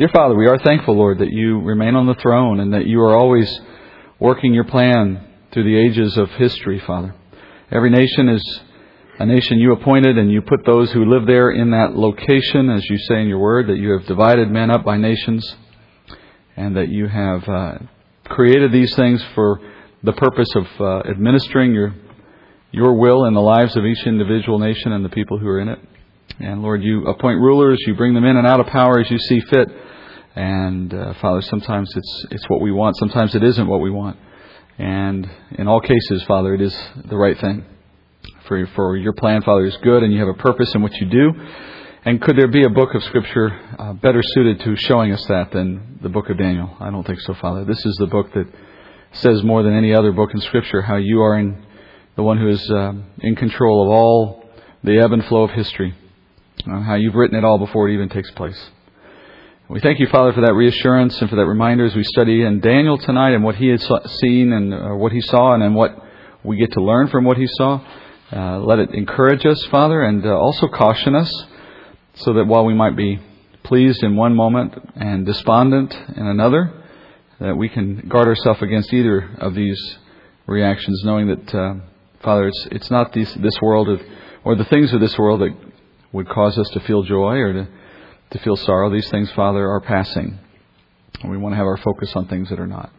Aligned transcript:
Dear 0.00 0.08
Father, 0.14 0.34
we 0.34 0.46
are 0.46 0.56
thankful, 0.56 0.96
Lord, 0.96 1.18
that 1.18 1.30
you 1.30 1.60
remain 1.60 1.94
on 1.94 2.06
the 2.06 2.14
throne 2.14 2.60
and 2.60 2.72
that 2.72 2.86
you 2.86 3.02
are 3.02 3.14
always 3.14 3.60
working 4.18 4.54
your 4.54 4.64
plan 4.64 5.22
through 5.52 5.64
the 5.64 5.76
ages 5.76 6.16
of 6.16 6.30
history, 6.30 6.80
Father. 6.86 7.14
Every 7.70 7.90
nation 7.90 8.30
is 8.30 8.60
a 9.18 9.26
nation 9.26 9.58
you 9.58 9.72
appointed, 9.74 10.16
and 10.16 10.32
you 10.32 10.40
put 10.40 10.64
those 10.64 10.90
who 10.90 11.04
live 11.04 11.26
there 11.26 11.50
in 11.50 11.72
that 11.72 11.96
location, 11.96 12.70
as 12.70 12.82
you 12.88 12.96
say 12.96 13.20
in 13.20 13.28
your 13.28 13.40
word, 13.40 13.66
that 13.66 13.76
you 13.76 13.90
have 13.90 14.06
divided 14.06 14.50
men 14.50 14.70
up 14.70 14.86
by 14.86 14.96
nations, 14.96 15.46
and 16.56 16.78
that 16.78 16.88
you 16.88 17.06
have 17.06 17.46
uh, 17.46 17.74
created 18.24 18.72
these 18.72 18.96
things 18.96 19.22
for 19.34 19.60
the 20.02 20.14
purpose 20.14 20.48
of 20.56 20.66
uh, 20.80 21.10
administering 21.10 21.74
your 21.74 21.94
your 22.72 22.94
will 22.94 23.26
in 23.26 23.34
the 23.34 23.42
lives 23.42 23.76
of 23.76 23.84
each 23.84 24.06
individual 24.06 24.58
nation 24.58 24.92
and 24.92 25.04
the 25.04 25.10
people 25.10 25.38
who 25.38 25.46
are 25.46 25.60
in 25.60 25.68
it. 25.68 25.78
And 26.38 26.62
Lord, 26.62 26.82
you 26.82 27.04
appoint 27.04 27.38
rulers, 27.38 27.78
you 27.86 27.94
bring 27.94 28.14
them 28.14 28.24
in 28.24 28.38
and 28.38 28.46
out 28.46 28.60
of 28.60 28.66
power 28.68 28.98
as 28.98 29.10
you 29.10 29.18
see 29.18 29.40
fit. 29.40 29.68
And 30.34 30.94
uh, 30.94 31.14
Father, 31.14 31.42
sometimes 31.42 31.90
it's 31.96 32.26
it's 32.30 32.48
what 32.48 32.60
we 32.60 32.72
want, 32.72 32.96
sometimes 32.96 33.34
it 33.34 33.42
isn't 33.42 33.66
what 33.66 33.80
we 33.80 33.90
want. 33.90 34.16
And 34.78 35.28
in 35.52 35.68
all 35.68 35.80
cases, 35.80 36.22
Father, 36.24 36.54
it 36.54 36.60
is 36.60 36.76
the 37.04 37.16
right 37.16 37.38
thing. 37.38 37.64
For 38.46 38.66
for 38.68 38.96
your 38.96 39.12
plan, 39.12 39.42
Father, 39.42 39.66
is 39.66 39.76
good, 39.78 40.02
and 40.02 40.12
you 40.12 40.20
have 40.20 40.28
a 40.28 40.34
purpose 40.34 40.74
in 40.74 40.82
what 40.82 40.94
you 40.94 41.06
do. 41.06 41.32
And 42.02 42.20
could 42.22 42.38
there 42.38 42.48
be 42.48 42.64
a 42.64 42.70
book 42.70 42.94
of 42.94 43.02
Scripture 43.04 43.60
uh, 43.78 43.92
better 43.92 44.22
suited 44.22 44.60
to 44.60 44.74
showing 44.76 45.12
us 45.12 45.24
that 45.26 45.52
than 45.52 45.98
the 46.02 46.08
book 46.08 46.30
of 46.30 46.38
Daniel? 46.38 46.74
I 46.80 46.90
don't 46.90 47.06
think 47.06 47.20
so, 47.20 47.34
Father. 47.34 47.64
This 47.64 47.84
is 47.84 47.94
the 47.96 48.06
book 48.06 48.32
that 48.32 48.46
says 49.12 49.42
more 49.42 49.62
than 49.62 49.74
any 49.74 49.92
other 49.92 50.12
book 50.12 50.30
in 50.32 50.40
Scripture 50.40 50.80
how 50.80 50.96
you 50.96 51.20
are 51.20 51.38
in 51.38 51.62
the 52.16 52.22
one 52.22 52.38
who 52.38 52.48
is 52.48 52.70
uh, 52.70 52.92
in 53.20 53.36
control 53.36 53.82
of 53.82 53.90
all 53.90 54.44
the 54.82 54.98
ebb 54.98 55.12
and 55.12 55.24
flow 55.26 55.42
of 55.42 55.50
history, 55.50 55.94
how 56.66 56.94
you've 56.94 57.14
written 57.14 57.36
it 57.36 57.44
all 57.44 57.58
before 57.58 57.88
it 57.88 57.94
even 57.94 58.08
takes 58.08 58.30
place. 58.30 58.70
We 59.70 59.78
thank 59.78 60.00
you, 60.00 60.08
Father, 60.08 60.32
for 60.32 60.40
that 60.40 60.54
reassurance 60.54 61.20
and 61.20 61.30
for 61.30 61.36
that 61.36 61.46
reminder 61.46 61.84
as 61.84 61.94
we 61.94 62.02
study 62.02 62.42
in 62.42 62.58
Daniel 62.58 62.98
tonight 62.98 63.34
and 63.34 63.44
what 63.44 63.54
he 63.54 63.68
had 63.68 63.80
seen 63.80 64.52
and 64.52 64.74
uh, 64.74 64.96
what 64.96 65.12
he 65.12 65.20
saw 65.20 65.54
and, 65.54 65.76
what 65.76 65.96
we 66.42 66.56
get 66.56 66.72
to 66.72 66.82
learn 66.82 67.06
from 67.06 67.24
what 67.24 67.36
he 67.36 67.46
saw. 67.46 67.80
Uh, 68.32 68.58
let 68.58 68.80
it 68.80 68.90
encourage 68.92 69.46
us, 69.46 69.64
Father, 69.66 70.02
and 70.02 70.26
uh, 70.26 70.30
also 70.30 70.66
caution 70.66 71.14
us 71.14 71.32
so 72.14 72.32
that 72.32 72.48
while 72.48 72.64
we 72.64 72.74
might 72.74 72.96
be 72.96 73.20
pleased 73.62 74.02
in 74.02 74.16
one 74.16 74.34
moment 74.34 74.74
and 74.96 75.24
despondent 75.24 75.94
in 76.16 76.26
another, 76.26 76.72
that 77.38 77.56
we 77.56 77.68
can 77.68 78.08
guard 78.08 78.26
ourselves 78.26 78.60
against 78.62 78.92
either 78.92 79.36
of 79.38 79.54
these 79.54 79.98
reactions, 80.48 81.00
knowing 81.04 81.28
that, 81.28 81.54
uh, 81.54 81.74
Father, 82.24 82.48
it's, 82.48 82.66
it's 82.72 82.90
not 82.90 83.12
these, 83.12 83.32
this 83.34 83.54
world 83.62 83.88
or, 83.88 84.00
or 84.42 84.56
the 84.56 84.64
things 84.64 84.92
of 84.92 84.98
this 84.98 85.16
world 85.16 85.42
that 85.42 85.56
would 86.10 86.28
cause 86.28 86.58
us 86.58 86.68
to 86.70 86.80
feel 86.80 87.04
joy 87.04 87.36
or 87.36 87.52
to 87.52 87.68
to 88.30 88.38
feel 88.38 88.56
sorrow. 88.56 88.90
These 88.90 89.08
things, 89.10 89.30
Father, 89.32 89.68
are 89.68 89.80
passing. 89.80 90.38
And 91.22 91.30
we 91.30 91.36
want 91.36 91.52
to 91.52 91.56
have 91.56 91.66
our 91.66 91.76
focus 91.78 92.12
on 92.14 92.28
things 92.28 92.48
that 92.50 92.60
are 92.60 92.66
not. 92.66 92.90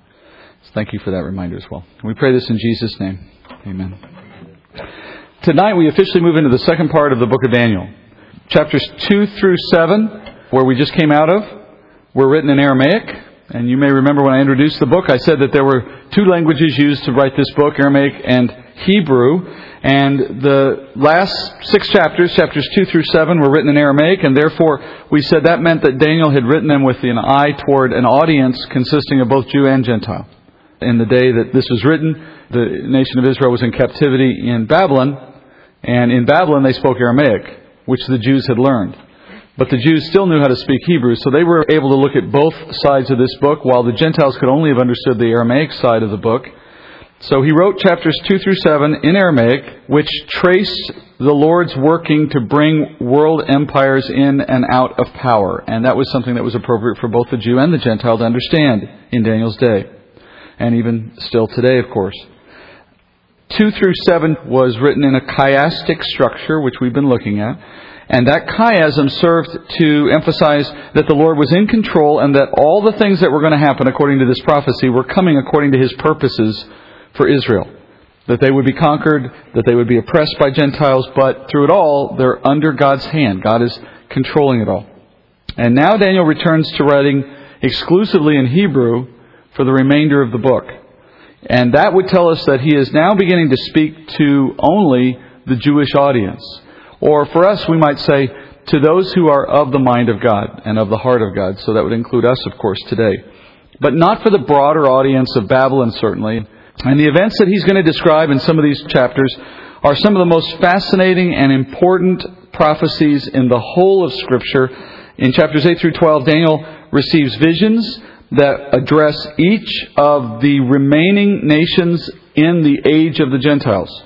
So 0.63 0.71
thank 0.73 0.93
you 0.93 0.99
for 0.99 1.11
that 1.11 1.23
reminder 1.23 1.57
as 1.57 1.65
well. 1.71 1.83
We 2.03 2.13
pray 2.13 2.33
this 2.33 2.49
in 2.49 2.57
Jesus' 2.57 2.99
name. 2.99 3.31
Amen. 3.65 3.97
Tonight 5.41 5.73
we 5.73 5.87
officially 5.87 6.21
move 6.21 6.35
into 6.35 6.49
the 6.49 6.63
second 6.65 6.89
part 6.89 7.13
of 7.13 7.19
the 7.19 7.25
book 7.25 7.43
of 7.43 7.51
Daniel. 7.51 7.89
Chapters 8.49 8.87
2 8.97 9.25
through 9.25 9.55
7, 9.71 10.35
where 10.51 10.65
we 10.65 10.75
just 10.75 10.93
came 10.93 11.11
out 11.11 11.29
of, 11.29 11.43
were 12.13 12.29
written 12.29 12.49
in 12.49 12.59
Aramaic. 12.59 13.23
And 13.49 13.69
you 13.69 13.75
may 13.75 13.91
remember 13.91 14.23
when 14.23 14.33
I 14.33 14.39
introduced 14.39 14.79
the 14.79 14.85
book, 14.85 15.09
I 15.09 15.17
said 15.17 15.39
that 15.39 15.51
there 15.51 15.65
were 15.65 16.03
two 16.11 16.25
languages 16.25 16.77
used 16.77 17.03
to 17.05 17.11
write 17.11 17.35
this 17.35 17.49
book, 17.55 17.73
Aramaic 17.79 18.21
and 18.23 18.51
Hebrew. 18.85 19.47
And 19.83 20.43
the 20.43 20.91
last 20.95 21.33
six 21.63 21.89
chapters, 21.89 22.31
chapters 22.35 22.67
2 22.75 22.85
through 22.85 23.03
7, 23.11 23.39
were 23.39 23.49
written 23.49 23.69
in 23.69 23.77
Aramaic, 23.77 24.23
and 24.23 24.37
therefore 24.37 24.79
we 25.11 25.21
said 25.23 25.45
that 25.45 25.59
meant 25.59 25.81
that 25.81 25.97
Daniel 25.97 26.29
had 26.29 26.45
written 26.45 26.67
them 26.67 26.83
with 26.83 27.03
an 27.03 27.17
eye 27.17 27.53
toward 27.65 27.91
an 27.91 28.05
audience 28.05 28.63
consisting 28.69 29.21
of 29.21 29.29
both 29.29 29.47
Jew 29.47 29.65
and 29.65 29.83
Gentile. 29.83 30.27
In 30.81 30.99
the 30.99 31.05
day 31.05 31.31
that 31.31 31.51
this 31.51 31.67
was 31.69 31.83
written, 31.83 32.13
the 32.51 32.89
nation 32.89 33.17
of 33.19 33.25
Israel 33.25 33.51
was 33.51 33.63
in 33.63 33.71
captivity 33.71 34.49
in 34.49 34.67
Babylon, 34.67 35.17
and 35.83 36.11
in 36.11 36.25
Babylon 36.25 36.61
they 36.61 36.73
spoke 36.73 36.97
Aramaic, 36.99 37.59
which 37.85 38.05
the 38.05 38.19
Jews 38.19 38.45
had 38.47 38.59
learned. 38.59 38.95
But 39.57 39.69
the 39.69 39.77
Jews 39.77 40.07
still 40.09 40.27
knew 40.27 40.39
how 40.39 40.47
to 40.47 40.55
speak 40.55 40.81
Hebrew, 40.85 41.15
so 41.15 41.31
they 41.31 41.43
were 41.43 41.65
able 41.69 41.89
to 41.89 41.97
look 41.97 42.15
at 42.15 42.31
both 42.31 42.53
sides 42.85 43.09
of 43.09 43.17
this 43.17 43.35
book, 43.41 43.65
while 43.65 43.83
the 43.83 43.93
Gentiles 43.93 44.37
could 44.37 44.49
only 44.49 44.69
have 44.69 44.79
understood 44.79 45.17
the 45.17 45.25
Aramaic 45.25 45.71
side 45.73 46.03
of 46.03 46.11
the 46.11 46.17
book. 46.17 46.45
So 47.21 47.43
he 47.43 47.51
wrote 47.51 47.77
chapters 47.77 48.17
2 48.25 48.39
through 48.39 48.55
7 48.55 48.95
in 49.03 49.15
Aramaic, 49.15 49.87
which 49.87 50.09
trace 50.27 50.89
the 51.19 51.31
Lord's 51.31 51.75
working 51.77 52.29
to 52.29 52.41
bring 52.41 52.97
world 52.99 53.43
empires 53.47 54.09
in 54.09 54.41
and 54.41 54.65
out 54.71 54.99
of 54.99 55.13
power. 55.13 55.63
And 55.67 55.85
that 55.85 55.95
was 55.95 56.11
something 56.11 56.33
that 56.33 56.43
was 56.43 56.55
appropriate 56.55 56.97
for 56.97 57.09
both 57.09 57.29
the 57.29 57.37
Jew 57.37 57.59
and 57.59 57.71
the 57.71 57.77
Gentile 57.77 58.17
to 58.17 58.23
understand 58.23 58.89
in 59.11 59.21
Daniel's 59.21 59.55
day. 59.57 59.85
And 60.57 60.75
even 60.75 61.13
still 61.19 61.47
today, 61.47 61.77
of 61.77 61.91
course. 61.93 62.17
2 63.49 63.69
through 63.69 63.93
7 64.03 64.37
was 64.47 64.79
written 64.79 65.03
in 65.03 65.13
a 65.13 65.21
chiastic 65.21 66.03
structure, 66.03 66.59
which 66.59 66.75
we've 66.81 66.93
been 66.93 67.09
looking 67.09 67.39
at. 67.39 67.59
And 68.09 68.27
that 68.27 68.47
chiasm 68.47 69.11
served 69.11 69.49
to 69.77 70.09
emphasize 70.11 70.67
that 70.95 71.05
the 71.07 71.13
Lord 71.13 71.37
was 71.37 71.53
in 71.53 71.67
control 71.67 72.19
and 72.19 72.33
that 72.33 72.49
all 72.57 72.81
the 72.81 72.97
things 72.97 73.19
that 73.19 73.31
were 73.31 73.41
going 73.41 73.53
to 73.53 73.59
happen 73.59 73.87
according 73.87 74.19
to 74.19 74.25
this 74.25 74.41
prophecy 74.41 74.89
were 74.89 75.03
coming 75.03 75.37
according 75.37 75.73
to 75.73 75.77
His 75.77 75.93
purposes 75.93 76.65
for 77.15 77.27
Israel. 77.27 77.69
That 78.27 78.39
they 78.39 78.51
would 78.51 78.65
be 78.65 78.73
conquered, 78.73 79.31
that 79.55 79.63
they 79.65 79.75
would 79.75 79.87
be 79.87 79.97
oppressed 79.97 80.35
by 80.39 80.51
Gentiles, 80.51 81.07
but 81.15 81.49
through 81.49 81.65
it 81.65 81.71
all, 81.71 82.15
they're 82.17 82.45
under 82.47 82.71
God's 82.73 83.05
hand. 83.05 83.43
God 83.43 83.61
is 83.61 83.77
controlling 84.09 84.61
it 84.61 84.69
all. 84.69 84.85
And 85.57 85.75
now 85.75 85.97
Daniel 85.97 86.23
returns 86.23 86.69
to 86.73 86.83
writing 86.83 87.23
exclusively 87.61 88.37
in 88.37 88.47
Hebrew 88.47 89.07
for 89.55 89.65
the 89.65 89.71
remainder 89.71 90.21
of 90.21 90.31
the 90.31 90.37
book. 90.37 90.65
And 91.47 91.73
that 91.73 91.93
would 91.93 92.07
tell 92.07 92.29
us 92.29 92.45
that 92.45 92.61
he 92.61 92.75
is 92.75 92.91
now 92.93 93.15
beginning 93.15 93.49
to 93.49 93.57
speak 93.57 94.07
to 94.09 94.55
only 94.59 95.19
the 95.47 95.55
Jewish 95.55 95.93
audience. 95.95 96.43
Or 96.99 97.25
for 97.25 97.45
us, 97.45 97.67
we 97.67 97.77
might 97.77 97.99
say, 97.99 98.29
to 98.67 98.79
those 98.79 99.11
who 99.13 99.27
are 99.27 99.45
of 99.45 99.71
the 99.71 99.79
mind 99.79 100.09
of 100.09 100.21
God 100.21 100.61
and 100.65 100.77
of 100.77 100.89
the 100.89 100.97
heart 100.97 101.21
of 101.21 101.35
God. 101.35 101.59
So 101.61 101.73
that 101.73 101.83
would 101.83 101.93
include 101.93 102.25
us, 102.25 102.37
of 102.45 102.57
course, 102.57 102.79
today. 102.87 103.15
But 103.79 103.95
not 103.95 104.21
for 104.21 104.29
the 104.29 104.37
broader 104.39 104.87
audience 104.87 105.35
of 105.35 105.47
Babylon, 105.47 105.91
certainly, 105.93 106.47
and 106.83 106.99
the 106.99 107.07
events 107.07 107.37
that 107.39 107.47
he's 107.47 107.63
going 107.63 107.75
to 107.75 107.83
describe 107.83 108.29
in 108.31 108.39
some 108.39 108.57
of 108.57 108.63
these 108.63 108.81
chapters 108.87 109.35
are 109.83 109.95
some 109.95 110.15
of 110.15 110.19
the 110.19 110.25
most 110.25 110.57
fascinating 110.57 111.33
and 111.33 111.51
important 111.51 112.53
prophecies 112.53 113.27
in 113.27 113.47
the 113.49 113.59
whole 113.59 114.03
of 114.03 114.13
Scripture. 114.13 114.69
In 115.17 115.31
chapters 115.31 115.65
8 115.65 115.79
through 115.79 115.93
12, 115.93 116.25
Daniel 116.25 116.65
receives 116.91 117.35
visions 117.35 117.99
that 118.31 118.73
address 118.73 119.27
each 119.37 119.87
of 119.97 120.41
the 120.41 120.59
remaining 120.61 121.47
nations 121.47 122.09
in 122.35 122.63
the 122.63 122.79
age 122.89 123.19
of 123.19 123.29
the 123.31 123.39
Gentiles. 123.39 124.03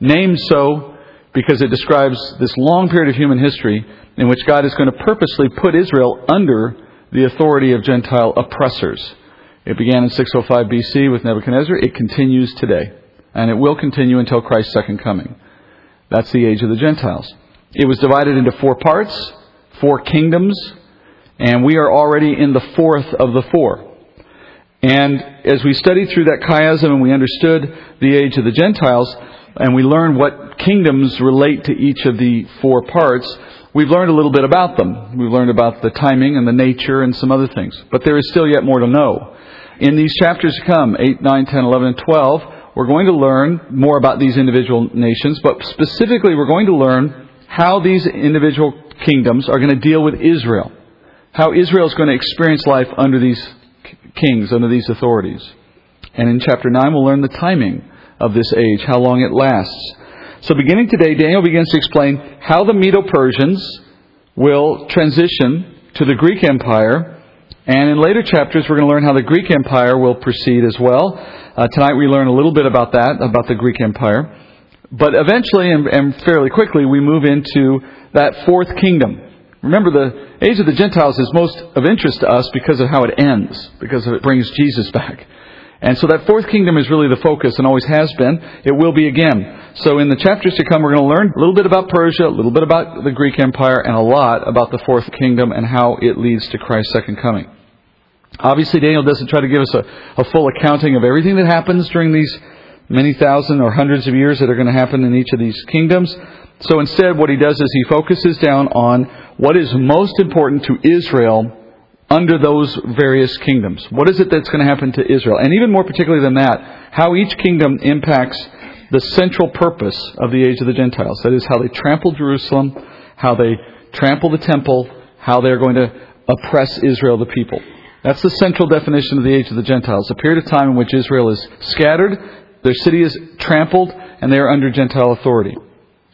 Named 0.00 0.40
so 0.40 0.96
because 1.34 1.60
it 1.60 1.68
describes 1.68 2.18
this 2.38 2.56
long 2.56 2.88
period 2.88 3.10
of 3.10 3.16
human 3.16 3.38
history 3.38 3.84
in 4.16 4.28
which 4.28 4.46
God 4.46 4.64
is 4.64 4.74
going 4.76 4.90
to 4.90 5.04
purposely 5.04 5.48
put 5.48 5.74
Israel 5.74 6.24
under 6.28 6.76
the 7.12 7.24
authority 7.24 7.72
of 7.72 7.82
Gentile 7.82 8.32
oppressors. 8.36 9.14
It 9.66 9.78
began 9.78 10.04
in 10.04 10.10
605 10.10 10.66
BC 10.66 11.10
with 11.10 11.24
Nebuchadnezzar. 11.24 11.76
It 11.76 11.94
continues 11.94 12.52
today. 12.54 12.92
And 13.32 13.50
it 13.50 13.54
will 13.54 13.74
continue 13.74 14.18
until 14.18 14.42
Christ's 14.42 14.74
second 14.74 14.98
coming. 14.98 15.36
That's 16.10 16.30
the 16.32 16.44
age 16.44 16.62
of 16.62 16.68
the 16.68 16.76
Gentiles. 16.76 17.32
It 17.72 17.88
was 17.88 17.98
divided 17.98 18.36
into 18.36 18.52
four 18.52 18.76
parts, 18.76 19.32
four 19.80 20.00
kingdoms, 20.00 20.54
and 21.38 21.64
we 21.64 21.76
are 21.78 21.90
already 21.90 22.38
in 22.38 22.52
the 22.52 22.60
fourth 22.76 23.06
of 23.14 23.32
the 23.32 23.42
four. 23.50 23.96
And 24.82 25.20
as 25.46 25.64
we 25.64 25.72
studied 25.72 26.10
through 26.10 26.24
that 26.24 26.42
chiasm 26.42 26.90
and 26.90 27.00
we 27.00 27.10
understood 27.10 27.62
the 28.00 28.14
age 28.14 28.36
of 28.36 28.44
the 28.44 28.52
Gentiles, 28.52 29.16
and 29.56 29.74
we 29.74 29.82
learned 29.82 30.18
what 30.18 30.58
kingdoms 30.58 31.18
relate 31.20 31.64
to 31.64 31.72
each 31.72 32.04
of 32.04 32.18
the 32.18 32.46
four 32.60 32.82
parts, 32.82 33.38
we've 33.74 33.88
learned 33.88 34.10
a 34.10 34.14
little 34.14 34.30
bit 34.30 34.44
about 34.44 34.76
them. 34.76 35.18
We've 35.18 35.30
learned 35.30 35.50
about 35.50 35.82
the 35.82 35.90
timing 35.90 36.36
and 36.36 36.46
the 36.46 36.52
nature 36.52 37.02
and 37.02 37.14
some 37.14 37.30
other 37.30 37.48
things. 37.48 37.82
But 37.90 38.04
there 38.04 38.16
is 38.16 38.28
still 38.30 38.48
yet 38.48 38.64
more 38.64 38.78
to 38.78 38.86
know. 38.86 39.36
In 39.80 39.96
these 39.96 40.14
chapters 40.14 40.54
to 40.56 40.64
come, 40.64 40.96
8, 40.98 41.20
9, 41.20 41.46
10, 41.46 41.64
11, 41.64 41.88
and 41.88 41.98
12, 41.98 42.42
we're 42.76 42.86
going 42.86 43.06
to 43.06 43.12
learn 43.12 43.60
more 43.70 43.98
about 43.98 44.18
these 44.18 44.36
individual 44.36 44.88
nations, 44.94 45.40
but 45.42 45.64
specifically 45.64 46.34
we're 46.34 46.48
going 46.48 46.66
to 46.66 46.76
learn 46.76 47.28
how 47.46 47.80
these 47.80 48.06
individual 48.06 48.72
kingdoms 49.04 49.48
are 49.48 49.58
going 49.58 49.70
to 49.70 49.76
deal 49.80 50.02
with 50.02 50.14
Israel. 50.14 50.72
How 51.32 51.52
Israel 51.52 51.86
is 51.86 51.94
going 51.94 52.08
to 52.08 52.14
experience 52.14 52.64
life 52.66 52.88
under 52.96 53.18
these 53.18 53.48
kings, 54.14 54.52
under 54.52 54.68
these 54.68 54.88
authorities. 54.88 55.42
And 56.14 56.28
in 56.28 56.40
chapter 56.40 56.70
9, 56.70 56.92
we'll 56.92 57.04
learn 57.04 57.20
the 57.20 57.28
timing 57.28 57.90
of 58.20 58.34
this 58.34 58.52
age, 58.52 58.82
how 58.86 58.98
long 58.98 59.20
it 59.20 59.32
lasts. 59.32 59.96
So 60.44 60.54
beginning 60.54 60.90
today, 60.90 61.14
Daniel 61.14 61.40
begins 61.40 61.70
to 61.70 61.78
explain 61.78 62.18
how 62.38 62.64
the 62.64 62.74
Medo-Persians 62.74 63.80
will 64.36 64.86
transition 64.88 65.80
to 65.94 66.04
the 66.04 66.14
Greek 66.14 66.44
Empire 66.44 67.22
and 67.66 67.88
in 67.88 67.98
later 67.98 68.22
chapters, 68.22 68.66
we're 68.68 68.76
going 68.76 68.86
to 68.86 68.94
learn 68.94 69.04
how 69.04 69.14
the 69.14 69.22
Greek 69.22 69.50
Empire 69.50 69.96
will 69.96 70.16
proceed 70.16 70.64
as 70.66 70.78
well. 70.78 71.16
Uh, 71.56 71.66
tonight 71.68 71.94
we 71.94 72.06
learn 72.06 72.26
a 72.26 72.32
little 72.34 72.52
bit 72.52 72.66
about 72.66 72.92
that, 72.92 73.22
about 73.22 73.48
the 73.48 73.54
Greek 73.54 73.80
Empire. 73.80 74.38
But 74.92 75.14
eventually, 75.14 75.72
and, 75.72 75.86
and 75.86 76.14
fairly 76.24 76.50
quickly, 76.50 76.84
we 76.84 77.00
move 77.00 77.24
into 77.24 77.80
that 78.12 78.44
fourth 78.44 78.68
kingdom, 78.76 79.22
Remember, 79.64 79.90
the 79.90 80.46
age 80.46 80.60
of 80.60 80.66
the 80.66 80.74
Gentiles 80.74 81.18
is 81.18 81.32
most 81.32 81.56
of 81.56 81.86
interest 81.86 82.20
to 82.20 82.28
us 82.28 82.50
because 82.52 82.80
of 82.80 82.90
how 82.90 83.04
it 83.04 83.14
ends, 83.16 83.70
because 83.80 84.06
it 84.06 84.22
brings 84.22 84.50
Jesus 84.50 84.90
back. 84.90 85.26
And 85.84 85.98
so 85.98 86.06
that 86.06 86.26
fourth 86.26 86.48
kingdom 86.48 86.78
is 86.78 86.88
really 86.88 87.08
the 87.08 87.20
focus 87.20 87.58
and 87.58 87.66
always 87.66 87.84
has 87.84 88.10
been. 88.14 88.42
It 88.64 88.72
will 88.72 88.92
be 88.92 89.06
again. 89.06 89.72
So 89.74 89.98
in 89.98 90.08
the 90.08 90.16
chapters 90.16 90.54
to 90.54 90.64
come, 90.64 90.82
we're 90.82 90.94
going 90.96 91.06
to 91.06 91.14
learn 91.14 91.30
a 91.36 91.38
little 91.38 91.54
bit 91.54 91.66
about 91.66 91.90
Persia, 91.90 92.26
a 92.26 92.28
little 92.28 92.52
bit 92.52 92.62
about 92.62 93.04
the 93.04 93.10
Greek 93.10 93.38
Empire, 93.38 93.80
and 93.80 93.94
a 93.94 94.00
lot 94.00 94.48
about 94.48 94.70
the 94.70 94.78
fourth 94.86 95.12
kingdom 95.12 95.52
and 95.52 95.66
how 95.66 95.98
it 96.00 96.16
leads 96.16 96.48
to 96.48 96.58
Christ's 96.58 96.94
second 96.94 97.16
coming. 97.16 97.50
Obviously, 98.38 98.80
Daniel 98.80 99.02
doesn't 99.02 99.26
try 99.26 99.42
to 99.42 99.48
give 99.48 99.60
us 99.60 99.74
a, 99.74 99.84
a 100.16 100.24
full 100.24 100.48
accounting 100.56 100.96
of 100.96 101.04
everything 101.04 101.36
that 101.36 101.44
happens 101.44 101.86
during 101.90 102.12
these 102.12 102.38
many 102.88 103.12
thousand 103.12 103.60
or 103.60 103.70
hundreds 103.70 104.06
of 104.06 104.14
years 104.14 104.38
that 104.38 104.48
are 104.48 104.54
going 104.54 104.66
to 104.66 104.72
happen 104.72 105.04
in 105.04 105.14
each 105.14 105.32
of 105.34 105.38
these 105.38 105.62
kingdoms. 105.64 106.16
So 106.60 106.80
instead, 106.80 107.18
what 107.18 107.28
he 107.28 107.36
does 107.36 107.60
is 107.60 107.70
he 107.74 107.84
focuses 107.90 108.38
down 108.38 108.68
on 108.68 109.04
what 109.36 109.54
is 109.54 109.70
most 109.74 110.18
important 110.18 110.64
to 110.64 110.78
Israel 110.82 111.60
under 112.14 112.38
those 112.38 112.78
various 112.96 113.36
kingdoms. 113.38 113.84
What 113.90 114.08
is 114.08 114.20
it 114.20 114.30
that's 114.30 114.48
going 114.48 114.64
to 114.64 114.72
happen 114.72 114.92
to 114.92 115.12
Israel? 115.12 115.38
And 115.38 115.52
even 115.52 115.72
more 115.72 115.82
particularly 115.82 116.22
than 116.22 116.34
that, 116.34 116.90
how 116.92 117.16
each 117.16 117.36
kingdom 117.38 117.78
impacts 117.82 118.38
the 118.92 119.00
central 119.00 119.48
purpose 119.48 119.98
of 120.18 120.30
the 120.30 120.42
age 120.42 120.60
of 120.60 120.68
the 120.68 120.72
Gentiles. 120.72 121.20
That 121.24 121.32
is, 121.32 121.44
how 121.44 121.58
they 121.58 121.68
trample 121.68 122.12
Jerusalem, 122.12 122.76
how 123.16 123.34
they 123.34 123.56
trample 123.92 124.30
the 124.30 124.38
temple, 124.38 124.88
how 125.18 125.40
they're 125.40 125.58
going 125.58 125.74
to 125.74 125.92
oppress 126.28 126.78
Israel, 126.78 127.18
the 127.18 127.26
people. 127.26 127.60
That's 128.04 128.22
the 128.22 128.30
central 128.30 128.68
definition 128.68 129.18
of 129.18 129.24
the 129.24 129.34
age 129.34 129.50
of 129.50 129.56
the 129.56 129.62
Gentiles, 129.62 130.08
a 130.10 130.14
period 130.14 130.44
of 130.44 130.50
time 130.50 130.70
in 130.70 130.76
which 130.76 130.94
Israel 130.94 131.30
is 131.30 131.48
scattered, 131.60 132.16
their 132.62 132.74
city 132.74 133.02
is 133.02 133.18
trampled, 133.38 133.90
and 133.90 134.32
they 134.32 134.38
are 134.38 134.50
under 134.50 134.70
Gentile 134.70 135.12
authority. 135.12 135.56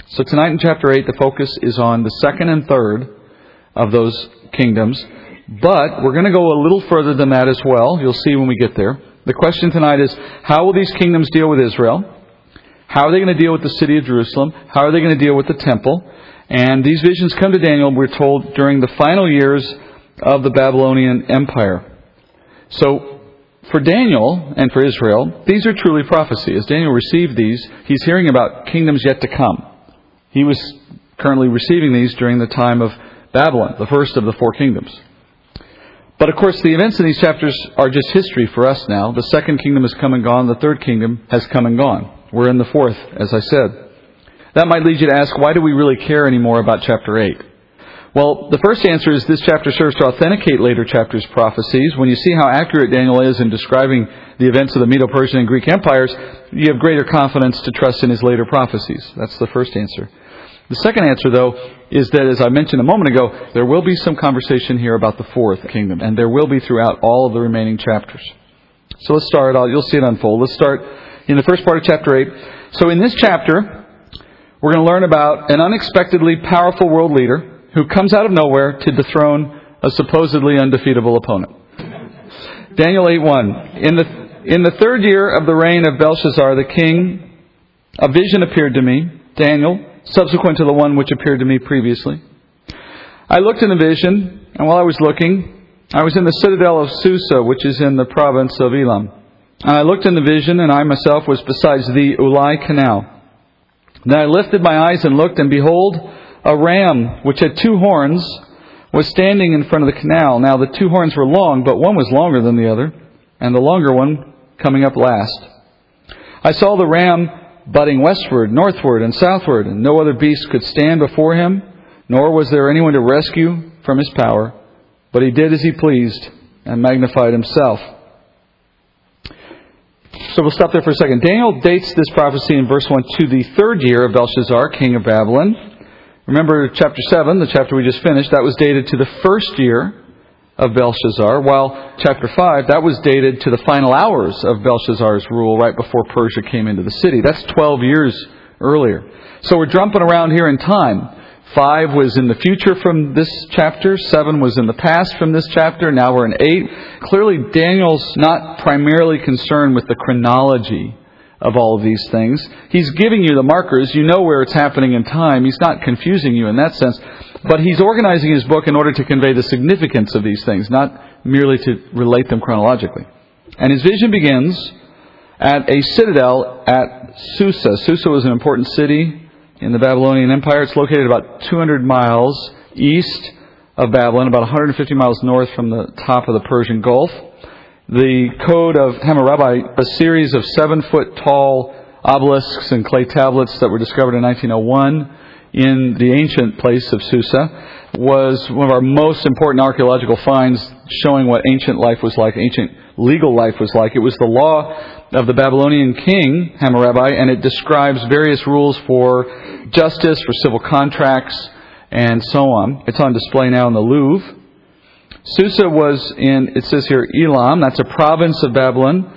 So 0.08 0.22
tonight 0.22 0.52
in 0.52 0.58
chapter 0.58 0.90
8, 0.90 1.06
the 1.06 1.12
focus 1.20 1.56
is 1.62 1.78
on 1.78 2.04
the 2.04 2.10
second 2.22 2.48
and 2.48 2.66
third 2.66 3.08
of 3.76 3.92
those 3.92 4.28
kingdoms. 4.52 5.04
But 5.50 6.04
we're 6.04 6.12
going 6.12 6.26
to 6.26 6.32
go 6.32 6.46
a 6.46 6.62
little 6.62 6.80
further 6.82 7.14
than 7.14 7.30
that 7.30 7.48
as 7.48 7.60
well. 7.64 7.98
You'll 8.00 8.12
see 8.12 8.36
when 8.36 8.46
we 8.46 8.56
get 8.56 8.76
there. 8.76 9.02
The 9.26 9.34
question 9.34 9.72
tonight 9.72 9.98
is 9.98 10.16
how 10.44 10.64
will 10.64 10.72
these 10.72 10.92
kingdoms 10.92 11.28
deal 11.32 11.50
with 11.50 11.60
Israel? 11.60 12.04
How 12.86 13.08
are 13.08 13.12
they 13.12 13.18
going 13.18 13.36
to 13.36 13.42
deal 13.42 13.52
with 13.52 13.62
the 13.62 13.70
city 13.70 13.98
of 13.98 14.04
Jerusalem? 14.04 14.52
How 14.68 14.86
are 14.86 14.92
they 14.92 15.00
going 15.00 15.18
to 15.18 15.24
deal 15.24 15.36
with 15.36 15.48
the 15.48 15.54
temple? 15.54 16.08
And 16.48 16.84
these 16.84 17.00
visions 17.00 17.34
come 17.34 17.52
to 17.52 17.58
Daniel, 17.58 17.92
we're 17.92 18.06
told, 18.06 18.54
during 18.54 18.80
the 18.80 18.88
final 18.98 19.30
years 19.30 19.74
of 20.22 20.42
the 20.44 20.50
Babylonian 20.50 21.30
Empire. 21.30 21.98
So, 22.70 23.20
for 23.70 23.80
Daniel 23.80 24.52
and 24.56 24.70
for 24.72 24.84
Israel, 24.84 25.44
these 25.46 25.66
are 25.66 25.72
truly 25.72 26.02
prophecy. 26.04 26.56
As 26.56 26.66
Daniel 26.66 26.92
received 26.92 27.36
these, 27.36 27.64
he's 27.86 28.02
hearing 28.04 28.28
about 28.28 28.66
kingdoms 28.66 29.02
yet 29.04 29.20
to 29.20 29.28
come. 29.28 29.66
He 30.30 30.44
was 30.44 30.60
currently 31.18 31.48
receiving 31.48 31.92
these 31.92 32.14
during 32.14 32.38
the 32.38 32.46
time 32.46 32.82
of 32.82 32.92
Babylon, 33.32 33.76
the 33.78 33.86
first 33.86 34.16
of 34.16 34.24
the 34.24 34.32
four 34.32 34.52
kingdoms. 34.52 34.90
But 36.20 36.28
of 36.28 36.36
course, 36.36 36.60
the 36.60 36.74
events 36.74 37.00
in 37.00 37.06
these 37.06 37.18
chapters 37.18 37.56
are 37.78 37.88
just 37.88 38.10
history 38.10 38.46
for 38.48 38.68
us 38.68 38.86
now. 38.88 39.10
The 39.10 39.22
second 39.22 39.58
kingdom 39.58 39.84
has 39.84 39.94
come 39.94 40.12
and 40.12 40.22
gone. 40.22 40.46
The 40.48 40.54
third 40.56 40.82
kingdom 40.82 41.26
has 41.30 41.46
come 41.46 41.64
and 41.64 41.78
gone. 41.78 42.12
We're 42.30 42.50
in 42.50 42.58
the 42.58 42.66
fourth, 42.66 42.98
as 43.18 43.32
I 43.32 43.40
said. 43.40 43.88
That 44.54 44.68
might 44.68 44.84
lead 44.84 45.00
you 45.00 45.08
to 45.08 45.16
ask, 45.16 45.36
why 45.38 45.54
do 45.54 45.62
we 45.62 45.72
really 45.72 45.96
care 45.96 46.26
anymore 46.26 46.60
about 46.60 46.82
chapter 46.82 47.16
8? 47.16 47.42
Well, 48.12 48.50
the 48.50 48.58
first 48.62 48.84
answer 48.84 49.12
is 49.12 49.24
this 49.24 49.40
chapter 49.40 49.70
serves 49.72 49.96
to 49.96 50.08
authenticate 50.08 50.60
later 50.60 50.84
chapters' 50.84 51.24
prophecies. 51.26 51.96
When 51.96 52.10
you 52.10 52.16
see 52.16 52.34
how 52.34 52.48
accurate 52.48 52.92
Daniel 52.92 53.22
is 53.22 53.40
in 53.40 53.48
describing 53.48 54.06
the 54.38 54.48
events 54.48 54.74
of 54.76 54.80
the 54.80 54.86
Medo 54.86 55.06
Persian 55.06 55.38
and 55.38 55.48
Greek 55.48 55.68
empires, 55.68 56.14
you 56.52 56.66
have 56.70 56.80
greater 56.80 57.04
confidence 57.04 57.58
to 57.62 57.70
trust 57.70 58.02
in 58.02 58.10
his 58.10 58.22
later 58.22 58.44
prophecies. 58.44 59.10
That's 59.16 59.38
the 59.38 59.46
first 59.46 59.74
answer. 59.74 60.10
The 60.70 60.76
second 60.76 61.04
answer, 61.04 61.30
though, 61.30 61.72
is 61.90 62.08
that, 62.10 62.26
as 62.26 62.40
I 62.40 62.48
mentioned 62.48 62.80
a 62.80 62.84
moment 62.84 63.10
ago, 63.10 63.50
there 63.54 63.66
will 63.66 63.82
be 63.82 63.96
some 63.96 64.14
conversation 64.14 64.78
here 64.78 64.94
about 64.94 65.18
the 65.18 65.24
fourth 65.24 65.66
kingdom, 65.68 66.00
and 66.00 66.16
there 66.16 66.28
will 66.28 66.46
be 66.46 66.60
throughout 66.60 67.00
all 67.02 67.26
of 67.26 67.32
the 67.32 67.40
remaining 67.40 67.76
chapters. 67.76 68.22
So 69.00 69.14
let's 69.14 69.26
start. 69.26 69.56
You'll 69.68 69.82
see 69.82 69.96
it 69.96 70.04
unfold. 70.04 70.40
Let's 70.40 70.54
start 70.54 70.80
in 71.26 71.36
the 71.36 71.42
first 71.42 71.64
part 71.64 71.78
of 71.78 71.82
chapter 71.82 72.14
8. 72.16 72.28
So 72.72 72.88
in 72.88 73.00
this 73.00 73.12
chapter, 73.14 73.84
we're 74.60 74.72
going 74.72 74.86
to 74.86 74.92
learn 74.92 75.02
about 75.02 75.50
an 75.50 75.60
unexpectedly 75.60 76.36
powerful 76.36 76.88
world 76.88 77.12
leader 77.12 77.62
who 77.74 77.88
comes 77.88 78.14
out 78.14 78.26
of 78.26 78.30
nowhere 78.30 78.78
to 78.78 78.92
dethrone 78.92 79.60
a 79.82 79.90
supposedly 79.90 80.56
undefeatable 80.56 81.16
opponent. 81.16 81.52
Daniel 82.76 83.06
8:1. 83.06 83.76
In 83.82 83.96
the 83.96 84.30
in 84.44 84.62
the 84.62 84.70
third 84.80 85.02
year 85.02 85.34
of 85.34 85.46
the 85.46 85.54
reign 85.54 85.84
of 85.84 85.98
Belshazzar 85.98 86.54
the 86.54 86.64
king, 86.64 87.40
a 87.98 88.08
vision 88.08 88.44
appeared 88.44 88.74
to 88.74 88.82
me, 88.82 89.10
Daniel, 89.34 89.84
subsequent 90.04 90.58
to 90.58 90.64
the 90.64 90.72
one 90.72 90.96
which 90.96 91.10
appeared 91.10 91.40
to 91.40 91.44
me 91.44 91.58
previously. 91.58 92.22
I 93.28 93.38
looked 93.38 93.62
in 93.62 93.70
a 93.70 93.76
vision, 93.76 94.46
and 94.54 94.66
while 94.66 94.78
I 94.78 94.82
was 94.82 95.00
looking, 95.00 95.66
I 95.92 96.02
was 96.02 96.16
in 96.16 96.24
the 96.24 96.30
citadel 96.30 96.82
of 96.82 96.90
Susa, 96.90 97.42
which 97.42 97.64
is 97.64 97.80
in 97.80 97.96
the 97.96 98.04
province 98.04 98.58
of 98.60 98.72
Elam. 98.72 99.10
And 99.62 99.76
I 99.76 99.82
looked 99.82 100.06
in 100.06 100.14
the 100.14 100.20
vision, 100.20 100.60
and 100.60 100.72
I 100.72 100.82
myself 100.84 101.28
was 101.28 101.42
besides 101.42 101.86
the 101.86 102.16
Ulai 102.18 102.66
canal. 102.66 103.22
Then 104.04 104.18
I 104.18 104.24
lifted 104.24 104.62
my 104.62 104.78
eyes 104.78 105.04
and 105.04 105.16
looked, 105.16 105.38
and 105.38 105.50
behold, 105.50 105.96
a 106.44 106.56
ram, 106.56 107.20
which 107.22 107.40
had 107.40 107.56
two 107.56 107.76
horns, 107.78 108.24
was 108.92 109.08
standing 109.08 109.52
in 109.52 109.68
front 109.68 109.86
of 109.86 109.94
the 109.94 110.00
canal. 110.00 110.40
Now 110.40 110.56
the 110.56 110.66
two 110.66 110.88
horns 110.88 111.14
were 111.16 111.26
long, 111.26 111.62
but 111.64 111.76
one 111.76 111.96
was 111.96 112.10
longer 112.10 112.42
than 112.42 112.56
the 112.56 112.70
other, 112.70 112.92
and 113.38 113.54
the 113.54 113.60
longer 113.60 113.92
one 113.92 114.32
coming 114.58 114.84
up 114.84 114.96
last. 114.96 115.40
I 116.42 116.52
saw 116.52 116.76
the 116.76 116.86
ram 116.86 117.30
butting 117.66 118.02
westward, 118.02 118.52
northward, 118.52 119.02
and 119.02 119.14
southward, 119.14 119.66
and 119.66 119.82
no 119.82 119.98
other 119.98 120.14
beast 120.14 120.48
could 120.50 120.64
stand 120.64 121.00
before 121.00 121.34
him, 121.34 121.62
nor 122.08 122.32
was 122.32 122.50
there 122.50 122.70
anyone 122.70 122.92
to 122.92 123.00
rescue 123.00 123.70
from 123.84 123.98
his 123.98 124.10
power. 124.10 124.52
But 125.12 125.22
he 125.22 125.30
did 125.30 125.52
as 125.52 125.62
he 125.62 125.72
pleased 125.72 126.28
and 126.64 126.82
magnified 126.82 127.32
himself. 127.32 127.80
So 130.34 130.42
we'll 130.42 130.50
stop 130.50 130.72
there 130.72 130.82
for 130.82 130.90
a 130.90 130.94
second. 130.94 131.22
Daniel 131.22 131.60
dates 131.60 131.92
this 131.94 132.10
prophecy 132.14 132.56
in 132.56 132.66
verse 132.68 132.88
1 132.88 133.02
to 133.20 133.26
the 133.26 133.42
third 133.56 133.82
year 133.82 134.06
of 134.06 134.12
Belshazzar, 134.12 134.70
king 134.70 134.94
of 134.94 135.04
Babylon. 135.04 135.54
Remember 136.26 136.68
chapter 136.68 137.00
7, 137.08 137.40
the 137.40 137.46
chapter 137.46 137.74
we 137.74 137.84
just 137.84 138.02
finished, 138.02 138.30
that 138.30 138.42
was 138.42 138.54
dated 138.56 138.86
to 138.88 138.96
the 138.96 139.08
first 139.22 139.58
year 139.58 139.99
of 140.60 140.74
Belshazzar, 140.74 141.40
while 141.40 141.94
chapter 141.98 142.28
5, 142.28 142.68
that 142.68 142.82
was 142.82 142.98
dated 143.00 143.40
to 143.40 143.50
the 143.50 143.58
final 143.64 143.94
hours 143.94 144.36
of 144.44 144.62
Belshazzar's 144.62 145.26
rule 145.30 145.56
right 145.56 145.74
before 145.74 146.04
Persia 146.04 146.42
came 146.42 146.68
into 146.68 146.82
the 146.82 146.90
city. 146.90 147.22
That's 147.22 147.42
12 147.44 147.82
years 147.82 148.26
earlier. 148.60 149.02
So 149.40 149.56
we're 149.56 149.66
jumping 149.66 150.02
around 150.02 150.32
here 150.32 150.48
in 150.48 150.58
time. 150.58 151.16
5 151.54 151.94
was 151.94 152.16
in 152.18 152.28
the 152.28 152.34
future 152.34 152.76
from 152.76 153.14
this 153.14 153.28
chapter, 153.50 153.96
7 153.96 154.38
was 154.38 154.58
in 154.58 154.66
the 154.66 154.74
past 154.74 155.16
from 155.16 155.32
this 155.32 155.48
chapter, 155.48 155.90
now 155.90 156.14
we're 156.14 156.26
in 156.26 156.36
8. 156.38 157.00
Clearly, 157.04 157.38
Daniel's 157.52 158.14
not 158.16 158.58
primarily 158.60 159.18
concerned 159.18 159.74
with 159.74 159.88
the 159.88 159.96
chronology 159.96 160.94
of 161.40 161.56
all 161.56 161.76
of 161.76 161.82
these 161.82 162.06
things. 162.10 162.46
He's 162.70 162.90
giving 162.90 163.22
you 163.22 163.34
the 163.34 163.42
markers. 163.42 163.94
You 163.94 164.02
know 164.02 164.22
where 164.22 164.42
it's 164.42 164.52
happening 164.52 164.92
in 164.92 165.04
time. 165.04 165.44
He's 165.44 165.60
not 165.60 165.82
confusing 165.82 166.36
you 166.36 166.48
in 166.48 166.56
that 166.56 166.74
sense. 166.74 167.00
But 167.44 167.60
he's 167.60 167.80
organizing 167.80 168.32
his 168.34 168.44
book 168.44 168.66
in 168.66 168.76
order 168.76 168.92
to 168.92 169.04
convey 169.04 169.32
the 169.32 169.42
significance 169.42 170.14
of 170.14 170.22
these 170.22 170.44
things, 170.44 170.68
not 170.68 171.24
merely 171.24 171.56
to 171.58 171.88
relate 171.94 172.28
them 172.28 172.40
chronologically. 172.40 173.06
And 173.58 173.72
his 173.72 173.82
vision 173.82 174.10
begins 174.10 174.72
at 175.38 175.68
a 175.70 175.80
citadel 175.80 176.62
at 176.66 177.18
Susa. 177.36 177.76
Susa 177.78 178.10
was 178.10 178.24
an 178.26 178.32
important 178.32 178.68
city 178.68 179.30
in 179.60 179.72
the 179.72 179.78
Babylonian 179.78 180.30
Empire. 180.30 180.62
It's 180.62 180.76
located 180.76 181.06
about 181.06 181.42
200 181.42 181.84
miles 181.84 182.50
east 182.74 183.32
of 183.76 183.92
Babylon, 183.92 184.28
about 184.28 184.42
150 184.42 184.94
miles 184.94 185.22
north 185.22 185.48
from 185.54 185.70
the 185.70 185.86
top 186.04 186.28
of 186.28 186.34
the 186.34 186.46
Persian 186.46 186.82
Gulf. 186.82 187.10
The 187.92 188.28
Code 188.46 188.78
of 188.78 189.02
Hammurabi, 189.02 189.64
a 189.76 189.84
series 189.96 190.32
of 190.32 190.44
seven 190.54 190.80
foot 190.80 191.16
tall 191.16 191.74
obelisks 192.04 192.70
and 192.70 192.84
clay 192.84 193.04
tablets 193.04 193.58
that 193.58 193.68
were 193.68 193.78
discovered 193.78 194.14
in 194.14 194.22
1901 194.22 195.10
in 195.54 195.96
the 195.98 196.12
ancient 196.12 196.58
place 196.58 196.92
of 196.92 197.02
Susa 197.02 197.88
was 197.98 198.48
one 198.48 198.66
of 198.68 198.70
our 198.70 198.80
most 198.80 199.26
important 199.26 199.60
archaeological 199.60 200.14
finds 200.18 200.72
showing 201.02 201.26
what 201.26 201.42
ancient 201.50 201.80
life 201.80 202.00
was 202.00 202.16
like, 202.16 202.36
ancient 202.36 202.70
legal 202.96 203.34
life 203.34 203.58
was 203.58 203.74
like. 203.74 203.96
It 203.96 203.98
was 203.98 204.14
the 204.18 204.26
law 204.26 204.72
of 205.12 205.26
the 205.26 205.34
Babylonian 205.34 205.94
king, 205.94 206.54
Hammurabi, 206.60 207.16
and 207.16 207.28
it 207.28 207.40
describes 207.40 208.04
various 208.04 208.46
rules 208.46 208.78
for 208.86 209.66
justice, 209.70 210.22
for 210.22 210.32
civil 210.44 210.60
contracts, 210.60 211.50
and 211.90 212.22
so 212.26 212.44
on. 212.44 212.84
It's 212.86 213.00
on 213.00 213.12
display 213.14 213.50
now 213.50 213.66
in 213.66 213.74
the 213.74 213.80
Louvre. 213.80 214.36
Susa 215.22 215.68
was 215.68 216.12
in, 216.16 216.56
it 216.56 216.64
says 216.64 216.86
here, 216.86 217.06
Elam, 217.14 217.60
that's 217.60 217.78
a 217.78 217.84
province 217.84 218.42
of 218.42 218.54
Babylon, 218.54 219.12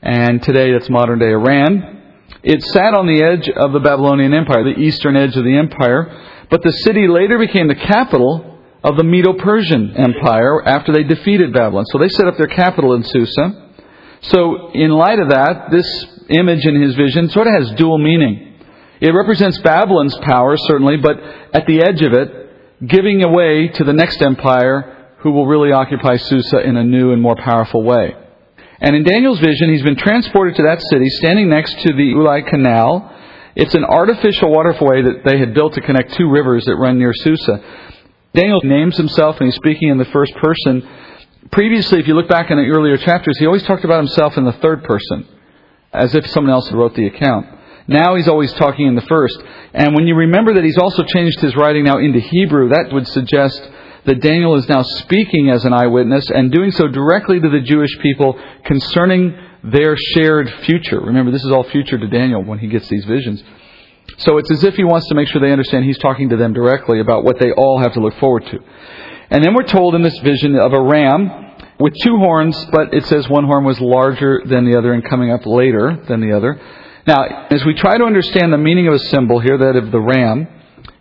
and 0.00 0.40
today 0.40 0.70
it's 0.70 0.88
modern 0.88 1.18
day 1.18 1.30
Iran. 1.30 1.96
It 2.44 2.62
sat 2.62 2.94
on 2.94 3.06
the 3.06 3.22
edge 3.22 3.48
of 3.48 3.72
the 3.72 3.80
Babylonian 3.80 4.34
Empire, 4.34 4.62
the 4.62 4.80
eastern 4.80 5.16
edge 5.16 5.36
of 5.36 5.42
the 5.42 5.56
empire, 5.56 6.46
but 6.48 6.62
the 6.62 6.70
city 6.70 7.08
later 7.08 7.38
became 7.38 7.66
the 7.66 7.74
capital 7.74 8.60
of 8.84 8.96
the 8.96 9.02
Medo 9.02 9.32
Persian 9.32 9.96
Empire 9.96 10.62
after 10.64 10.92
they 10.92 11.02
defeated 11.02 11.52
Babylon. 11.52 11.84
So 11.86 11.98
they 11.98 12.08
set 12.08 12.28
up 12.28 12.36
their 12.36 12.46
capital 12.46 12.94
in 12.94 13.02
Susa. 13.02 13.72
So, 14.20 14.70
in 14.72 14.90
light 14.90 15.18
of 15.18 15.30
that, 15.30 15.70
this 15.70 16.06
image 16.28 16.66
in 16.66 16.80
his 16.80 16.94
vision 16.94 17.30
sort 17.30 17.48
of 17.48 17.54
has 17.54 17.72
dual 17.76 17.98
meaning. 17.98 18.54
It 19.00 19.10
represents 19.10 19.58
Babylon's 19.60 20.16
power, 20.22 20.56
certainly, 20.56 20.96
but 20.96 21.18
at 21.52 21.66
the 21.66 21.82
edge 21.82 22.02
of 22.02 22.12
it, 22.12 22.86
giving 22.86 23.24
away 23.24 23.68
to 23.68 23.84
the 23.84 23.92
next 23.92 24.22
empire 24.22 24.97
who 25.18 25.32
will 25.32 25.46
really 25.46 25.72
occupy 25.72 26.16
Susa 26.16 26.60
in 26.60 26.76
a 26.76 26.84
new 26.84 27.12
and 27.12 27.20
more 27.20 27.36
powerful 27.36 27.82
way. 27.82 28.14
And 28.80 28.94
in 28.94 29.02
Daniel's 29.02 29.40
vision, 29.40 29.70
he's 29.72 29.82
been 29.82 29.96
transported 29.96 30.54
to 30.56 30.62
that 30.62 30.80
city, 30.82 31.08
standing 31.08 31.48
next 31.48 31.80
to 31.80 31.92
the 31.92 32.12
Ulai 32.14 32.48
Canal. 32.48 33.14
It's 33.56 33.74
an 33.74 33.84
artificial 33.84 34.50
waterway 34.52 35.02
that 35.02 35.24
they 35.24 35.38
had 35.38 35.52
built 35.52 35.74
to 35.74 35.80
connect 35.80 36.14
two 36.14 36.30
rivers 36.30 36.64
that 36.66 36.76
run 36.76 36.98
near 36.98 37.12
Susa. 37.12 37.60
Daniel 38.34 38.60
names 38.62 38.96
himself, 38.96 39.36
and 39.40 39.46
he's 39.46 39.56
speaking 39.56 39.88
in 39.88 39.98
the 39.98 40.04
first 40.06 40.32
person. 40.36 40.86
Previously, 41.50 41.98
if 41.98 42.06
you 42.06 42.14
look 42.14 42.28
back 42.28 42.52
in 42.52 42.56
the 42.56 42.68
earlier 42.68 42.96
chapters, 42.96 43.36
he 43.38 43.46
always 43.46 43.64
talked 43.64 43.84
about 43.84 43.98
himself 43.98 44.36
in 44.36 44.44
the 44.44 44.52
third 44.52 44.84
person, 44.84 45.26
as 45.92 46.14
if 46.14 46.28
someone 46.28 46.52
else 46.52 46.70
wrote 46.70 46.94
the 46.94 47.06
account. 47.06 47.46
Now 47.88 48.14
he's 48.14 48.28
always 48.28 48.52
talking 48.52 48.86
in 48.86 48.94
the 48.94 49.02
first. 49.02 49.42
And 49.72 49.94
when 49.96 50.06
you 50.06 50.14
remember 50.14 50.54
that 50.54 50.62
he's 50.62 50.78
also 50.78 51.02
changed 51.02 51.40
his 51.40 51.56
writing 51.56 51.84
now 51.84 51.98
into 51.98 52.20
Hebrew, 52.20 52.68
that 52.68 52.92
would 52.92 53.08
suggest 53.08 53.68
that 54.04 54.20
Daniel 54.20 54.56
is 54.56 54.68
now 54.68 54.82
speaking 54.82 55.50
as 55.50 55.64
an 55.64 55.72
eyewitness 55.72 56.30
and 56.30 56.52
doing 56.52 56.70
so 56.72 56.88
directly 56.88 57.40
to 57.40 57.48
the 57.48 57.60
Jewish 57.60 57.96
people 58.00 58.38
concerning 58.64 59.36
their 59.64 59.96
shared 60.14 60.50
future. 60.64 61.00
Remember, 61.00 61.30
this 61.30 61.44
is 61.44 61.50
all 61.50 61.64
future 61.64 61.98
to 61.98 62.06
Daniel 62.06 62.42
when 62.44 62.58
he 62.58 62.68
gets 62.68 62.88
these 62.88 63.04
visions. 63.04 63.42
So 64.18 64.38
it's 64.38 64.50
as 64.50 64.64
if 64.64 64.74
he 64.74 64.84
wants 64.84 65.08
to 65.08 65.14
make 65.14 65.28
sure 65.28 65.40
they 65.40 65.52
understand 65.52 65.84
he's 65.84 65.98
talking 65.98 66.30
to 66.30 66.36
them 66.36 66.52
directly 66.52 67.00
about 67.00 67.24
what 67.24 67.38
they 67.38 67.52
all 67.52 67.78
have 67.80 67.92
to 67.94 68.00
look 68.00 68.14
forward 68.18 68.46
to. 68.46 68.58
And 69.30 69.44
then 69.44 69.54
we're 69.54 69.64
told 69.64 69.94
in 69.94 70.02
this 70.02 70.18
vision 70.20 70.56
of 70.56 70.72
a 70.72 70.80
ram 70.80 71.46
with 71.78 71.94
two 72.02 72.16
horns, 72.16 72.56
but 72.72 72.94
it 72.94 73.04
says 73.06 73.28
one 73.28 73.44
horn 73.44 73.64
was 73.64 73.80
larger 73.80 74.42
than 74.44 74.64
the 74.64 74.76
other 74.78 74.92
and 74.92 75.04
coming 75.04 75.30
up 75.30 75.44
later 75.44 76.02
than 76.08 76.20
the 76.20 76.32
other. 76.32 76.60
Now, 77.06 77.46
as 77.50 77.64
we 77.64 77.74
try 77.74 77.98
to 77.98 78.04
understand 78.04 78.52
the 78.52 78.58
meaning 78.58 78.88
of 78.88 78.94
a 78.94 78.98
symbol 78.98 79.38
here, 79.38 79.58
that 79.58 79.76
of 79.76 79.90
the 79.90 80.00
ram, 80.00 80.48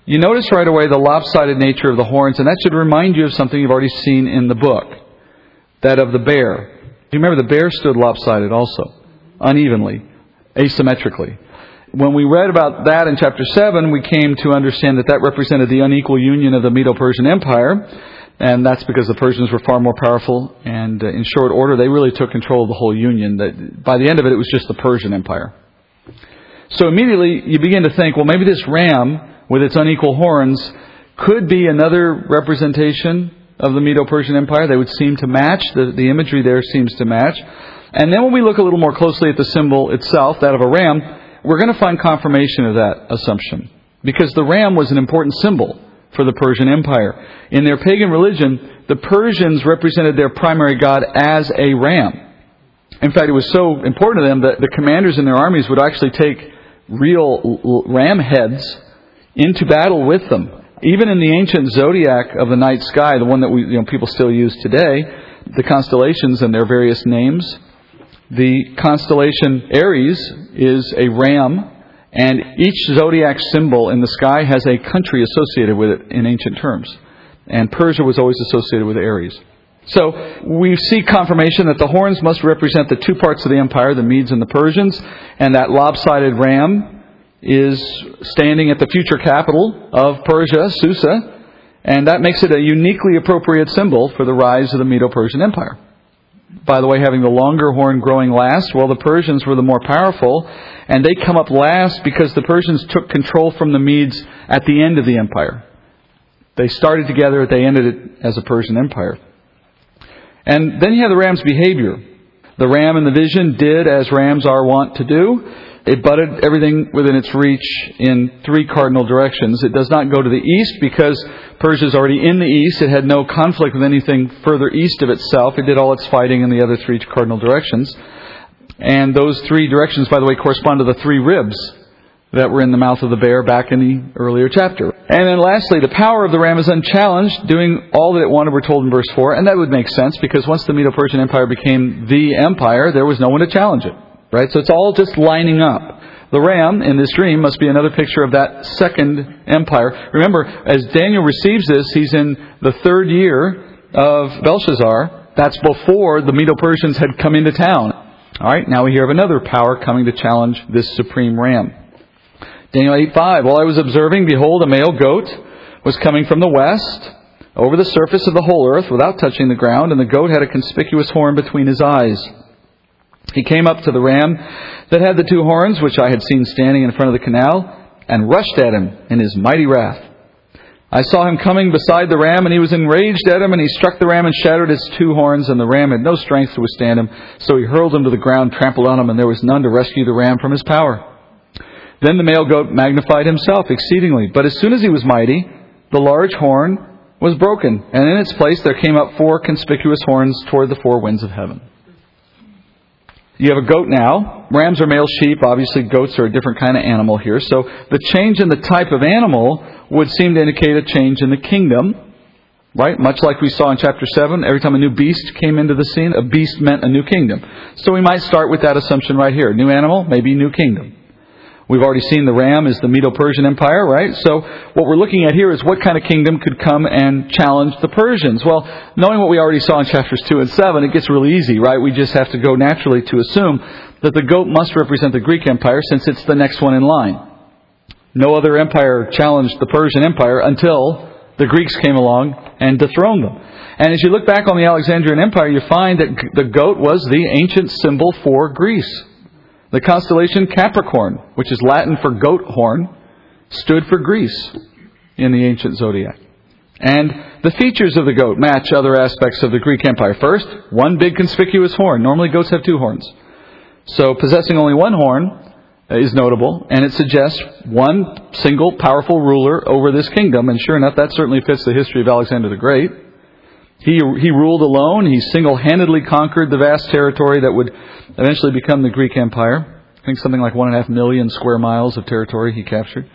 you 0.07 0.19
notice 0.19 0.49
right 0.53 0.67
away 0.67 0.87
the 0.87 0.97
lopsided 0.97 1.57
nature 1.57 1.91
of 1.91 1.97
the 1.97 2.05
horns, 2.05 2.39
and 2.39 2.47
that 2.47 2.55
should 2.63 2.73
remind 2.73 3.17
you 3.17 3.25
of 3.25 3.33
something 3.33 3.59
you've 3.59 3.71
already 3.71 3.89
seen 3.89 4.25
in 4.25 4.47
the 4.47 4.55
book 4.55 4.87
that 5.81 5.99
of 5.99 6.13
the 6.13 6.19
bear. 6.19 6.79
Do 6.81 7.17
You 7.17 7.19
remember 7.21 7.43
the 7.43 7.49
bear 7.49 7.69
stood 7.69 7.97
lopsided 7.97 8.53
also, 8.53 9.03
unevenly, 9.41 10.01
asymmetrically. 10.55 11.37
When 11.91 12.13
we 12.13 12.23
read 12.23 12.49
about 12.49 12.85
that 12.85 13.07
in 13.07 13.17
chapter 13.17 13.43
7, 13.43 13.91
we 13.91 14.01
came 14.01 14.37
to 14.37 14.51
understand 14.51 14.97
that 14.97 15.07
that 15.07 15.19
represented 15.21 15.67
the 15.67 15.81
unequal 15.81 16.19
union 16.19 16.53
of 16.53 16.63
the 16.63 16.71
Medo 16.71 16.93
Persian 16.93 17.27
Empire, 17.27 17.73
and 18.39 18.65
that's 18.65 18.85
because 18.85 19.07
the 19.07 19.15
Persians 19.15 19.51
were 19.51 19.59
far 19.59 19.81
more 19.81 19.95
powerful, 20.01 20.55
and 20.63 21.03
uh, 21.03 21.07
in 21.07 21.25
short 21.25 21.51
order, 21.51 21.75
they 21.75 21.89
really 21.89 22.11
took 22.11 22.31
control 22.31 22.63
of 22.63 22.69
the 22.69 22.75
whole 22.75 22.95
union. 22.95 23.35
That 23.37 23.83
by 23.83 23.97
the 23.97 24.07
end 24.09 24.19
of 24.19 24.25
it, 24.25 24.31
it 24.31 24.37
was 24.37 24.47
just 24.53 24.69
the 24.69 24.75
Persian 24.75 25.11
Empire. 25.11 25.53
So 26.69 26.87
immediately 26.87 27.43
you 27.45 27.59
begin 27.59 27.83
to 27.83 27.93
think, 27.93 28.15
well, 28.15 28.25
maybe 28.25 28.45
this 28.45 28.65
ram 28.67 29.33
with 29.49 29.61
its 29.61 29.75
unequal 29.75 30.15
horns 30.15 30.73
could 31.17 31.47
be 31.47 31.67
another 31.67 32.25
representation 32.29 33.31
of 33.59 33.73
the 33.73 33.81
Medo-Persian 33.81 34.35
Empire. 34.35 34.67
They 34.67 34.77
would 34.77 34.89
seem 34.89 35.15
to 35.17 35.27
match. 35.27 35.63
The, 35.73 35.93
the 35.95 36.09
imagery 36.09 36.43
there 36.43 36.61
seems 36.61 36.93
to 36.95 37.05
match. 37.05 37.39
And 37.93 38.13
then 38.13 38.23
when 38.23 38.33
we 38.33 38.41
look 38.41 38.57
a 38.57 38.61
little 38.61 38.79
more 38.79 38.95
closely 38.95 39.29
at 39.29 39.37
the 39.37 39.45
symbol 39.45 39.91
itself, 39.91 40.39
that 40.41 40.53
of 40.53 40.61
a 40.61 40.67
ram, 40.67 41.01
we're 41.43 41.59
going 41.59 41.73
to 41.73 41.79
find 41.79 41.99
confirmation 41.99 42.65
of 42.65 42.75
that 42.75 43.07
assumption. 43.09 43.69
Because 44.03 44.31
the 44.33 44.43
ram 44.43 44.75
was 44.75 44.91
an 44.91 44.97
important 44.97 45.33
symbol 45.35 45.79
for 46.15 46.23
the 46.23 46.33
Persian 46.33 46.67
Empire. 46.67 47.47
In 47.51 47.63
their 47.63 47.77
pagan 47.77 48.09
religion, 48.09 48.83
the 48.87 48.95
Persians 48.95 49.65
represented 49.65 50.17
their 50.17 50.29
primary 50.29 50.75
god 50.75 51.03
as 51.15 51.51
a 51.57 51.73
ram. 51.73 52.25
In 53.01 53.11
fact, 53.11 53.27
it 53.27 53.33
was 53.33 53.49
so 53.51 53.83
important 53.83 54.23
to 54.23 54.27
them 54.27 54.41
that 54.41 54.59
the 54.59 54.69
commanders 54.69 55.17
in 55.17 55.25
their 55.25 55.35
armies 55.35 55.69
would 55.69 55.81
actually 55.81 56.11
take 56.11 56.51
real 56.89 57.83
ram 57.87 58.19
heads 58.19 58.77
into 59.37 59.65
battle 59.65 60.05
with 60.05 60.27
them. 60.29 60.49
Even 60.83 61.09
in 61.09 61.19
the 61.19 61.31
ancient 61.31 61.71
zodiac 61.71 62.35
of 62.37 62.49
the 62.49 62.55
night 62.55 62.83
sky, 62.83 63.17
the 63.17 63.25
one 63.25 63.41
that 63.41 63.49
we, 63.49 63.61
you 63.61 63.79
know, 63.79 63.85
people 63.85 64.07
still 64.07 64.31
use 64.31 64.55
today, 64.61 65.03
the 65.55 65.63
constellations 65.63 66.41
and 66.41 66.53
their 66.53 66.65
various 66.65 67.03
names, 67.05 67.57
the 68.29 68.75
constellation 68.75 69.69
Aries 69.71 70.19
is 70.53 70.93
a 70.97 71.07
ram, 71.07 71.71
and 72.11 72.41
each 72.59 72.97
zodiac 72.97 73.37
symbol 73.51 73.89
in 73.89 74.01
the 74.01 74.07
sky 74.07 74.43
has 74.43 74.65
a 74.65 74.77
country 74.77 75.23
associated 75.23 75.77
with 75.77 75.89
it 75.91 76.11
in 76.11 76.25
ancient 76.25 76.57
terms. 76.57 76.95
And 77.47 77.71
Persia 77.71 78.03
was 78.03 78.19
always 78.19 78.39
associated 78.41 78.85
with 78.85 78.97
Aries. 78.97 79.39
So 79.85 80.41
we 80.45 80.75
see 80.75 81.01
confirmation 81.03 81.67
that 81.67 81.77
the 81.77 81.87
horns 81.87 82.21
must 82.21 82.43
represent 82.43 82.89
the 82.89 82.97
two 82.97 83.15
parts 83.15 83.45
of 83.45 83.51
the 83.51 83.57
empire, 83.57 83.93
the 83.93 84.03
Medes 84.03 84.31
and 84.31 84.41
the 84.41 84.47
Persians, 84.47 85.01
and 85.39 85.55
that 85.55 85.69
lopsided 85.69 86.35
ram 86.37 86.96
is 87.41 87.79
standing 88.21 88.71
at 88.71 88.79
the 88.79 88.87
future 88.87 89.17
capital 89.17 89.89
of 89.93 90.23
Persia, 90.25 90.69
Susa, 90.69 91.41
and 91.83 92.07
that 92.07 92.21
makes 92.21 92.43
it 92.43 92.51
a 92.51 92.59
uniquely 92.59 93.15
appropriate 93.17 93.69
symbol 93.69 94.09
for 94.09 94.25
the 94.25 94.33
rise 94.33 94.73
of 94.73 94.79
the 94.79 94.85
Medo-Persian 94.85 95.41
Empire. 95.41 95.77
By 96.65 96.81
the 96.81 96.87
way, 96.87 96.99
having 96.99 97.21
the 97.21 97.29
longer 97.29 97.71
horn 97.71 97.99
growing 97.99 98.31
last, 98.31 98.73
well, 98.73 98.87
the 98.87 98.95
Persians 98.95 99.45
were 99.45 99.55
the 99.55 99.61
more 99.61 99.79
powerful, 99.81 100.49
and 100.87 101.03
they 101.03 101.15
come 101.15 101.37
up 101.37 101.49
last 101.49 102.03
because 102.03 102.33
the 102.33 102.41
Persians 102.41 102.85
took 102.87 103.09
control 103.09 103.51
from 103.51 103.73
the 103.73 103.79
Medes 103.79 104.21
at 104.47 104.65
the 104.65 104.81
end 104.81 104.97
of 104.97 105.05
the 105.05 105.17
empire. 105.17 105.63
They 106.55 106.67
started 106.69 107.07
together, 107.07 107.45
they 107.45 107.63
ended 107.63 107.85
it 107.85 108.11
as 108.23 108.37
a 108.37 108.41
Persian 108.41 108.77
empire. 108.77 109.19
And 110.45 110.81
then 110.81 110.93
you 110.93 111.01
have 111.03 111.11
the 111.11 111.17
ram's 111.17 111.41
behavior. 111.43 112.03
The 112.57 112.67
ram 112.67 112.97
in 112.97 113.03
the 113.03 113.11
vision 113.11 113.57
did 113.57 113.87
as 113.87 114.11
rams 114.11 114.45
are 114.45 114.65
wont 114.65 114.95
to 114.95 115.03
do. 115.03 115.53
It 115.87 116.03
butted 116.03 116.43
everything 116.43 116.89
within 116.91 117.15
its 117.15 117.33
reach 117.33 117.65
in 117.97 118.41
three 118.43 118.67
cardinal 118.67 119.05
directions. 119.05 119.63
It 119.63 119.71
does 119.71 119.89
not 119.89 120.11
go 120.11 120.21
to 120.21 120.29
the 120.29 120.35
east 120.35 120.81
because 120.81 121.17
Persia 121.59 121.85
is 121.85 121.95
already 121.95 122.27
in 122.27 122.39
the 122.39 122.45
east. 122.45 122.81
It 122.81 122.89
had 122.89 123.05
no 123.05 123.23
conflict 123.23 123.73
with 123.73 123.83
anything 123.83 124.29
further 124.43 124.67
east 124.67 125.01
of 125.01 125.09
itself. 125.09 125.57
It 125.57 125.65
did 125.65 125.77
all 125.77 125.93
its 125.93 126.05
fighting 126.07 126.41
in 126.41 126.49
the 126.49 126.61
other 126.61 126.75
three 126.75 126.99
cardinal 126.99 127.37
directions. 127.37 127.95
And 128.79 129.15
those 129.15 129.39
three 129.43 129.69
directions, 129.69 130.09
by 130.09 130.19
the 130.19 130.25
way, 130.25 130.35
correspond 130.35 130.79
to 130.79 130.83
the 130.83 130.99
three 130.99 131.19
ribs 131.19 131.55
that 132.33 132.51
were 132.51 132.61
in 132.61 132.71
the 132.71 132.77
mouth 132.77 133.01
of 133.01 133.09
the 133.09 133.15
bear 133.15 133.41
back 133.41 133.71
in 133.71 133.79
the 133.79 134.19
earlier 134.19 134.49
chapter. 134.49 134.91
And 134.91 135.25
then 135.25 135.39
lastly, 135.39 135.79
the 135.79 135.87
power 135.87 136.25
of 136.25 136.33
the 136.33 136.39
ram 136.39 136.57
is 136.57 136.67
unchallenged, 136.67 137.47
doing 137.47 137.91
all 137.93 138.15
that 138.15 138.23
it 138.23 138.29
wanted, 138.29 138.51
we're 138.51 138.59
told 138.59 138.83
in 138.83 138.91
verse 138.91 139.09
4. 139.15 139.35
And 139.35 139.47
that 139.47 139.55
would 139.55 139.69
make 139.69 139.87
sense 139.87 140.17
because 140.17 140.45
once 140.45 140.65
the 140.65 140.73
Medo 140.73 140.91
Persian 140.91 141.21
Empire 141.21 141.47
became 141.47 142.07
the 142.07 142.35
empire, 142.35 142.91
there 142.91 143.05
was 143.05 143.21
no 143.21 143.29
one 143.29 143.39
to 143.39 143.47
challenge 143.47 143.85
it. 143.85 143.93
Right? 144.31 144.51
So 144.51 144.59
it's 144.59 144.69
all 144.69 144.93
just 144.93 145.17
lining 145.17 145.61
up. 145.61 146.01
The 146.31 146.41
ram 146.41 146.81
in 146.81 146.97
this 146.97 147.11
dream 147.13 147.39
must 147.39 147.59
be 147.59 147.69
another 147.69 147.91
picture 147.91 148.23
of 148.23 148.31
that 148.33 148.65
second 148.65 149.43
empire. 149.47 150.09
Remember, 150.13 150.43
as 150.43 150.85
Daniel 150.87 151.23
receives 151.23 151.65
this, 151.67 151.89
he's 151.93 152.13
in 152.13 152.35
the 152.61 152.73
third 152.83 153.09
year 153.09 153.79
of 153.93 154.43
Belshazzar. 154.43 155.29
That's 155.37 155.57
before 155.59 156.21
the 156.21 156.33
Medo 156.33 156.53
Persians 156.57 156.97
had 156.97 157.17
come 157.19 157.35
into 157.35 157.53
town. 157.53 157.93
All 158.41 158.51
right, 158.51 158.67
now 158.67 158.83
we 158.83 158.91
hear 158.91 159.05
of 159.05 159.09
another 159.09 159.39
power 159.39 159.81
coming 159.83 160.05
to 160.05 160.11
challenge 160.11 160.61
this 160.69 160.93
supreme 160.95 161.39
ram. 161.39 161.73
Daniel 162.73 162.93
8:5. 162.93 163.45
While 163.45 163.59
I 163.59 163.63
was 163.63 163.77
observing, 163.77 164.25
behold, 164.25 164.63
a 164.63 164.67
male 164.67 164.91
goat 164.91 165.33
was 165.85 165.95
coming 165.97 166.25
from 166.25 166.41
the 166.41 166.49
west 166.49 167.11
over 167.55 167.77
the 167.77 167.85
surface 167.85 168.27
of 168.27 168.33
the 168.33 168.41
whole 168.41 168.67
earth 168.67 168.91
without 168.91 169.17
touching 169.17 169.47
the 169.47 169.55
ground, 169.55 169.93
and 169.93 169.99
the 170.01 170.05
goat 170.05 170.29
had 170.29 170.41
a 170.41 170.47
conspicuous 170.47 171.09
horn 171.09 171.35
between 171.35 171.67
his 171.67 171.81
eyes. 171.81 172.21
He 173.33 173.43
came 173.43 173.67
up 173.67 173.81
to 173.83 173.91
the 173.91 173.99
ram 173.99 174.35
that 174.89 175.01
had 175.01 175.17
the 175.17 175.23
two 175.23 175.43
horns, 175.43 175.81
which 175.81 175.99
I 175.99 176.09
had 176.09 176.23
seen 176.23 176.45
standing 176.45 176.83
in 176.83 176.91
front 176.91 177.07
of 177.07 177.13
the 177.13 177.23
canal, 177.23 177.73
and 178.07 178.29
rushed 178.29 178.57
at 178.57 178.73
him 178.73 178.97
in 179.09 179.19
his 179.19 179.35
mighty 179.35 179.65
wrath. 179.65 180.03
I 180.89 181.01
saw 181.01 181.27
him 181.27 181.37
coming 181.37 181.71
beside 181.71 182.09
the 182.09 182.17
ram, 182.17 182.45
and 182.45 182.53
he 182.53 182.59
was 182.59 182.71
enraged 182.71 183.27
at 183.27 183.41
him, 183.41 183.51
and 183.51 183.61
he 183.61 183.67
struck 183.67 183.99
the 183.99 184.07
ram 184.07 184.25
and 184.25 184.33
shattered 184.33 184.69
his 184.69 184.81
two 184.97 185.13
horns, 185.13 185.49
and 185.49 185.59
the 185.59 185.67
ram 185.67 185.91
had 185.91 185.99
no 185.99 186.15
strength 186.15 186.53
to 186.53 186.61
withstand 186.61 186.99
him. 186.99 187.09
So 187.39 187.57
he 187.57 187.65
hurled 187.65 187.93
him 187.93 188.05
to 188.05 188.09
the 188.09 188.15
ground, 188.15 188.53
trampled 188.53 188.87
on 188.87 188.97
him, 188.97 189.09
and 189.09 189.19
there 189.19 189.27
was 189.27 189.43
none 189.43 189.63
to 189.63 189.69
rescue 189.69 190.05
the 190.05 190.13
ram 190.13 190.37
from 190.39 190.51
his 190.53 190.63
power. 190.63 191.03
Then 192.01 192.17
the 192.17 192.23
male 192.23 192.45
goat 192.45 192.71
magnified 192.71 193.25
himself 193.25 193.69
exceedingly. 193.69 194.27
But 194.27 194.45
as 194.45 194.57
soon 194.59 194.71
as 194.71 194.81
he 194.81 194.89
was 194.89 195.03
mighty, 195.03 195.49
the 195.91 195.99
large 195.99 196.33
horn 196.33 196.99
was 197.19 197.35
broken, 197.35 197.83
and 197.91 198.07
in 198.07 198.17
its 198.17 198.31
place 198.33 198.61
there 198.61 198.79
came 198.79 198.95
up 198.95 199.17
four 199.17 199.39
conspicuous 199.39 199.99
horns 200.05 200.41
toward 200.47 200.69
the 200.69 200.75
four 200.75 201.01
winds 201.01 201.23
of 201.23 201.31
heaven. 201.31 201.59
You 203.39 203.53
have 203.53 203.63
a 203.63 203.67
goat 203.67 203.87
now. 203.87 204.47
Rams 204.51 204.81
are 204.81 204.87
male 204.87 205.05
sheep. 205.19 205.39
Obviously, 205.43 205.83
goats 205.83 206.17
are 206.17 206.25
a 206.25 206.31
different 206.31 206.59
kind 206.59 206.75
of 206.75 206.83
animal 206.83 207.17
here. 207.17 207.39
So 207.39 207.63
the 207.91 207.99
change 207.99 208.39
in 208.39 208.49
the 208.49 208.55
type 208.55 208.91
of 208.91 209.03
animal 209.03 209.63
would 209.91 210.09
seem 210.11 210.33
to 210.33 210.41
indicate 210.41 210.75
a 210.75 210.81
change 210.81 211.21
in 211.21 211.29
the 211.29 211.37
kingdom, 211.37 211.95
right? 212.73 212.99
Much 212.99 213.21
like 213.21 213.39
we 213.39 213.49
saw 213.49 213.69
in 213.71 213.77
chapter 213.77 214.05
7. 214.07 214.43
Every 214.43 214.59
time 214.59 214.73
a 214.73 214.79
new 214.79 214.89
beast 214.89 215.35
came 215.35 215.59
into 215.59 215.75
the 215.75 215.85
scene, 215.85 216.13
a 216.13 216.23
beast 216.23 216.59
meant 216.59 216.83
a 216.83 216.89
new 216.89 217.03
kingdom. 217.03 217.43
So 217.75 217.93
we 217.93 218.01
might 218.01 218.23
start 218.23 218.49
with 218.49 218.61
that 218.63 218.75
assumption 218.75 219.17
right 219.17 219.33
here. 219.33 219.53
New 219.53 219.69
animal, 219.69 220.03
maybe 220.03 220.33
new 220.33 220.51
kingdom. 220.51 220.96
We've 221.69 221.81
already 221.81 222.01
seen 222.01 222.25
the 222.25 222.33
ram 222.33 222.65
is 222.65 222.79
the 222.79 222.87
Medo-Persian 222.87 223.45
Empire, 223.45 223.85
right? 223.85 224.15
So 224.15 224.39
what 224.39 224.85
we're 224.87 224.95
looking 224.95 225.25
at 225.25 225.33
here 225.33 225.51
is 225.51 225.61
what 225.65 225.81
kind 225.81 225.97
of 225.97 226.03
kingdom 226.05 226.39
could 226.39 226.59
come 226.59 226.85
and 226.85 227.29
challenge 227.29 227.75
the 227.81 227.89
Persians. 227.89 228.45
Well, 228.45 228.63
knowing 228.95 229.19
what 229.19 229.27
we 229.27 229.37
already 229.37 229.59
saw 229.59 229.79
in 229.79 229.85
chapters 229.85 230.21
2 230.27 230.39
and 230.39 230.49
7, 230.49 230.83
it 230.85 230.93
gets 230.93 231.09
really 231.09 231.35
easy, 231.35 231.59
right? 231.59 231.77
We 231.77 231.91
just 231.91 232.13
have 232.13 232.31
to 232.31 232.37
go 232.37 232.55
naturally 232.55 233.01
to 233.01 233.19
assume 233.19 233.59
that 234.01 234.13
the 234.13 234.21
goat 234.21 234.47
must 234.47 234.77
represent 234.77 235.11
the 235.11 235.19
Greek 235.19 235.45
Empire 235.45 235.81
since 235.89 236.07
it's 236.07 236.23
the 236.23 236.35
next 236.35 236.61
one 236.61 236.73
in 236.73 236.83
line. 236.83 237.19
No 238.13 238.35
other 238.35 238.57
empire 238.57 239.09
challenged 239.11 239.59
the 239.59 239.65
Persian 239.65 240.03
Empire 240.03 240.39
until 240.39 241.13
the 241.37 241.47
Greeks 241.47 241.75
came 241.75 241.97
along 241.97 242.33
and 242.61 242.79
dethroned 242.79 243.25
them. 243.25 243.41
And 243.77 243.93
as 243.93 244.01
you 244.01 244.09
look 244.09 244.25
back 244.25 244.47
on 244.47 244.55
the 244.57 244.65
Alexandrian 244.65 245.19
Empire, 245.19 245.49
you 245.49 245.61
find 245.67 245.99
that 245.99 246.15
the 246.33 246.45
goat 246.45 246.77
was 246.79 247.03
the 247.11 247.27
ancient 247.27 247.71
symbol 247.71 248.11
for 248.23 248.53
Greece. 248.53 249.03
The 249.77 249.81
constellation 249.81 250.47
Capricorn, 250.47 251.21
which 251.35 251.51
is 251.51 251.61
Latin 251.61 251.97
for 252.01 252.09
goat 252.09 252.41
horn, 252.47 252.89
stood 253.51 253.85
for 253.85 253.99
Greece 253.99 254.57
in 255.17 255.31
the 255.31 255.45
ancient 255.45 255.77
zodiac. 255.77 256.17
And 256.79 257.13
the 257.43 257.51
features 257.51 257.95
of 257.95 258.05
the 258.05 258.13
goat 258.13 258.39
match 258.39 258.71
other 258.71 258.99
aspects 258.99 259.43
of 259.43 259.51
the 259.51 259.59
Greek 259.59 259.85
Empire. 259.85 260.15
First, 260.15 260.47
one 260.71 260.97
big 260.97 261.15
conspicuous 261.15 261.75
horn. 261.75 262.01
Normally 262.01 262.29
goats 262.29 262.49
have 262.49 262.63
two 262.63 262.79
horns. 262.79 263.07
So 263.85 264.15
possessing 264.15 264.57
only 264.57 264.73
one 264.73 264.93
horn 264.93 265.53
is 265.91 266.11
notable, 266.11 266.65
and 266.71 266.83
it 266.83 266.93
suggests 266.93 267.39
one 267.65 268.33
single 268.33 268.77
powerful 268.77 269.21
ruler 269.21 269.69
over 269.69 269.91
this 269.91 270.09
kingdom, 270.09 270.49
and 270.49 270.59
sure 270.59 270.77
enough, 270.77 270.95
that 270.95 271.13
certainly 271.13 271.41
fits 271.41 271.63
the 271.65 271.73
history 271.75 272.01
of 272.01 272.07
Alexander 272.07 272.49
the 272.49 272.57
Great. 272.57 272.89
He, 273.79 273.93
he 273.93 274.31
ruled 274.31 274.61
alone. 274.61 275.05
He 275.05 275.19
single-handedly 275.19 276.01
conquered 276.01 276.49
the 276.49 276.57
vast 276.57 276.89
territory 276.89 277.41
that 277.41 277.51
would 277.51 277.71
eventually 278.17 278.51
become 278.51 278.81
the 278.81 278.89
Greek 278.89 279.15
Empire. 279.15 279.81
I 280.01 280.05
think 280.05 280.19
something 280.19 280.41
like 280.41 280.55
one 280.55 280.69
and 280.69 280.77
a 280.77 280.81
half 280.81 280.89
million 280.89 281.29
square 281.29 281.59
miles 281.59 281.97
of 281.97 282.05
territory 282.05 282.53
he 282.53 282.63
captured. 282.63 283.09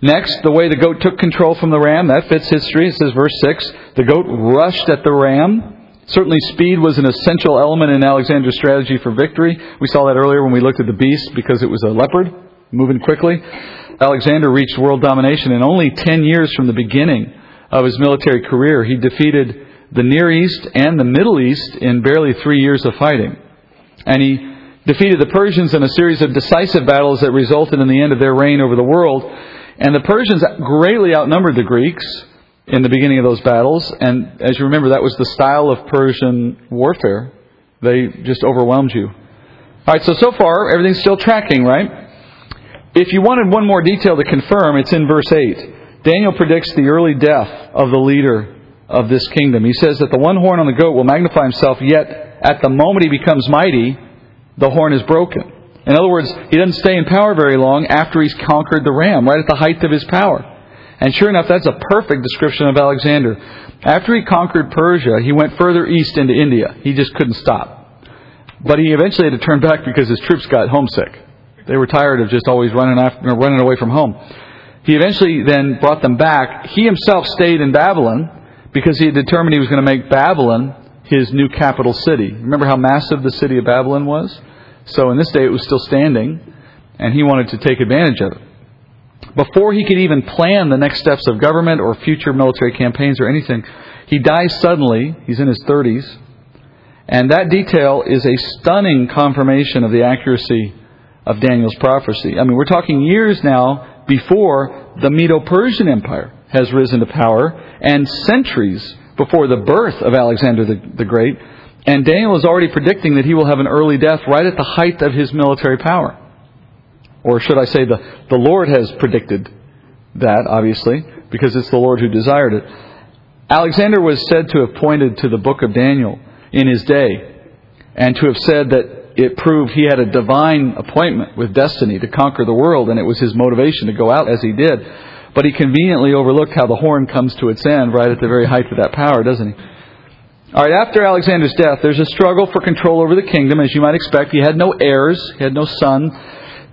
Next, 0.00 0.42
the 0.42 0.50
way 0.50 0.68
the 0.68 0.76
goat 0.76 1.00
took 1.00 1.18
control 1.18 1.54
from 1.54 1.70
the 1.70 1.78
ram, 1.78 2.08
that 2.08 2.28
fits 2.28 2.48
history. 2.48 2.88
It 2.88 2.94
says, 2.96 3.12
verse 3.12 3.38
6, 3.40 3.72
the 3.96 4.02
goat 4.02 4.26
rushed 4.26 4.88
at 4.88 5.04
the 5.04 5.12
ram. 5.12 5.78
Certainly, 6.06 6.38
speed 6.52 6.80
was 6.80 6.98
an 6.98 7.06
essential 7.06 7.58
element 7.58 7.92
in 7.92 8.02
Alexander's 8.02 8.56
strategy 8.56 8.98
for 8.98 9.12
victory. 9.12 9.56
We 9.80 9.86
saw 9.88 10.06
that 10.06 10.16
earlier 10.16 10.42
when 10.42 10.52
we 10.52 10.60
looked 10.60 10.80
at 10.80 10.86
the 10.86 10.92
beast 10.92 11.32
because 11.34 11.62
it 11.62 11.70
was 11.70 11.82
a 11.84 11.90
leopard, 11.90 12.34
moving 12.72 12.98
quickly. 12.98 13.40
Alexander 14.00 14.50
reached 14.50 14.76
world 14.78 15.02
domination 15.02 15.52
in 15.52 15.62
only 15.62 15.90
10 15.90 16.24
years 16.24 16.52
from 16.54 16.66
the 16.66 16.72
beginning 16.72 17.32
of 17.70 17.84
his 17.84 17.96
military 18.00 18.42
career. 18.42 18.82
He 18.82 18.96
defeated 18.96 19.68
the 19.92 20.02
Near 20.02 20.30
East 20.30 20.66
and 20.74 20.98
the 20.98 21.04
Middle 21.04 21.38
East 21.38 21.76
in 21.76 22.02
barely 22.02 22.32
three 22.42 22.60
years 22.60 22.84
of 22.86 22.94
fighting. 22.96 23.36
And 24.06 24.22
he 24.22 24.36
defeated 24.86 25.20
the 25.20 25.26
Persians 25.26 25.74
in 25.74 25.82
a 25.82 25.88
series 25.88 26.22
of 26.22 26.32
decisive 26.32 26.86
battles 26.86 27.20
that 27.20 27.30
resulted 27.30 27.78
in 27.78 27.88
the 27.88 28.00
end 28.00 28.12
of 28.12 28.18
their 28.18 28.34
reign 28.34 28.60
over 28.60 28.74
the 28.74 28.82
world. 28.82 29.22
And 29.78 29.94
the 29.94 30.00
Persians 30.00 30.42
greatly 30.58 31.14
outnumbered 31.14 31.56
the 31.56 31.62
Greeks 31.62 32.04
in 32.66 32.82
the 32.82 32.88
beginning 32.88 33.18
of 33.18 33.24
those 33.24 33.40
battles. 33.42 33.92
And 34.00 34.40
as 34.40 34.58
you 34.58 34.64
remember, 34.64 34.90
that 34.90 35.02
was 35.02 35.14
the 35.16 35.26
style 35.26 35.70
of 35.70 35.86
Persian 35.88 36.68
warfare. 36.70 37.32
They 37.82 38.08
just 38.22 38.42
overwhelmed 38.42 38.94
you. 38.94 39.08
All 39.08 39.94
right, 39.94 40.02
so 40.04 40.14
so 40.14 40.32
far, 40.32 40.70
everything's 40.70 41.00
still 41.00 41.16
tracking, 41.16 41.64
right? 41.64 41.90
If 42.94 43.12
you 43.12 43.20
wanted 43.20 43.52
one 43.52 43.66
more 43.66 43.82
detail 43.82 44.16
to 44.16 44.24
confirm, 44.24 44.76
it's 44.76 44.92
in 44.92 45.06
verse 45.06 45.30
8. 45.30 46.02
Daniel 46.04 46.32
predicts 46.32 46.72
the 46.74 46.86
early 46.88 47.14
death 47.14 47.70
of 47.74 47.90
the 47.90 47.98
leader 47.98 48.61
of 48.92 49.08
this 49.08 49.26
kingdom. 49.28 49.64
He 49.64 49.72
says 49.72 49.98
that 49.98 50.10
the 50.10 50.18
one 50.18 50.36
horn 50.36 50.60
on 50.60 50.66
the 50.66 50.76
goat 50.76 50.92
will 50.92 51.04
magnify 51.04 51.42
himself, 51.42 51.78
yet 51.80 52.06
at 52.42 52.60
the 52.60 52.68
moment 52.68 53.04
he 53.04 53.08
becomes 53.08 53.48
mighty, 53.48 53.98
the 54.58 54.70
horn 54.70 54.92
is 54.92 55.02
broken. 55.04 55.50
In 55.86 55.96
other 55.96 56.08
words, 56.08 56.32
he 56.50 56.58
doesn't 56.58 56.78
stay 56.78 56.96
in 56.96 57.06
power 57.06 57.34
very 57.34 57.56
long 57.56 57.86
after 57.86 58.22
he's 58.22 58.34
conquered 58.34 58.84
the 58.84 58.92
ram, 58.92 59.26
right 59.26 59.40
at 59.40 59.48
the 59.48 59.56
height 59.56 59.82
of 59.82 59.90
his 59.90 60.04
power. 60.04 60.44
And 61.00 61.12
sure 61.14 61.30
enough, 61.30 61.48
that's 61.48 61.66
a 61.66 61.80
perfect 61.90 62.22
description 62.22 62.68
of 62.68 62.76
Alexander. 62.76 63.36
After 63.82 64.14
he 64.14 64.22
conquered 64.22 64.70
Persia, 64.70 65.18
he 65.24 65.32
went 65.32 65.58
further 65.58 65.86
east 65.86 66.16
into 66.16 66.34
India. 66.34 66.76
He 66.82 66.92
just 66.92 67.12
couldn't 67.14 67.34
stop. 67.34 68.04
But 68.60 68.78
he 68.78 68.92
eventually 68.92 69.28
had 69.28 69.40
to 69.40 69.44
turn 69.44 69.58
back 69.58 69.84
because 69.84 70.08
his 70.08 70.20
troops 70.20 70.46
got 70.46 70.68
homesick. 70.68 71.18
They 71.66 71.76
were 71.76 71.88
tired 71.88 72.20
of 72.20 72.28
just 72.28 72.46
always 72.46 72.72
running 72.72 72.98
after, 72.98 73.34
running 73.34 73.60
away 73.60 73.74
from 73.76 73.90
home. 73.90 74.14
He 74.84 74.94
eventually 74.94 75.42
then 75.44 75.78
brought 75.80 76.02
them 76.02 76.16
back. 76.16 76.66
He 76.66 76.84
himself 76.84 77.26
stayed 77.26 77.60
in 77.60 77.72
Babylon 77.72 78.41
because 78.72 78.98
he 78.98 79.06
had 79.06 79.14
determined 79.14 79.54
he 79.54 79.60
was 79.60 79.68
going 79.68 79.84
to 79.84 79.90
make 79.90 80.08
Babylon 80.08 80.74
his 81.04 81.32
new 81.32 81.48
capital 81.48 81.92
city. 81.92 82.32
Remember 82.32 82.66
how 82.66 82.76
massive 82.76 83.22
the 83.22 83.30
city 83.30 83.58
of 83.58 83.64
Babylon 83.64 84.06
was? 84.06 84.40
So 84.86 85.10
in 85.10 85.18
this 85.18 85.30
day 85.30 85.44
it 85.44 85.50
was 85.50 85.62
still 85.62 85.78
standing, 85.78 86.40
and 86.98 87.12
he 87.12 87.22
wanted 87.22 87.48
to 87.48 87.58
take 87.58 87.80
advantage 87.80 88.20
of 88.20 88.32
it. 88.32 88.38
Before 89.36 89.72
he 89.72 89.84
could 89.84 89.98
even 89.98 90.22
plan 90.22 90.68
the 90.68 90.76
next 90.76 91.00
steps 91.00 91.26
of 91.28 91.40
government 91.40 91.80
or 91.80 91.94
future 91.94 92.32
military 92.32 92.72
campaigns 92.72 93.20
or 93.20 93.28
anything, 93.28 93.64
he 94.06 94.18
dies 94.18 94.60
suddenly. 94.60 95.16
He's 95.26 95.40
in 95.40 95.48
his 95.48 95.62
30s. 95.64 96.18
And 97.08 97.30
that 97.30 97.48
detail 97.50 98.02
is 98.06 98.24
a 98.24 98.36
stunning 98.36 99.08
confirmation 99.08 99.84
of 99.84 99.90
the 99.90 100.02
accuracy 100.02 100.74
of 101.24 101.40
Daniel's 101.40 101.74
prophecy. 101.76 102.38
I 102.38 102.44
mean, 102.44 102.56
we're 102.56 102.64
talking 102.64 103.02
years 103.02 103.42
now 103.42 104.04
before 104.06 104.92
the 105.00 105.10
Medo 105.10 105.40
Persian 105.40 105.88
Empire 105.88 106.32
has 106.52 106.72
risen 106.72 107.00
to 107.00 107.06
power 107.06 107.48
and 107.80 108.08
centuries 108.08 108.96
before 109.16 109.46
the 109.46 109.56
birth 109.56 110.00
of 110.02 110.14
Alexander 110.14 110.64
the, 110.64 110.80
the 110.96 111.04
Great. 111.04 111.38
And 111.86 112.04
Daniel 112.04 112.36
is 112.36 112.44
already 112.44 112.68
predicting 112.68 113.16
that 113.16 113.24
he 113.24 113.34
will 113.34 113.46
have 113.46 113.58
an 113.58 113.66
early 113.66 113.98
death 113.98 114.20
right 114.28 114.46
at 114.46 114.56
the 114.56 114.62
height 114.62 115.02
of 115.02 115.12
his 115.12 115.32
military 115.32 115.78
power. 115.78 116.18
Or 117.24 117.40
should 117.40 117.58
I 117.58 117.64
say, 117.64 117.84
the, 117.84 118.00
the 118.30 118.36
Lord 118.36 118.68
has 118.68 118.90
predicted 118.92 119.48
that, 120.16 120.46
obviously, 120.48 121.04
because 121.30 121.56
it's 121.56 121.70
the 121.70 121.78
Lord 121.78 122.00
who 122.00 122.08
desired 122.08 122.52
it. 122.52 122.64
Alexander 123.48 124.00
was 124.00 124.24
said 124.28 124.48
to 124.50 124.66
have 124.66 124.74
pointed 124.76 125.18
to 125.18 125.28
the 125.28 125.38
book 125.38 125.62
of 125.62 125.74
Daniel 125.74 126.18
in 126.52 126.68
his 126.68 126.84
day 126.84 127.32
and 127.94 128.16
to 128.16 128.26
have 128.26 128.38
said 128.38 128.70
that 128.70 129.02
it 129.16 129.36
proved 129.36 129.72
he 129.72 129.84
had 129.84 129.98
a 129.98 130.06
divine 130.06 130.74
appointment 130.76 131.36
with 131.36 131.54
destiny 131.54 131.98
to 131.98 132.08
conquer 132.08 132.44
the 132.44 132.54
world, 132.54 132.88
and 132.88 132.98
it 132.98 133.02
was 133.02 133.18
his 133.18 133.34
motivation 133.34 133.88
to 133.88 133.92
go 133.92 134.10
out 134.10 134.28
as 134.28 134.40
he 134.40 134.52
did. 134.52 134.80
But 135.34 135.44
he 135.44 135.52
conveniently 135.52 136.12
overlooked 136.12 136.52
how 136.54 136.66
the 136.66 136.76
horn 136.76 137.06
comes 137.06 137.34
to 137.36 137.48
its 137.48 137.64
end 137.64 137.94
right 137.94 138.10
at 138.10 138.20
the 138.20 138.28
very 138.28 138.46
height 138.46 138.70
of 138.70 138.76
that 138.78 138.92
power, 138.92 139.22
doesn't 139.22 139.54
he? 139.54 139.64
All 140.54 140.64
right, 140.64 140.86
after 140.86 141.02
Alexander's 141.02 141.54
death, 141.54 141.78
there's 141.80 141.98
a 141.98 142.04
struggle 142.04 142.46
for 142.46 142.60
control 142.60 143.00
over 143.00 143.14
the 143.14 143.22
kingdom, 143.22 143.58
as 143.58 143.74
you 143.74 143.80
might 143.80 143.94
expect. 143.94 144.32
He 144.32 144.40
had 144.40 144.56
no 144.56 144.72
heirs, 144.72 145.18
he 145.38 145.44
had 145.44 145.54
no 145.54 145.64
son. 145.64 146.10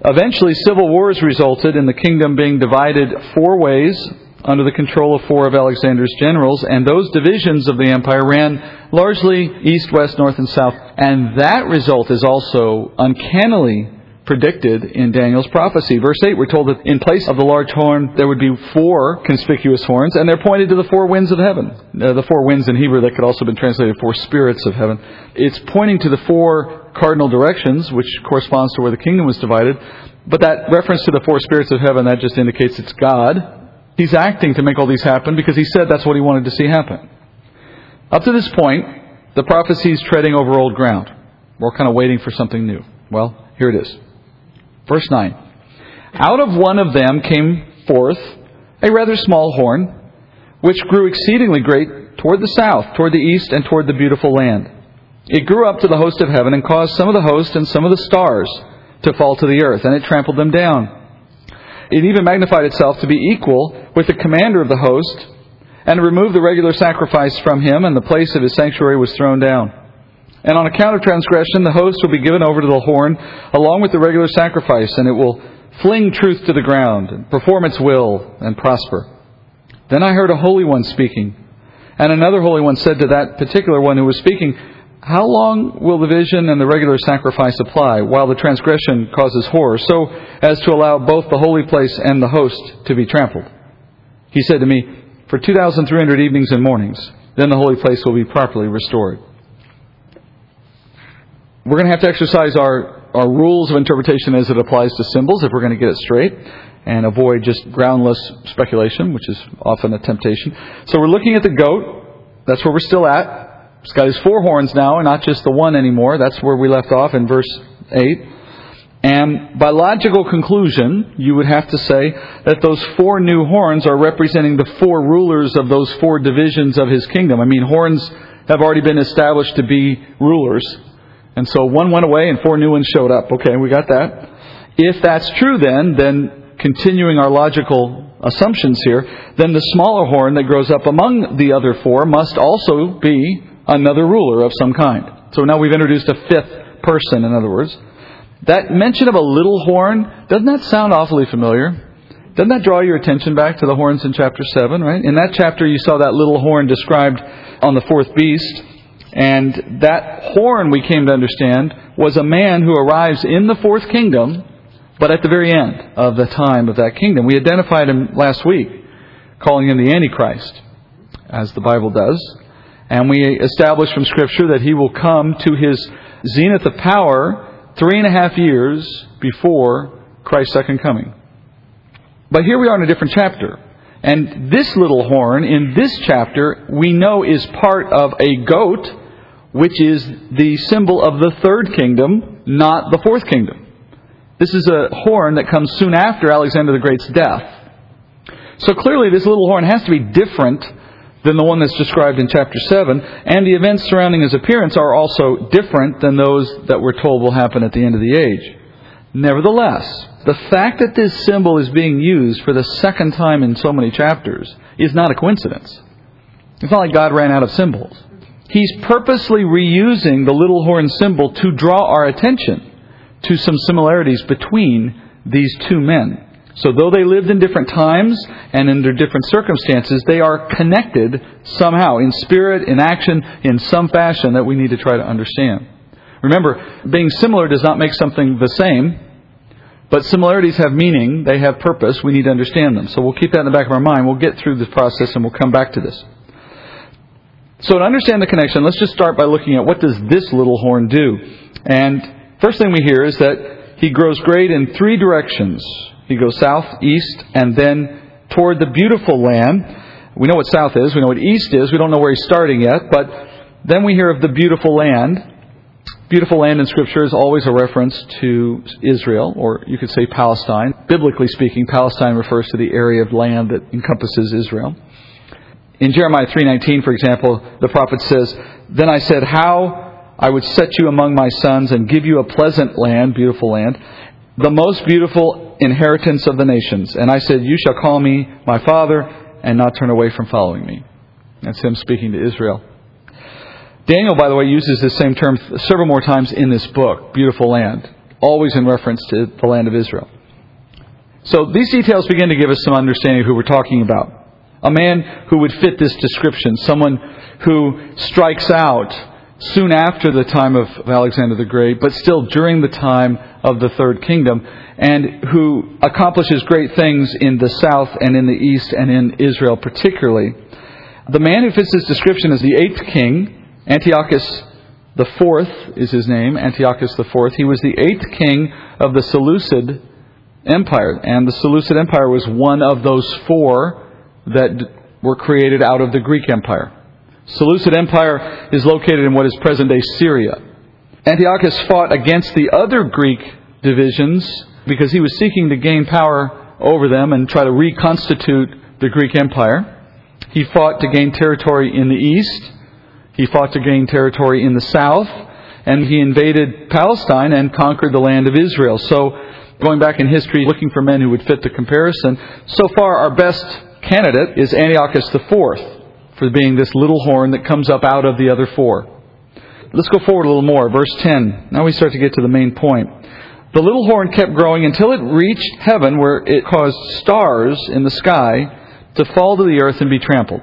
Eventually, 0.03 0.53
civil 0.53 0.89
wars 0.89 1.21
resulted 1.21 1.77
in 1.77 1.85
the 1.85 1.93
kingdom 1.93 2.35
being 2.35 2.59
divided 2.59 3.07
four 3.33 3.57
ways 3.57 3.95
under 4.43 4.65
the 4.65 4.71
control 4.71 5.15
of 5.15 5.23
four 5.27 5.47
of 5.47 5.55
Alexander's 5.55 6.13
generals, 6.19 6.63
and 6.63 6.85
those 6.85 7.09
divisions 7.11 7.69
of 7.69 7.77
the 7.77 7.89
empire 7.89 8.25
ran 8.25 8.89
largely 8.91 9.49
east, 9.63 9.91
west, 9.93 10.17
north, 10.17 10.37
and 10.37 10.49
south. 10.49 10.73
And 10.97 11.39
that 11.39 11.65
result 11.67 12.11
is 12.11 12.23
also 12.23 12.93
uncannily 12.97 13.89
predicted 14.29 14.83
in 14.83 15.11
Daniel's 15.11 15.47
prophecy. 15.47 15.97
Verse 15.97 16.19
8, 16.23 16.37
we're 16.37 16.45
told 16.45 16.67
that 16.67 16.85
in 16.85 16.99
place 16.99 17.27
of 17.27 17.35
the 17.35 17.43
large 17.43 17.71
horn, 17.71 18.13
there 18.15 18.27
would 18.27 18.37
be 18.37 18.55
four 18.73 19.23
conspicuous 19.23 19.83
horns, 19.85 20.15
and 20.15 20.29
they're 20.29 20.43
pointed 20.43 20.69
to 20.69 20.75
the 20.75 20.83
four 20.83 21.07
winds 21.07 21.31
of 21.31 21.39
heaven. 21.39 21.71
Uh, 21.99 22.13
the 22.13 22.21
four 22.21 22.45
winds 22.45 22.67
in 22.67 22.75
Hebrew 22.75 23.01
that 23.01 23.15
could 23.15 23.23
also 23.23 23.43
been 23.43 23.55
translated 23.55 23.97
four 23.99 24.13
spirits 24.13 24.63
of 24.67 24.75
heaven. 24.75 24.99
It's 25.33 25.57
pointing 25.73 25.97
to 26.01 26.09
the 26.09 26.17
four 26.27 26.91
cardinal 26.95 27.27
directions, 27.27 27.91
which 27.91 28.05
corresponds 28.29 28.71
to 28.75 28.83
where 28.83 28.91
the 28.91 28.97
kingdom 28.97 29.25
was 29.25 29.39
divided. 29.39 29.79
But 30.27 30.41
that 30.41 30.71
reference 30.71 31.03
to 31.05 31.11
the 31.11 31.21
four 31.25 31.39
spirits 31.39 31.71
of 31.71 31.79
heaven, 31.79 32.05
that 32.05 32.19
just 32.19 32.37
indicates 32.37 32.77
it's 32.77 32.93
God. 32.93 33.71
He's 33.97 34.13
acting 34.13 34.53
to 34.53 34.61
make 34.61 34.77
all 34.77 34.85
these 34.85 35.01
happen 35.01 35.35
because 35.35 35.55
he 35.55 35.65
said 35.65 35.89
that's 35.89 36.05
what 36.05 36.15
he 36.15 36.21
wanted 36.21 36.45
to 36.45 36.51
see 36.51 36.67
happen. 36.67 37.09
Up 38.11 38.23
to 38.25 38.31
this 38.31 38.47
point, 38.49 38.85
the 39.33 39.43
prophecy 39.43 39.91
is 39.91 39.99
treading 40.01 40.35
over 40.35 40.51
old 40.51 40.75
ground. 40.75 41.11
We're 41.57 41.75
kind 41.75 41.89
of 41.89 41.95
waiting 41.95 42.19
for 42.19 42.29
something 42.29 42.63
new. 42.67 42.83
Well, 43.09 43.49
here 43.57 43.69
it 43.69 43.81
is. 43.81 43.97
Verse 44.89 45.09
9. 45.09 45.35
Out 46.15 46.39
of 46.39 46.55
one 46.55 46.79
of 46.79 46.93
them 46.93 47.21
came 47.21 47.63
forth 47.87 48.19
a 48.81 48.91
rather 48.91 49.15
small 49.15 49.53
horn, 49.53 50.11
which 50.61 50.81
grew 50.87 51.07
exceedingly 51.07 51.61
great 51.61 52.17
toward 52.17 52.41
the 52.41 52.47
south, 52.47 52.95
toward 52.95 53.13
the 53.13 53.17
east, 53.17 53.51
and 53.53 53.63
toward 53.65 53.87
the 53.87 53.93
beautiful 53.93 54.33
land. 54.33 54.69
It 55.27 55.45
grew 55.45 55.69
up 55.69 55.79
to 55.81 55.87
the 55.87 55.97
host 55.97 56.19
of 56.21 56.29
heaven 56.29 56.53
and 56.53 56.63
caused 56.63 56.95
some 56.95 57.07
of 57.07 57.13
the 57.13 57.21
host 57.21 57.55
and 57.55 57.67
some 57.67 57.85
of 57.85 57.91
the 57.91 58.03
stars 58.03 58.49
to 59.03 59.13
fall 59.13 59.35
to 59.35 59.45
the 59.45 59.63
earth, 59.63 59.85
and 59.85 59.93
it 59.93 60.03
trampled 60.03 60.37
them 60.37 60.51
down. 60.51 60.89
It 61.91 62.03
even 62.03 62.23
magnified 62.23 62.65
itself 62.65 62.99
to 62.99 63.07
be 63.07 63.15
equal 63.33 63.87
with 63.95 64.07
the 64.07 64.15
commander 64.15 64.61
of 64.61 64.69
the 64.69 64.77
host, 64.77 65.27
and 65.85 66.01
removed 66.01 66.35
the 66.35 66.41
regular 66.41 66.73
sacrifice 66.73 67.37
from 67.39 67.61
him, 67.61 67.85
and 67.85 67.95
the 67.95 68.01
place 68.01 68.35
of 68.35 68.41
his 68.41 68.53
sanctuary 68.55 68.97
was 68.97 69.13
thrown 69.13 69.39
down. 69.39 69.78
And 70.43 70.57
on 70.57 70.67
account 70.67 70.95
of 70.95 71.01
transgression, 71.01 71.63
the 71.63 71.75
host 71.75 71.97
will 72.01 72.11
be 72.11 72.23
given 72.23 72.43
over 72.43 72.61
to 72.61 72.67
the 72.67 72.79
horn 72.79 73.17
along 73.53 73.81
with 73.81 73.91
the 73.91 73.99
regular 73.99 74.27
sacrifice, 74.27 74.97
and 74.97 75.07
it 75.07 75.11
will 75.11 75.41
fling 75.81 76.11
truth 76.11 76.45
to 76.45 76.53
the 76.53 76.61
ground, 76.61 77.09
and 77.09 77.29
perform 77.29 77.65
its 77.65 77.79
will, 77.79 78.35
and 78.39 78.57
prosper. 78.57 79.07
Then 79.89 80.03
I 80.03 80.13
heard 80.13 80.29
a 80.29 80.37
holy 80.37 80.63
one 80.63 80.83
speaking, 80.83 81.35
and 81.97 82.11
another 82.11 82.41
holy 82.41 82.61
one 82.61 82.77
said 82.77 82.99
to 82.99 83.07
that 83.07 83.37
particular 83.37 83.81
one 83.81 83.97
who 83.97 84.05
was 84.05 84.17
speaking, 84.19 84.57
How 85.01 85.25
long 85.25 85.79
will 85.81 85.99
the 85.99 86.07
vision 86.07 86.47
and 86.47 86.59
the 86.59 86.67
regular 86.67 86.97
sacrifice 86.97 87.59
apply, 87.59 88.01
while 88.01 88.27
the 88.27 88.35
transgression 88.35 89.11
causes 89.13 89.45
horror, 89.47 89.77
so 89.77 90.07
as 90.41 90.59
to 90.61 90.71
allow 90.71 90.99
both 90.99 91.29
the 91.29 91.37
holy 91.39 91.63
place 91.63 91.99
and 91.99 92.23
the 92.23 92.29
host 92.29 92.85
to 92.85 92.95
be 92.95 93.05
trampled? 93.05 93.45
He 94.31 94.41
said 94.41 94.61
to 94.61 94.65
me, 94.65 94.87
For 95.27 95.37
2,300 95.37 96.19
evenings 96.19 96.51
and 96.51 96.63
mornings, 96.63 97.11
then 97.35 97.49
the 97.49 97.57
holy 97.57 97.75
place 97.75 98.03
will 98.05 98.15
be 98.15 98.25
properly 98.25 98.67
restored 98.67 99.19
we're 101.65 101.77
going 101.77 101.85
to 101.85 101.91
have 101.91 102.01
to 102.01 102.09
exercise 102.09 102.55
our, 102.55 103.09
our 103.13 103.29
rules 103.29 103.69
of 103.71 103.77
interpretation 103.77 104.35
as 104.35 104.49
it 104.49 104.57
applies 104.57 104.93
to 104.93 105.03
symbols 105.03 105.43
if 105.43 105.51
we're 105.51 105.61
going 105.61 105.73
to 105.73 105.77
get 105.77 105.89
it 105.89 105.97
straight 105.97 106.33
and 106.85 107.05
avoid 107.05 107.43
just 107.43 107.69
groundless 107.71 108.19
speculation, 108.45 109.13
which 109.13 109.27
is 109.27 109.37
often 109.61 109.93
a 109.93 109.99
temptation. 109.99 110.55
So 110.85 110.99
we're 110.99 111.07
looking 111.07 111.35
at 111.35 111.43
the 111.43 111.49
goat. 111.49 112.43
That's 112.47 112.63
where 112.63 112.73
we're 112.73 112.79
still 112.79 113.05
at. 113.05 113.49
It's 113.83 113.93
got 113.93 114.07
his 114.07 114.17
four 114.19 114.41
horns 114.41 114.73
now, 114.73 114.97
and 114.97 115.05
not 115.05 115.23
just 115.23 115.43
the 115.43 115.51
one 115.51 115.75
anymore. 115.75 116.17
That's 116.17 116.41
where 116.41 116.55
we 116.55 116.67
left 116.67 116.91
off 116.91 117.13
in 117.13 117.27
verse 117.27 117.47
8. 117.91 118.25
And 119.01 119.57
by 119.57 119.69
logical 119.69 120.29
conclusion, 120.29 121.15
you 121.17 121.35
would 121.35 121.45
have 121.45 121.69
to 121.69 121.77
say 121.77 122.11
that 122.45 122.59
those 122.61 122.83
four 122.97 123.19
new 123.21 123.45
horns 123.45 123.85
are 123.85 123.97
representing 123.97 124.57
the 124.57 124.65
four 124.79 125.01
rulers 125.01 125.55
of 125.55 125.69
those 125.69 125.91
four 125.95 126.19
divisions 126.19 126.77
of 126.77 126.89
his 126.89 127.05
kingdom. 127.07 127.39
I 127.39 127.45
mean, 127.45 127.63
horns 127.63 128.05
have 128.49 128.61
already 128.61 128.81
been 128.81 128.97
established 128.97 129.55
to 129.55 129.63
be 129.63 130.03
rulers. 130.19 130.65
And 131.35 131.47
so 131.47 131.65
one 131.65 131.91
went 131.91 132.05
away 132.05 132.29
and 132.29 132.39
four 132.41 132.57
new 132.57 132.71
ones 132.71 132.87
showed 132.87 133.11
up. 133.11 133.31
Okay, 133.31 133.55
we 133.55 133.69
got 133.69 133.87
that. 133.87 134.29
If 134.77 135.01
that's 135.01 135.29
true 135.31 135.57
then, 135.57 135.95
then 135.95 136.55
continuing 136.57 137.17
our 137.17 137.29
logical 137.29 138.13
assumptions 138.21 138.79
here, 138.85 139.01
then 139.37 139.53
the 139.53 139.59
smaller 139.73 140.05
horn 140.05 140.35
that 140.35 140.43
grows 140.43 140.69
up 140.69 140.85
among 140.85 141.37
the 141.37 141.53
other 141.53 141.73
four 141.83 142.05
must 142.05 142.37
also 142.37 142.99
be 142.99 143.43
another 143.67 144.05
ruler 144.05 144.43
of 144.43 144.51
some 144.59 144.73
kind. 144.73 145.05
So 145.31 145.43
now 145.43 145.57
we've 145.57 145.71
introduced 145.71 146.07
a 146.09 146.15
fifth 146.29 146.81
person, 146.83 147.23
in 147.23 147.33
other 147.33 147.49
words. 147.49 147.77
That 148.43 148.71
mention 148.71 149.07
of 149.07 149.15
a 149.15 149.21
little 149.21 149.63
horn, 149.65 150.25
doesn't 150.29 150.45
that 150.45 150.63
sound 150.65 150.93
awfully 150.93 151.25
familiar? 151.25 151.87
Doesn't 152.35 152.49
that 152.49 152.63
draw 152.63 152.79
your 152.81 152.95
attention 152.95 153.35
back 153.35 153.57
to 153.57 153.65
the 153.65 153.75
horns 153.75 154.05
in 154.05 154.13
chapter 154.13 154.43
7, 154.53 154.81
right? 154.81 155.03
In 155.03 155.15
that 155.15 155.33
chapter, 155.33 155.67
you 155.67 155.77
saw 155.79 155.97
that 155.97 156.13
little 156.13 156.39
horn 156.39 156.67
described 156.67 157.19
on 157.61 157.75
the 157.75 157.81
fourth 157.81 158.13
beast. 158.15 158.63
And 159.19 159.81
that 159.81 160.33
horn, 160.33 160.71
we 160.71 160.81
came 160.81 161.05
to 161.05 161.11
understand, 161.11 161.75
was 161.97 162.15
a 162.15 162.23
man 162.23 162.63
who 162.63 162.71
arrives 162.71 163.25
in 163.25 163.47
the 163.47 163.55
fourth 163.55 163.89
kingdom, 163.89 164.45
but 164.97 165.11
at 165.11 165.21
the 165.21 165.27
very 165.27 165.51
end 165.51 165.91
of 165.97 166.15
the 166.15 166.25
time 166.25 166.69
of 166.69 166.77
that 166.77 166.95
kingdom. 166.95 167.25
We 167.25 167.35
identified 167.35 167.89
him 167.89 168.15
last 168.15 168.45
week, 168.45 168.69
calling 169.39 169.67
him 169.67 169.83
the 169.83 169.93
Antichrist, 169.93 170.61
as 171.29 171.51
the 171.51 171.59
Bible 171.59 171.89
does. 171.89 172.37
And 172.89 173.09
we 173.09 173.19
established 173.41 173.93
from 173.93 174.05
Scripture 174.05 174.53
that 174.53 174.61
he 174.61 174.73
will 174.73 174.89
come 174.89 175.35
to 175.37 175.53
his 175.53 175.91
zenith 176.25 176.65
of 176.65 176.77
power 176.77 177.73
three 177.77 177.97
and 177.97 178.07
a 178.07 178.11
half 178.11 178.37
years 178.37 179.05
before 179.19 180.01
Christ's 180.23 180.53
second 180.53 180.79
coming. 180.79 181.13
But 182.31 182.45
here 182.45 182.57
we 182.57 182.69
are 182.69 182.75
in 182.75 182.83
a 182.83 182.87
different 182.87 183.13
chapter. 183.13 183.59
And 184.01 184.49
this 184.49 184.77
little 184.77 185.09
horn 185.09 185.43
in 185.43 185.73
this 185.75 185.97
chapter 186.05 186.67
we 186.69 186.93
know 186.93 187.23
is 187.23 187.45
part 187.47 187.91
of 187.91 188.13
a 188.19 188.37
goat, 188.45 188.98
which 189.51 189.79
is 189.81 190.05
the 190.31 190.57
symbol 190.57 191.01
of 191.01 191.19
the 191.19 191.31
third 191.41 191.73
kingdom, 191.75 192.41
not 192.45 192.91
the 192.91 192.99
fourth 193.03 193.25
kingdom. 193.25 193.65
This 194.39 194.53
is 194.53 194.67
a 194.67 194.89
horn 194.91 195.35
that 195.35 195.49
comes 195.49 195.71
soon 195.73 195.93
after 195.93 196.31
Alexander 196.31 196.71
the 196.71 196.79
Great's 196.79 197.07
death. 197.07 197.55
So 198.59 198.73
clearly 198.73 199.09
this 199.09 199.25
little 199.25 199.47
horn 199.47 199.63
has 199.63 199.83
to 199.83 199.91
be 199.91 199.99
different 199.99 200.63
than 201.23 201.35
the 201.35 201.43
one 201.43 201.59
that's 201.59 201.77
described 201.77 202.19
in 202.19 202.27
chapter 202.27 202.57
7, 202.67 203.01
and 203.01 203.45
the 203.45 203.55
events 203.55 203.83
surrounding 203.89 204.21
his 204.21 204.33
appearance 204.33 204.77
are 204.77 204.95
also 204.95 205.49
different 205.49 205.99
than 205.99 206.15
those 206.15 206.67
that 206.67 206.79
we're 206.79 207.01
told 207.01 207.21
will 207.21 207.31
happen 207.31 207.63
at 207.63 207.73
the 207.73 207.83
end 207.83 207.95
of 207.95 208.01
the 208.01 208.15
age. 208.15 208.57
Nevertheless, 209.13 210.07
the 210.25 210.35
fact 210.49 210.79
that 210.79 210.95
this 210.95 211.25
symbol 211.25 211.57
is 211.57 211.69
being 211.69 211.99
used 211.99 212.41
for 212.43 212.53
the 212.53 212.63
second 212.63 213.13
time 213.13 213.43
in 213.43 213.55
so 213.55 213.73
many 213.73 213.91
chapters 213.91 214.55
is 214.77 214.93
not 214.93 215.11
a 215.11 215.15
coincidence. 215.15 215.81
It's 216.61 216.71
not 216.71 216.79
like 216.79 216.93
God 216.93 217.11
ran 217.11 217.31
out 217.31 217.43
of 217.43 217.51
symbols. 217.51 218.01
He's 218.49 218.71
purposely 218.81 219.41
reusing 219.41 220.25
the 220.25 220.33
little 220.33 220.63
horn 220.63 220.89
symbol 220.89 221.31
to 221.33 221.51
draw 221.51 221.85
our 221.85 222.05
attention 222.05 222.71
to 223.23 223.37
some 223.37 223.57
similarities 223.57 224.23
between 224.23 224.99
these 225.25 225.55
two 225.67 225.79
men. 225.79 226.25
So 226.55 226.71
though 226.73 226.89
they 226.89 227.03
lived 227.03 227.29
in 227.29 227.39
different 227.39 227.69
times 227.69 228.19
and 228.51 228.69
under 228.69 228.91
different 228.91 229.25
circumstances, 229.27 230.03
they 230.07 230.19
are 230.19 230.47
connected 230.47 231.23
somehow 231.43 231.99
in 231.99 232.11
spirit, 232.11 232.67
in 232.67 232.79
action, 232.79 233.23
in 233.43 233.59
some 233.59 233.87
fashion 233.87 234.33
that 234.33 234.43
we 234.43 234.55
need 234.55 234.71
to 234.71 234.77
try 234.77 234.97
to 234.97 235.07
understand. 235.07 235.67
Remember, 236.21 236.81
being 236.89 237.09
similar 237.09 237.47
does 237.47 237.63
not 237.63 237.77
make 237.77 237.93
something 237.93 238.39
the 238.39 238.47
same, 238.47 238.99
but 239.89 240.05
similarities 240.05 240.57
have 240.57 240.73
meaning, 240.73 241.23
they 241.23 241.39
have 241.39 241.59
purpose, 241.59 242.03
we 242.03 242.13
need 242.13 242.23
to 242.23 242.31
understand 242.31 242.75
them. 242.75 242.87
So 242.89 243.01
we'll 243.01 243.13
keep 243.13 243.31
that 243.31 243.39
in 243.39 243.45
the 243.45 243.51
back 243.51 243.67
of 243.67 243.71
our 243.71 243.79
mind. 243.79 244.05
We'll 244.05 244.15
get 244.15 244.37
through 244.37 244.57
this 244.57 244.69
process 244.69 245.15
and 245.15 245.23
we'll 245.23 245.33
come 245.33 245.51
back 245.51 245.73
to 245.73 245.81
this. 245.81 246.03
So 247.61 247.77
to 247.77 247.83
understand 247.83 248.21
the 248.21 248.27
connection, 248.27 248.63
let's 248.63 248.79
just 248.79 248.93
start 248.93 249.17
by 249.17 249.25
looking 249.25 249.55
at 249.55 249.65
what 249.65 249.81
does 249.81 249.99
this 250.07 250.31
little 250.31 250.57
horn 250.59 250.87
do. 250.87 251.17
And 251.65 252.01
first 252.39 252.57
thing 252.57 252.71
we 252.71 252.81
hear 252.87 253.03
is 253.03 253.17
that 253.17 253.75
he 253.79 253.89
grows 253.89 254.17
great 254.19 254.49
in 254.49 254.73
three 254.75 254.95
directions. 254.95 255.61
He 256.07 256.15
goes 256.15 256.37
south, 256.39 256.81
east, 256.81 257.23
and 257.33 257.57
then 257.57 258.11
toward 258.29 258.59
the 258.59 258.67
beautiful 258.67 259.21
land. 259.21 259.65
We 260.15 260.29
know 260.29 260.37
what 260.37 260.47
south 260.47 260.77
is, 260.77 260.95
we 260.95 261.01
know 261.01 261.07
what 261.07 261.17
east 261.17 261.53
is, 261.53 261.69
we 261.69 261.77
don't 261.77 261.91
know 261.91 261.99
where 261.99 262.11
he's 262.11 262.23
starting 262.23 262.61
yet, 262.61 262.89
but 262.89 263.09
then 263.65 263.83
we 263.83 263.93
hear 263.93 264.09
of 264.09 264.21
the 264.21 264.29
beautiful 264.29 264.73
land. 264.73 265.17
Beautiful 266.09 266.39
land 266.39 266.61
in 266.61 266.65
Scripture 266.65 267.03
is 267.03 267.13
always 267.13 267.45
a 267.45 267.51
reference 267.51 268.01
to 268.21 268.63
Israel, 268.81 269.33
or 269.35 269.65
you 269.67 269.77
could 269.77 269.91
say 269.91 270.05
Palestine. 270.07 270.73
Biblically 270.87 271.27
speaking, 271.27 271.67
Palestine 271.67 272.15
refers 272.15 272.47
to 272.47 272.57
the 272.57 272.71
area 272.71 273.03
of 273.03 273.11
land 273.11 273.49
that 273.49 273.61
encompasses 273.73 274.33
Israel. 274.33 274.75
In 275.79 275.93
Jeremiah 275.93 276.27
3:19, 276.27 276.83
for 276.83 276.91
example, 276.91 277.41
the 277.61 277.69
prophet 277.69 278.01
says, 278.01 278.37
"Then 278.69 278.89
I 278.89 278.99
said, 278.99 279.23
how 279.23 279.89
I 280.19 280.29
would 280.29 280.43
set 280.43 280.77
you 280.77 280.89
among 280.89 281.15
my 281.15 281.29
sons 281.29 281.71
and 281.71 281.87
give 281.87 282.05
you 282.05 282.19
a 282.19 282.25
pleasant 282.25 282.77
land, 282.77 283.13
beautiful 283.13 283.51
land, 283.51 283.79
the 284.37 284.49
most 284.49 284.85
beautiful 284.85 285.55
inheritance 285.59 286.27
of 286.27 286.37
the 286.37 286.45
nations. 286.45 286.95
And 286.95 287.09
I 287.09 287.19
said, 287.19 287.43
You 287.43 287.57
shall 287.57 287.75
call 287.75 287.99
me 287.99 288.27
my 288.45 288.59
father 288.59 289.01
and 289.43 289.57
not 289.57 289.75
turn 289.75 289.89
away 289.89 290.09
from 290.09 290.25
following 290.27 290.65
me. 290.65 290.83
That's 291.41 291.59
him 291.61 291.75
speaking 291.75 292.11
to 292.11 292.25
Israel. 292.25 292.61
Daniel, 293.85 294.15
by 294.15 294.27
the 294.27 294.35
way, 294.35 294.45
uses 294.45 294.81
this 294.81 294.95
same 294.97 295.15
term 295.15 295.37
several 295.57 295.87
more 295.87 296.01
times 296.01 296.31
in 296.31 296.49
this 296.49 296.67
book, 296.67 297.13
beautiful 297.13 297.49
land, 297.49 297.89
always 298.21 298.55
in 298.55 298.65
reference 298.65 299.03
to 299.07 299.25
the 299.25 299.47
land 299.47 299.67
of 299.67 299.73
Israel. 299.73 300.09
So 301.23 301.51
these 301.51 301.71
details 301.71 302.07
begin 302.07 302.29
to 302.29 302.35
give 302.35 302.49
us 302.49 302.61
some 302.63 302.73
understanding 302.73 303.21
of 303.21 303.25
who 303.25 303.35
we're 303.35 303.43
talking 303.43 303.81
about. 303.81 304.18
A 304.61 304.71
man 304.71 305.01
who 305.29 305.39
would 305.39 305.53
fit 305.53 305.79
this 305.79 305.95
description, 305.95 306.57
someone 306.57 306.97
who 307.41 307.95
strikes 307.95 308.49
out 308.49 308.93
soon 309.39 309.71
after 309.71 310.11
the 310.11 310.25
time 310.25 310.55
of 310.55 310.67
Alexander 310.87 311.35
the 311.35 311.45
Great, 311.45 311.79
but 311.79 311.93
still 311.93 312.23
during 312.23 312.61
the 312.61 312.67
time 312.67 313.17
of 313.43 313.61
the 313.61 313.69
Third 313.69 314.01
Kingdom, 314.01 314.45
and 314.77 315.23
who 315.31 315.77
accomplishes 315.81 316.43
great 316.43 316.75
things 316.75 317.13
in 317.15 317.37
the 317.37 317.49
south 317.49 317.89
and 318.01 318.17
in 318.17 318.27
the 318.27 318.33
east 318.33 318.73
and 318.73 318.91
in 318.91 319.13
Israel 319.19 319.55
particularly. 319.55 320.33
The 321.09 321.19
man 321.19 321.43
who 321.43 321.51
fits 321.51 321.71
this 321.71 321.85
description 321.85 322.31
is 322.33 322.41
the 322.41 322.55
eighth 322.55 322.83
king, 322.87 323.45
Antiochus 323.65 324.43
the 324.95 325.05
fourth 325.17 325.77
is 325.77 325.91
his 325.91 326.09
name, 326.09 326.35
Antiochus 326.35 326.93
the 326.95 327.05
fourth. 327.05 327.33
He 327.35 327.45
was 327.45 327.61
the 327.61 327.73
eighth 327.77 328.11
king 328.11 328.51
of 328.81 328.93
the 328.93 329.01
Seleucid 329.01 329.81
Empire, 330.45 330.99
and 331.01 331.25
the 331.25 331.31
Seleucid 331.31 331.77
Empire 331.77 332.09
was 332.09 332.27
one 332.27 332.61
of 332.61 332.83
those 332.83 333.13
four 333.25 333.88
that 334.33 334.71
were 335.01 335.15
created 335.15 335.61
out 335.61 335.81
of 335.81 335.91
the 335.91 335.99
Greek 335.99 336.29
Empire. 336.29 336.71
Seleucid 337.25 337.75
Empire 337.75 338.49
is 338.51 338.65
located 338.65 339.05
in 339.05 339.13
what 339.13 339.25
is 339.25 339.35
present 339.41 339.69
day 339.69 339.81
Syria. 339.97 340.41
Antiochus 341.05 341.59
fought 341.61 341.91
against 341.91 342.33
the 342.33 342.49
other 342.51 342.83
Greek 342.83 343.19
divisions 343.61 344.45
because 344.67 344.91
he 344.91 344.99
was 344.99 345.15
seeking 345.17 345.49
to 345.49 345.57
gain 345.57 345.85
power 345.85 346.55
over 346.59 346.89
them 346.89 347.13
and 347.13 347.29
try 347.29 347.43
to 347.43 347.51
reconstitute 347.51 348.49
the 348.79 348.89
Greek 348.89 349.15
Empire. 349.15 349.75
He 350.31 350.43
fought 350.43 350.79
to 350.81 350.87
gain 350.89 351.11
territory 351.11 351.75
in 351.75 351.89
the 351.89 351.95
east. 351.95 352.51
He 353.13 353.25
fought 353.27 353.53
to 353.53 353.59
gain 353.59 353.87
territory 353.87 354.43
in 354.43 354.53
the 354.53 354.61
south. 354.61 355.09
And 355.65 355.85
he 355.85 355.99
invaded 355.99 356.69
Palestine 356.69 357.33
and 357.33 357.53
conquered 357.53 357.93
the 357.93 357.99
land 357.99 358.27
of 358.27 358.35
Israel. 358.35 358.77
So, 358.77 359.11
going 359.61 359.79
back 359.79 359.99
in 359.99 360.07
history, 360.07 360.45
looking 360.45 360.69
for 360.71 360.81
men 360.81 361.01
who 361.01 361.09
would 361.09 361.23
fit 361.23 361.43
the 361.43 361.49
comparison, 361.49 362.17
so 362.45 362.67
far 362.75 362.97
our 362.97 363.11
best 363.11 363.45
candidate 363.81 364.37
is 364.37 364.53
Antiochus 364.53 365.13
IV 365.13 365.79
for 366.17 366.29
being 366.31 366.55
this 366.55 366.73
little 366.75 367.03
horn 367.03 367.31
that 367.31 367.45
comes 367.45 367.69
up 367.69 367.83
out 367.83 368.05
of 368.05 368.17
the 368.17 368.29
other 368.29 368.47
four. 368.55 369.01
Let's 369.71 369.89
go 369.89 369.99
forward 370.05 370.25
a 370.25 370.27
little 370.27 370.41
more. 370.41 370.69
Verse 370.69 370.93
10. 370.99 371.49
Now 371.51 371.63
we 371.63 371.71
start 371.71 371.91
to 371.91 371.99
get 371.99 372.13
to 372.13 372.21
the 372.21 372.27
main 372.27 372.55
point. 372.55 372.89
The 373.53 373.61
little 373.61 373.85
horn 373.85 374.11
kept 374.11 374.33
growing 374.33 374.65
until 374.65 374.91
it 374.91 374.97
reached 374.97 375.55
heaven, 375.59 375.97
where 375.97 376.23
it 376.25 376.45
caused 376.45 376.77
stars 376.99 377.59
in 377.69 377.83
the 377.83 377.89
sky 377.89 378.57
to 378.95 379.05
fall 379.13 379.37
to 379.37 379.43
the 379.43 379.61
earth 379.61 379.81
and 379.81 379.89
be 379.89 379.99
trampled. 379.99 380.41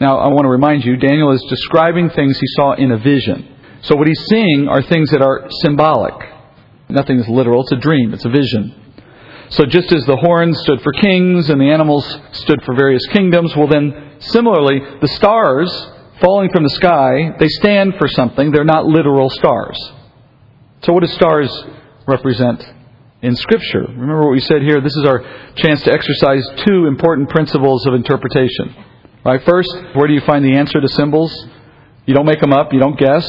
Now, 0.00 0.18
I 0.18 0.28
want 0.28 0.44
to 0.44 0.48
remind 0.48 0.84
you, 0.84 0.96
Daniel 0.96 1.32
is 1.32 1.42
describing 1.48 2.10
things 2.10 2.38
he 2.38 2.46
saw 2.48 2.74
in 2.74 2.92
a 2.92 2.98
vision. 2.98 3.56
So, 3.82 3.96
what 3.96 4.06
he's 4.06 4.22
seeing 4.26 4.68
are 4.68 4.82
things 4.82 5.10
that 5.10 5.22
are 5.22 5.48
symbolic. 5.62 6.14
Nothing 6.88 7.18
is 7.18 7.28
literal, 7.28 7.62
it's 7.62 7.72
a 7.72 7.76
dream, 7.76 8.14
it's 8.14 8.24
a 8.24 8.30
vision. 8.30 8.74
So, 9.50 9.64
just 9.64 9.92
as 9.92 10.04
the 10.04 10.16
horns 10.16 10.60
stood 10.60 10.82
for 10.82 10.92
kings 10.92 11.48
and 11.48 11.60
the 11.60 11.70
animals 11.70 12.04
stood 12.32 12.62
for 12.64 12.74
various 12.74 13.04
kingdoms, 13.06 13.56
well, 13.56 13.68
then 13.68 14.08
Similarly, 14.20 14.80
the 15.00 15.08
stars 15.08 15.70
falling 16.20 16.50
from 16.50 16.64
the 16.64 16.70
sky, 16.70 17.36
they 17.38 17.48
stand 17.48 17.94
for 17.98 18.08
something. 18.08 18.50
They're 18.50 18.64
not 18.64 18.86
literal 18.86 19.30
stars. 19.30 19.78
So 20.82 20.92
what 20.92 21.00
do 21.00 21.06
stars 21.06 21.64
represent 22.06 22.64
in 23.22 23.36
Scripture? 23.36 23.82
Remember 23.82 24.22
what 24.22 24.32
we 24.32 24.40
said 24.40 24.62
here? 24.62 24.80
This 24.80 24.96
is 24.96 25.04
our 25.04 25.24
chance 25.54 25.82
to 25.82 25.92
exercise 25.92 26.44
two 26.66 26.86
important 26.86 27.30
principles 27.30 27.86
of 27.86 27.94
interpretation. 27.94 28.74
Right? 29.24 29.42
First, 29.44 29.70
where 29.94 30.08
do 30.08 30.14
you 30.14 30.20
find 30.22 30.44
the 30.44 30.56
answer 30.56 30.80
to 30.80 30.88
symbols? 30.88 31.32
You 32.06 32.14
don't 32.14 32.26
make 32.26 32.40
them 32.40 32.52
up, 32.52 32.72
you 32.72 32.80
don't 32.80 32.98
guess. 32.98 33.24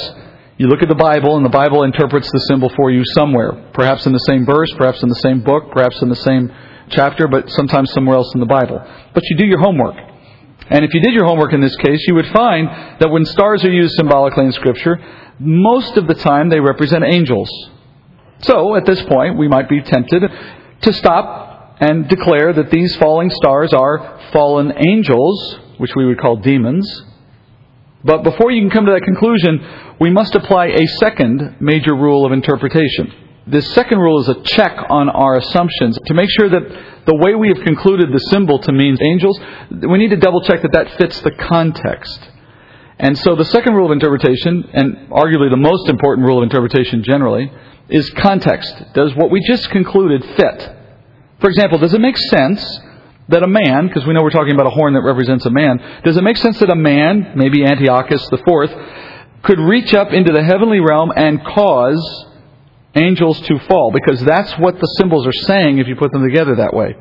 You 0.59 0.67
look 0.67 0.81
at 0.83 0.89
the 0.89 0.95
Bible, 0.95 1.37
and 1.37 1.45
the 1.45 1.49
Bible 1.49 1.83
interprets 1.83 2.29
the 2.29 2.39
symbol 2.51 2.69
for 2.75 2.91
you 2.91 3.01
somewhere. 3.15 3.71
Perhaps 3.73 4.05
in 4.05 4.11
the 4.11 4.19
same 4.19 4.45
verse, 4.45 4.69
perhaps 4.75 5.01
in 5.01 5.07
the 5.07 5.15
same 5.15 5.39
book, 5.39 5.71
perhaps 5.71 6.01
in 6.01 6.09
the 6.09 6.17
same 6.17 6.51
chapter, 6.89 7.29
but 7.29 7.49
sometimes 7.49 7.93
somewhere 7.93 8.17
else 8.17 8.33
in 8.33 8.41
the 8.41 8.45
Bible. 8.45 8.83
But 9.13 9.23
you 9.29 9.37
do 9.37 9.45
your 9.45 9.59
homework. 9.59 9.95
And 10.69 10.83
if 10.83 10.93
you 10.93 10.99
did 10.99 11.13
your 11.13 11.23
homework 11.23 11.53
in 11.53 11.61
this 11.61 11.77
case, 11.77 12.05
you 12.07 12.15
would 12.15 12.27
find 12.27 12.67
that 12.99 13.09
when 13.09 13.23
stars 13.23 13.63
are 13.63 13.71
used 13.71 13.95
symbolically 13.95 14.47
in 14.47 14.51
Scripture, 14.51 14.99
most 15.39 15.95
of 15.95 16.07
the 16.07 16.13
time 16.13 16.49
they 16.49 16.59
represent 16.59 17.05
angels. 17.05 17.49
So, 18.39 18.75
at 18.75 18.85
this 18.85 19.01
point, 19.03 19.37
we 19.37 19.47
might 19.47 19.69
be 19.69 19.81
tempted 19.81 20.23
to 20.81 20.91
stop 20.91 21.77
and 21.79 22.09
declare 22.09 22.51
that 22.51 22.69
these 22.69 22.97
falling 22.97 23.29
stars 23.29 23.71
are 23.71 24.19
fallen 24.33 24.73
angels, 24.75 25.57
which 25.77 25.95
we 25.95 26.05
would 26.05 26.19
call 26.19 26.35
demons. 26.35 27.05
But 28.03 28.23
before 28.23 28.51
you 28.51 28.61
can 28.61 28.69
come 28.69 28.85
to 28.85 28.93
that 28.93 29.03
conclusion, 29.03 29.95
we 29.99 30.09
must 30.09 30.33
apply 30.35 30.67
a 30.67 30.87
second 30.99 31.57
major 31.59 31.93
rule 31.93 32.25
of 32.25 32.31
interpretation. 32.31 33.11
This 33.45 33.73
second 33.73 33.99
rule 33.99 34.21
is 34.21 34.29
a 34.29 34.41
check 34.43 34.77
on 34.89 35.09
our 35.09 35.37
assumptions 35.37 35.97
to 36.05 36.13
make 36.13 36.29
sure 36.39 36.49
that 36.49 37.05
the 37.05 37.15
way 37.15 37.35
we 37.35 37.49
have 37.49 37.65
concluded 37.65 38.13
the 38.13 38.19
symbol 38.31 38.59
to 38.59 38.71
mean 38.71 38.97
angels, 39.01 39.39
we 39.71 39.97
need 39.97 40.11
to 40.11 40.17
double 40.17 40.41
check 40.41 40.61
that 40.61 40.71
that 40.73 40.97
fits 40.97 41.19
the 41.21 41.31
context. 41.31 42.19
And 42.99 43.17
so 43.17 43.35
the 43.35 43.45
second 43.45 43.73
rule 43.73 43.87
of 43.87 43.91
interpretation, 43.91 44.69
and 44.73 45.09
arguably 45.09 45.49
the 45.49 45.57
most 45.57 45.89
important 45.89 46.27
rule 46.27 46.37
of 46.37 46.43
interpretation 46.43 47.03
generally, 47.03 47.51
is 47.89 48.09
context. 48.11 48.93
Does 48.93 49.15
what 49.15 49.31
we 49.31 49.41
just 49.47 49.69
concluded 49.71 50.23
fit? 50.35 50.75
For 51.39 51.49
example, 51.49 51.79
does 51.79 51.93
it 51.93 52.01
make 52.01 52.17
sense 52.17 52.79
that 53.29 53.43
a 53.43 53.47
man, 53.47 53.87
because 53.87 54.05
we 54.05 54.13
know 54.13 54.21
we're 54.21 54.29
talking 54.29 54.53
about 54.53 54.67
a 54.67 54.71
horn 54.71 54.93
that 54.93 55.01
represents 55.01 55.45
a 55.45 55.49
man, 55.51 55.77
does 56.03 56.17
it 56.17 56.23
make 56.23 56.37
sense 56.37 56.59
that 56.59 56.69
a 56.69 56.75
man, 56.75 57.33
maybe 57.35 57.63
Antiochus 57.65 58.27
IV, 58.31 58.43
could 59.43 59.59
reach 59.59 59.93
up 59.93 60.11
into 60.11 60.33
the 60.33 60.43
heavenly 60.43 60.79
realm 60.79 61.11
and 61.15 61.43
cause 61.45 62.25
angels 62.95 63.39
to 63.41 63.59
fall, 63.59 63.91
because 63.91 64.21
that's 64.23 64.51
what 64.57 64.79
the 64.79 64.87
symbols 64.97 65.25
are 65.27 65.31
saying 65.31 65.77
if 65.77 65.87
you 65.87 65.95
put 65.95 66.11
them 66.11 66.23
together 66.23 66.55
that 66.55 66.73
way. 66.73 66.95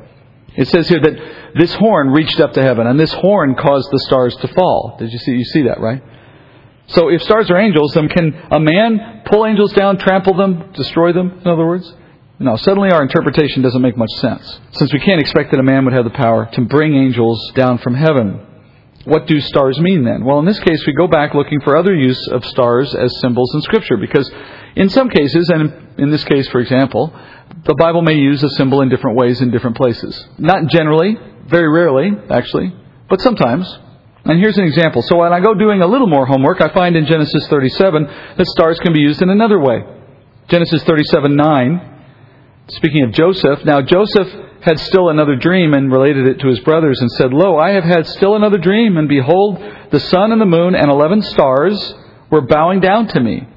It 0.55 0.67
says 0.67 0.87
here 0.87 0.99
that 0.99 1.53
this 1.55 1.73
horn 1.75 2.09
reached 2.09 2.39
up 2.39 2.53
to 2.53 2.61
heaven, 2.61 2.87
and 2.87 2.99
this 2.99 3.13
horn 3.13 3.55
caused 3.55 3.89
the 3.91 3.99
stars 3.99 4.35
to 4.37 4.47
fall. 4.49 4.97
Did 4.99 5.11
you 5.11 5.19
see? 5.19 5.31
You 5.31 5.45
see 5.45 5.63
that, 5.63 5.79
right? 5.79 6.03
So 6.87 7.09
if 7.09 7.21
stars 7.23 7.49
are 7.51 7.57
angels, 7.57 7.93
then 7.93 8.09
can 8.09 8.33
a 8.51 8.59
man 8.59 9.21
pull 9.25 9.45
angels 9.45 9.73
down, 9.73 9.97
trample 9.97 10.35
them, 10.35 10.71
destroy 10.73 11.13
them? 11.13 11.39
In 11.39 11.47
other 11.47 11.65
words, 11.65 11.93
no. 12.39 12.55
Suddenly 12.55 12.91
our 12.91 13.01
interpretation 13.01 13.61
doesn't 13.61 13.81
make 13.81 13.97
much 13.97 14.11
sense, 14.17 14.59
since 14.71 14.93
we 14.93 14.99
can't 14.99 15.21
expect 15.21 15.51
that 15.51 15.59
a 15.59 15.63
man 15.63 15.85
would 15.85 15.93
have 15.93 16.05
the 16.05 16.11
power 16.11 16.49
to 16.53 16.61
bring 16.61 16.95
angels 16.95 17.51
down 17.55 17.77
from 17.79 17.95
heaven. 17.95 18.45
What 19.05 19.27
do 19.27 19.39
stars 19.39 19.79
mean 19.79 20.03
then? 20.03 20.25
Well, 20.25 20.39
in 20.39 20.45
this 20.45 20.59
case, 20.59 20.85
we 20.85 20.93
go 20.93 21.07
back 21.07 21.33
looking 21.33 21.61
for 21.61 21.77
other 21.77 21.95
use 21.95 22.27
of 22.27 22.43
stars 22.45 22.93
as 22.95 23.19
symbols 23.21 23.53
in 23.55 23.61
Scripture, 23.61 23.97
because 23.97 24.29
in 24.75 24.89
some 24.89 25.09
cases, 25.09 25.49
and 25.49 25.73
in 25.97 26.09
this 26.09 26.23
case, 26.25 26.47
for 26.49 26.59
example, 26.59 27.13
the 27.63 27.75
Bible 27.75 28.01
may 28.01 28.15
use 28.15 28.43
a 28.43 28.49
symbol 28.49 28.81
in 28.81 28.89
different 28.89 29.17
ways 29.17 29.41
in 29.41 29.51
different 29.51 29.77
places. 29.77 30.27
Not 30.37 30.67
generally, 30.67 31.17
very 31.47 31.69
rarely, 31.69 32.11
actually, 32.29 32.73
but 33.09 33.21
sometimes. 33.21 33.67
And 34.25 34.39
here's 34.39 34.57
an 34.57 34.65
example. 34.65 35.01
So 35.01 35.17
when 35.17 35.33
I 35.33 35.39
go 35.39 35.53
doing 35.53 35.81
a 35.81 35.87
little 35.87 36.07
more 36.07 36.25
homework, 36.25 36.61
I 36.61 36.71
find 36.73 36.95
in 36.95 37.05
Genesis 37.05 37.47
37 37.47 38.03
that 38.37 38.45
stars 38.47 38.79
can 38.79 38.93
be 38.93 38.99
used 38.99 39.21
in 39.21 39.29
another 39.29 39.59
way. 39.59 39.83
Genesis 40.49 40.83
37 40.83 41.35
9, 41.35 41.98
speaking 42.71 43.03
of 43.03 43.11
Joseph, 43.11 43.65
now 43.65 43.81
Joseph 43.81 44.27
had 44.61 44.79
still 44.79 45.09
another 45.09 45.35
dream 45.35 45.73
and 45.73 45.91
related 45.91 46.27
it 46.27 46.39
to 46.39 46.47
his 46.47 46.59
brothers 46.59 46.99
and 47.01 47.11
said, 47.11 47.33
Lo, 47.33 47.57
I 47.57 47.71
have 47.71 47.83
had 47.83 48.05
still 48.07 48.35
another 48.35 48.57
dream, 48.57 48.97
and 48.97 49.07
behold, 49.07 49.57
the 49.91 49.99
sun 49.99 50.31
and 50.31 50.41
the 50.41 50.45
moon 50.45 50.75
and 50.75 50.91
eleven 50.91 51.21
stars 51.21 51.95
were 52.29 52.41
bowing 52.41 52.79
down 52.79 53.07
to 53.07 53.19
me 53.19 53.47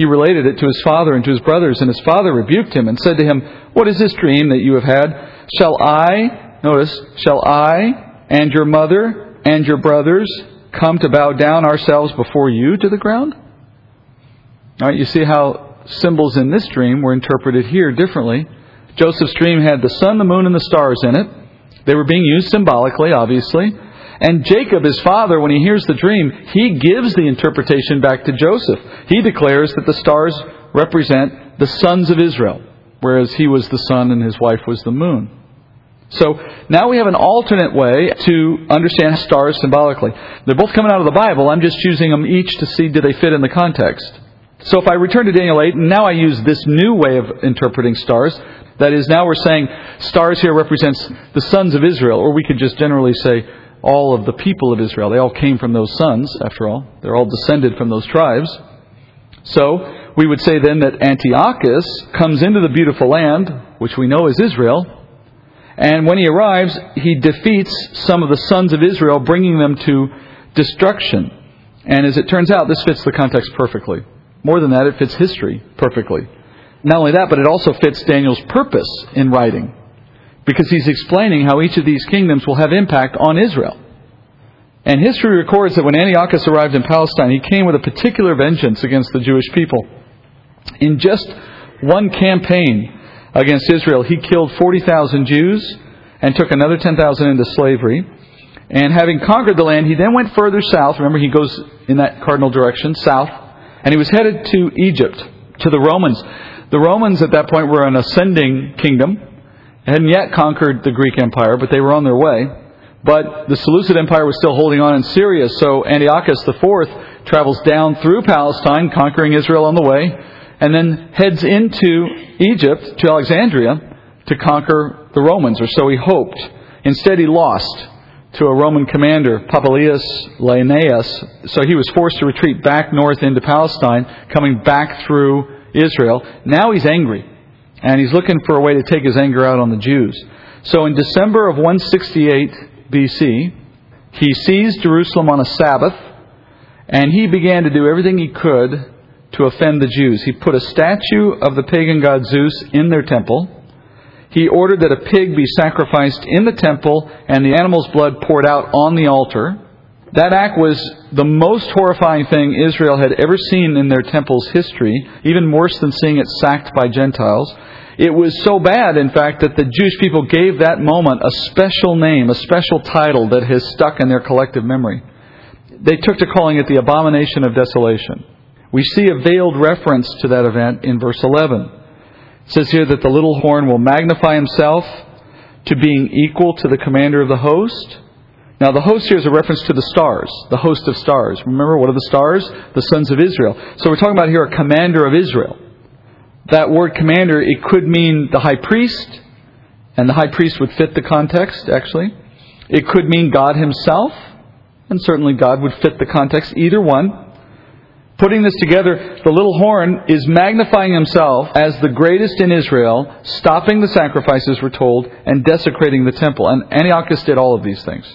he 0.00 0.06
related 0.06 0.46
it 0.46 0.56
to 0.58 0.66
his 0.66 0.80
father 0.80 1.12
and 1.12 1.22
to 1.26 1.30
his 1.30 1.40
brothers, 1.40 1.82
and 1.82 1.88
his 1.88 2.00
father 2.00 2.32
rebuked 2.32 2.74
him 2.74 2.88
and 2.88 2.98
said 2.98 3.18
to 3.18 3.24
him, 3.24 3.42
What 3.74 3.86
is 3.86 3.98
this 3.98 4.14
dream 4.14 4.48
that 4.48 4.60
you 4.60 4.72
have 4.72 4.82
had? 4.82 5.46
Shall 5.58 5.76
I, 5.78 6.56
notice, 6.64 6.98
shall 7.16 7.44
I 7.44 8.22
and 8.30 8.50
your 8.50 8.64
mother 8.64 9.36
and 9.44 9.66
your 9.66 9.76
brothers 9.76 10.26
come 10.72 10.98
to 11.00 11.10
bow 11.10 11.32
down 11.32 11.66
ourselves 11.66 12.14
before 12.14 12.48
you 12.48 12.78
to 12.78 12.88
the 12.88 12.96
ground? 12.96 13.34
All 14.80 14.88
right, 14.88 14.96
you 14.96 15.04
see 15.04 15.22
how 15.22 15.69
symbols 15.86 16.36
in 16.36 16.50
this 16.50 16.66
dream 16.68 17.02
were 17.02 17.12
interpreted 17.12 17.66
here 17.66 17.92
differently. 17.92 18.46
Joseph's 18.96 19.34
dream 19.34 19.62
had 19.62 19.82
the 19.82 19.88
sun, 19.88 20.18
the 20.18 20.24
moon, 20.24 20.46
and 20.46 20.54
the 20.54 20.60
stars 20.60 21.00
in 21.04 21.16
it. 21.16 21.26
They 21.86 21.94
were 21.94 22.04
being 22.04 22.24
used 22.24 22.50
symbolically, 22.50 23.12
obviously. 23.12 23.72
And 24.20 24.44
Jacob, 24.44 24.84
his 24.84 25.00
father, 25.00 25.40
when 25.40 25.50
he 25.50 25.58
hears 25.58 25.84
the 25.86 25.94
dream, 25.94 26.30
he 26.52 26.78
gives 26.78 27.14
the 27.14 27.26
interpretation 27.26 28.00
back 28.00 28.24
to 28.24 28.32
Joseph. 28.32 28.80
He 29.08 29.22
declares 29.22 29.74
that 29.74 29.86
the 29.86 29.94
stars 29.94 30.38
represent 30.74 31.58
the 31.58 31.66
sons 31.66 32.10
of 32.10 32.18
Israel, 32.18 32.62
whereas 33.00 33.32
he 33.32 33.46
was 33.46 33.68
the 33.68 33.78
sun 33.78 34.10
and 34.10 34.22
his 34.22 34.38
wife 34.38 34.60
was 34.66 34.82
the 34.82 34.90
moon. 34.90 35.38
So 36.10 36.38
now 36.68 36.88
we 36.88 36.98
have 36.98 37.06
an 37.06 37.14
alternate 37.14 37.74
way 37.74 38.10
to 38.10 38.66
understand 38.68 39.18
stars 39.20 39.58
symbolically. 39.60 40.10
They're 40.44 40.56
both 40.56 40.72
coming 40.72 40.92
out 40.92 41.00
of 41.00 41.06
the 41.06 41.12
Bible. 41.12 41.48
I'm 41.48 41.60
just 41.60 41.78
choosing 41.78 42.10
them 42.10 42.26
each 42.26 42.52
to 42.58 42.66
see 42.66 42.88
do 42.88 43.00
they 43.00 43.12
fit 43.12 43.32
in 43.32 43.40
the 43.40 43.48
context. 43.48 44.20
So 44.62 44.80
if 44.80 44.88
I 44.88 44.94
return 44.94 45.26
to 45.26 45.32
Daniel 45.32 45.60
8, 45.60 45.74
and 45.74 45.88
now 45.88 46.04
I 46.04 46.12
use 46.12 46.40
this 46.42 46.64
new 46.66 46.94
way 46.94 47.16
of 47.16 47.42
interpreting 47.42 47.94
stars, 47.94 48.38
that 48.78 48.92
is, 48.92 49.08
now 49.08 49.24
we're 49.24 49.34
saying 49.34 49.68
stars 50.00 50.40
here 50.40 50.54
represents 50.54 51.10
the 51.34 51.40
sons 51.40 51.74
of 51.74 51.82
Israel, 51.82 52.18
or 52.18 52.32
we 52.34 52.44
could 52.44 52.58
just 52.58 52.76
generally 52.78 53.14
say 53.14 53.48
all 53.82 54.14
of 54.14 54.26
the 54.26 54.34
people 54.34 54.72
of 54.72 54.80
Israel. 54.80 55.08
They 55.10 55.18
all 55.18 55.32
came 55.32 55.58
from 55.58 55.72
those 55.72 55.96
sons, 55.96 56.34
after 56.44 56.68
all. 56.68 56.86
They're 57.00 57.16
all 57.16 57.24
descended 57.24 57.76
from 57.78 57.88
those 57.88 58.06
tribes. 58.06 58.50
So, 59.44 60.12
we 60.16 60.26
would 60.26 60.40
say 60.40 60.58
then 60.58 60.80
that 60.80 61.00
Antiochus 61.00 62.06
comes 62.12 62.42
into 62.42 62.60
the 62.60 62.68
beautiful 62.68 63.08
land, 63.08 63.50
which 63.78 63.96
we 63.96 64.06
know 64.06 64.26
is 64.26 64.38
Israel, 64.38 65.00
and 65.78 66.06
when 66.06 66.18
he 66.18 66.26
arrives, 66.26 66.78
he 66.96 67.14
defeats 67.14 68.00
some 68.00 68.22
of 68.22 68.28
the 68.28 68.36
sons 68.36 68.74
of 68.74 68.82
Israel, 68.82 69.18
bringing 69.18 69.58
them 69.58 69.76
to 69.76 70.08
destruction. 70.54 71.30
And 71.86 72.04
as 72.04 72.18
it 72.18 72.28
turns 72.28 72.50
out, 72.50 72.68
this 72.68 72.82
fits 72.84 73.02
the 73.02 73.12
context 73.12 73.50
perfectly. 73.54 74.04
More 74.42 74.60
than 74.60 74.70
that, 74.70 74.86
it 74.86 74.98
fits 74.98 75.14
history 75.14 75.62
perfectly. 75.76 76.28
Not 76.82 76.98
only 76.98 77.12
that, 77.12 77.28
but 77.28 77.38
it 77.38 77.46
also 77.46 77.72
fits 77.74 78.02
Daniel's 78.04 78.40
purpose 78.48 78.88
in 79.14 79.30
writing 79.30 79.74
because 80.46 80.70
he's 80.70 80.88
explaining 80.88 81.44
how 81.44 81.60
each 81.60 81.76
of 81.76 81.84
these 81.84 82.04
kingdoms 82.06 82.46
will 82.46 82.54
have 82.54 82.72
impact 82.72 83.16
on 83.18 83.38
Israel. 83.38 83.78
And 84.84 85.00
history 85.00 85.36
records 85.36 85.74
that 85.74 85.84
when 85.84 85.94
Antiochus 85.94 86.46
arrived 86.48 86.74
in 86.74 86.82
Palestine, 86.82 87.30
he 87.30 87.40
came 87.40 87.66
with 87.66 87.74
a 87.74 87.80
particular 87.80 88.34
vengeance 88.34 88.82
against 88.82 89.12
the 89.12 89.20
Jewish 89.20 89.44
people. 89.52 89.86
In 90.80 90.98
just 90.98 91.28
one 91.82 92.08
campaign 92.08 92.98
against 93.34 93.70
Israel, 93.70 94.02
he 94.02 94.16
killed 94.16 94.52
40,000 94.54 95.26
Jews 95.26 95.76
and 96.22 96.34
took 96.34 96.50
another 96.50 96.78
10,000 96.78 97.28
into 97.28 97.44
slavery. 97.44 98.06
And 98.70 98.92
having 98.92 99.20
conquered 99.20 99.56
the 99.56 99.64
land, 99.64 99.86
he 99.86 99.94
then 99.94 100.14
went 100.14 100.34
further 100.34 100.62
south. 100.62 100.96
Remember, 100.96 101.18
he 101.18 101.28
goes 101.28 101.60
in 101.88 101.98
that 101.98 102.22
cardinal 102.22 102.50
direction, 102.50 102.94
south. 102.94 103.28
And 103.82 103.92
he 103.92 103.98
was 103.98 104.10
headed 104.10 104.44
to 104.46 104.70
Egypt, 104.76 105.24
to 105.60 105.70
the 105.70 105.80
Romans. 105.80 106.22
The 106.70 106.78
Romans 106.78 107.22
at 107.22 107.32
that 107.32 107.48
point 107.48 107.68
were 107.68 107.86
an 107.86 107.96
ascending 107.96 108.74
kingdom 108.78 109.30
hadn't 109.86 110.08
yet 110.08 110.32
conquered 110.32 110.84
the 110.84 110.92
Greek 110.92 111.20
Empire, 111.20 111.56
but 111.56 111.70
they 111.70 111.80
were 111.80 111.92
on 111.92 112.04
their 112.04 112.16
way. 112.16 112.46
But 113.02 113.48
the 113.48 113.56
Seleucid 113.56 113.96
Empire 113.96 114.26
was 114.26 114.36
still 114.36 114.54
holding 114.54 114.80
on 114.80 114.94
in 114.94 115.02
Syria, 115.02 115.48
so 115.48 115.84
Antiochus 115.86 116.46
IV 116.46 117.24
travels 117.24 117.60
down 117.62 117.96
through 117.96 118.22
Palestine, 118.22 118.90
conquering 118.90 119.32
Israel 119.32 119.64
on 119.64 119.74
the 119.74 119.82
way, 119.82 120.12
and 120.60 120.74
then 120.74 121.10
heads 121.12 121.42
into 121.42 122.06
Egypt, 122.38 122.98
to 122.98 123.08
Alexandria, 123.08 123.96
to 124.26 124.36
conquer 124.36 125.08
the 125.14 125.22
Romans, 125.22 125.60
or 125.60 125.66
so 125.66 125.88
he 125.88 125.96
hoped. 125.96 126.38
Instead, 126.84 127.18
he 127.18 127.26
lost 127.26 127.88
to 128.34 128.46
a 128.46 128.54
Roman 128.54 128.86
commander, 128.86 129.40
Popilius 129.40 130.02
Laenaeus, 130.38 131.24
so 131.46 131.62
he 131.66 131.74
was 131.74 131.88
forced 131.94 132.18
to 132.18 132.26
retreat 132.26 132.62
back 132.62 132.92
north 132.92 133.22
into 133.22 133.40
Palestine, 133.40 134.06
coming 134.32 134.62
back 134.62 135.04
through 135.06 135.62
Israel. 135.74 136.22
Now 136.44 136.72
he's 136.72 136.86
angry 136.86 137.24
and 137.82 138.00
he's 138.00 138.12
looking 138.12 138.40
for 138.44 138.56
a 138.56 138.60
way 138.60 138.74
to 138.74 138.82
take 138.82 139.04
his 139.04 139.16
anger 139.16 139.44
out 139.44 139.58
on 139.58 139.70
the 139.70 139.76
Jews. 139.76 140.22
So 140.64 140.86
in 140.86 140.94
December 140.94 141.48
of 141.48 141.56
168 141.56 142.52
BC, 142.90 143.54
he 144.12 144.34
seized 144.34 144.82
Jerusalem 144.82 145.28
on 145.28 145.40
a 145.40 145.44
Sabbath, 145.44 145.94
and 146.88 147.10
he 147.12 147.26
began 147.26 147.64
to 147.64 147.70
do 147.70 147.86
everything 147.86 148.18
he 148.18 148.28
could 148.28 148.92
to 149.32 149.44
offend 149.44 149.80
the 149.80 149.86
Jews. 149.86 150.22
He 150.24 150.32
put 150.32 150.54
a 150.54 150.60
statue 150.60 151.32
of 151.40 151.54
the 151.54 151.62
pagan 151.62 152.00
god 152.00 152.26
Zeus 152.26 152.64
in 152.72 152.90
their 152.90 153.02
temple. 153.02 153.59
He 154.30 154.46
ordered 154.46 154.80
that 154.80 154.92
a 154.92 155.10
pig 155.10 155.34
be 155.34 155.46
sacrificed 155.46 156.24
in 156.24 156.44
the 156.44 156.52
temple 156.52 157.10
and 157.28 157.44
the 157.44 157.54
animal's 157.54 157.88
blood 157.88 158.20
poured 158.22 158.46
out 158.46 158.70
on 158.72 158.94
the 158.94 159.08
altar. 159.08 159.58
That 160.12 160.32
act 160.32 160.58
was 160.58 160.78
the 161.12 161.24
most 161.24 161.70
horrifying 161.70 162.26
thing 162.26 162.54
Israel 162.54 162.96
had 162.96 163.12
ever 163.12 163.36
seen 163.36 163.76
in 163.76 163.88
their 163.88 164.02
temple's 164.02 164.48
history, 164.50 165.08
even 165.24 165.52
worse 165.52 165.78
than 165.78 165.92
seeing 165.92 166.18
it 166.18 166.26
sacked 166.40 166.74
by 166.74 166.88
Gentiles. 166.88 167.54
It 167.98 168.14
was 168.14 168.42
so 168.42 168.58
bad, 168.58 168.96
in 168.96 169.10
fact, 169.10 169.42
that 169.42 169.56
the 169.56 169.64
Jewish 169.64 169.98
people 170.00 170.22
gave 170.22 170.60
that 170.60 170.80
moment 170.80 171.22
a 171.22 171.30
special 171.50 171.96
name, 171.96 172.30
a 172.30 172.34
special 172.34 172.80
title 172.80 173.28
that 173.28 173.44
has 173.44 173.64
stuck 173.72 174.00
in 174.00 174.08
their 174.08 174.20
collective 174.20 174.64
memory. 174.64 175.02
They 175.80 175.96
took 175.96 176.18
to 176.18 176.26
calling 176.26 176.58
it 176.58 176.66
the 176.66 176.78
abomination 176.78 177.46
of 177.46 177.54
desolation. 177.54 178.24
We 178.72 178.84
see 178.84 179.08
a 179.10 179.18
veiled 179.18 179.56
reference 179.56 180.08
to 180.22 180.28
that 180.28 180.44
event 180.44 180.84
in 180.84 180.98
verse 181.00 181.22
11. 181.22 181.79
It 182.50 182.54
says 182.54 182.70
here 182.72 182.84
that 182.84 183.00
the 183.00 183.08
little 183.08 183.38
horn 183.38 183.68
will 183.68 183.78
magnify 183.78 184.34
himself 184.34 184.84
to 185.66 185.76
being 185.76 186.08
equal 186.08 186.56
to 186.56 186.66
the 186.66 186.78
commander 186.78 187.22
of 187.22 187.28
the 187.28 187.36
host. 187.36 187.98
Now, 188.60 188.72
the 188.72 188.80
host 188.80 189.06
here 189.06 189.18
is 189.18 189.24
a 189.24 189.30
reference 189.30 189.62
to 189.68 189.72
the 189.72 189.82
stars, 189.82 190.28
the 190.50 190.56
host 190.56 190.88
of 190.88 190.96
stars. 190.96 191.40
Remember, 191.46 191.78
what 191.78 191.90
are 191.90 191.94
the 191.94 192.08
stars? 192.08 192.50
The 192.74 192.82
sons 192.82 193.12
of 193.12 193.20
Israel. 193.20 193.54
So 193.76 193.88
we're 193.88 193.98
talking 193.98 194.18
about 194.18 194.30
here 194.30 194.42
a 194.42 194.56
commander 194.56 195.06
of 195.06 195.14
Israel. 195.14 195.58
That 196.46 196.70
word 196.70 196.96
commander, 196.96 197.40
it 197.40 197.62
could 197.62 197.86
mean 197.86 198.30
the 198.32 198.40
high 198.40 198.56
priest, 198.56 199.20
and 199.96 200.08
the 200.08 200.14
high 200.14 200.26
priest 200.26 200.58
would 200.58 200.72
fit 200.72 200.96
the 200.96 201.02
context, 201.02 201.68
actually. 201.68 202.12
It 202.68 202.84
could 202.88 203.08
mean 203.08 203.30
God 203.30 203.54
himself, 203.54 204.12
and 204.88 205.00
certainly 205.00 205.34
God 205.34 205.60
would 205.62 205.74
fit 205.74 206.00
the 206.00 206.06
context, 206.06 206.54
either 206.56 206.80
one. 206.80 207.29
Putting 208.20 208.42
this 208.42 208.54
together, 208.56 209.18
the 209.24 209.32
little 209.32 209.56
horn 209.56 210.04
is 210.08 210.28
magnifying 210.28 210.92
himself 210.92 211.48
as 211.54 211.80
the 211.80 211.88
greatest 211.88 212.38
in 212.38 212.52
Israel, 212.52 213.10
stopping 213.22 213.80
the 213.80 213.88
sacrifices, 213.88 214.60
we're 214.60 214.68
told, 214.68 215.06
and 215.06 215.42
desecrating 215.42 216.04
the 216.04 216.12
temple. 216.12 216.46
And 216.46 216.70
Antiochus 216.70 217.22
did 217.24 217.38
all 217.38 217.54
of 217.54 217.64
these 217.64 217.82
things. 217.82 218.06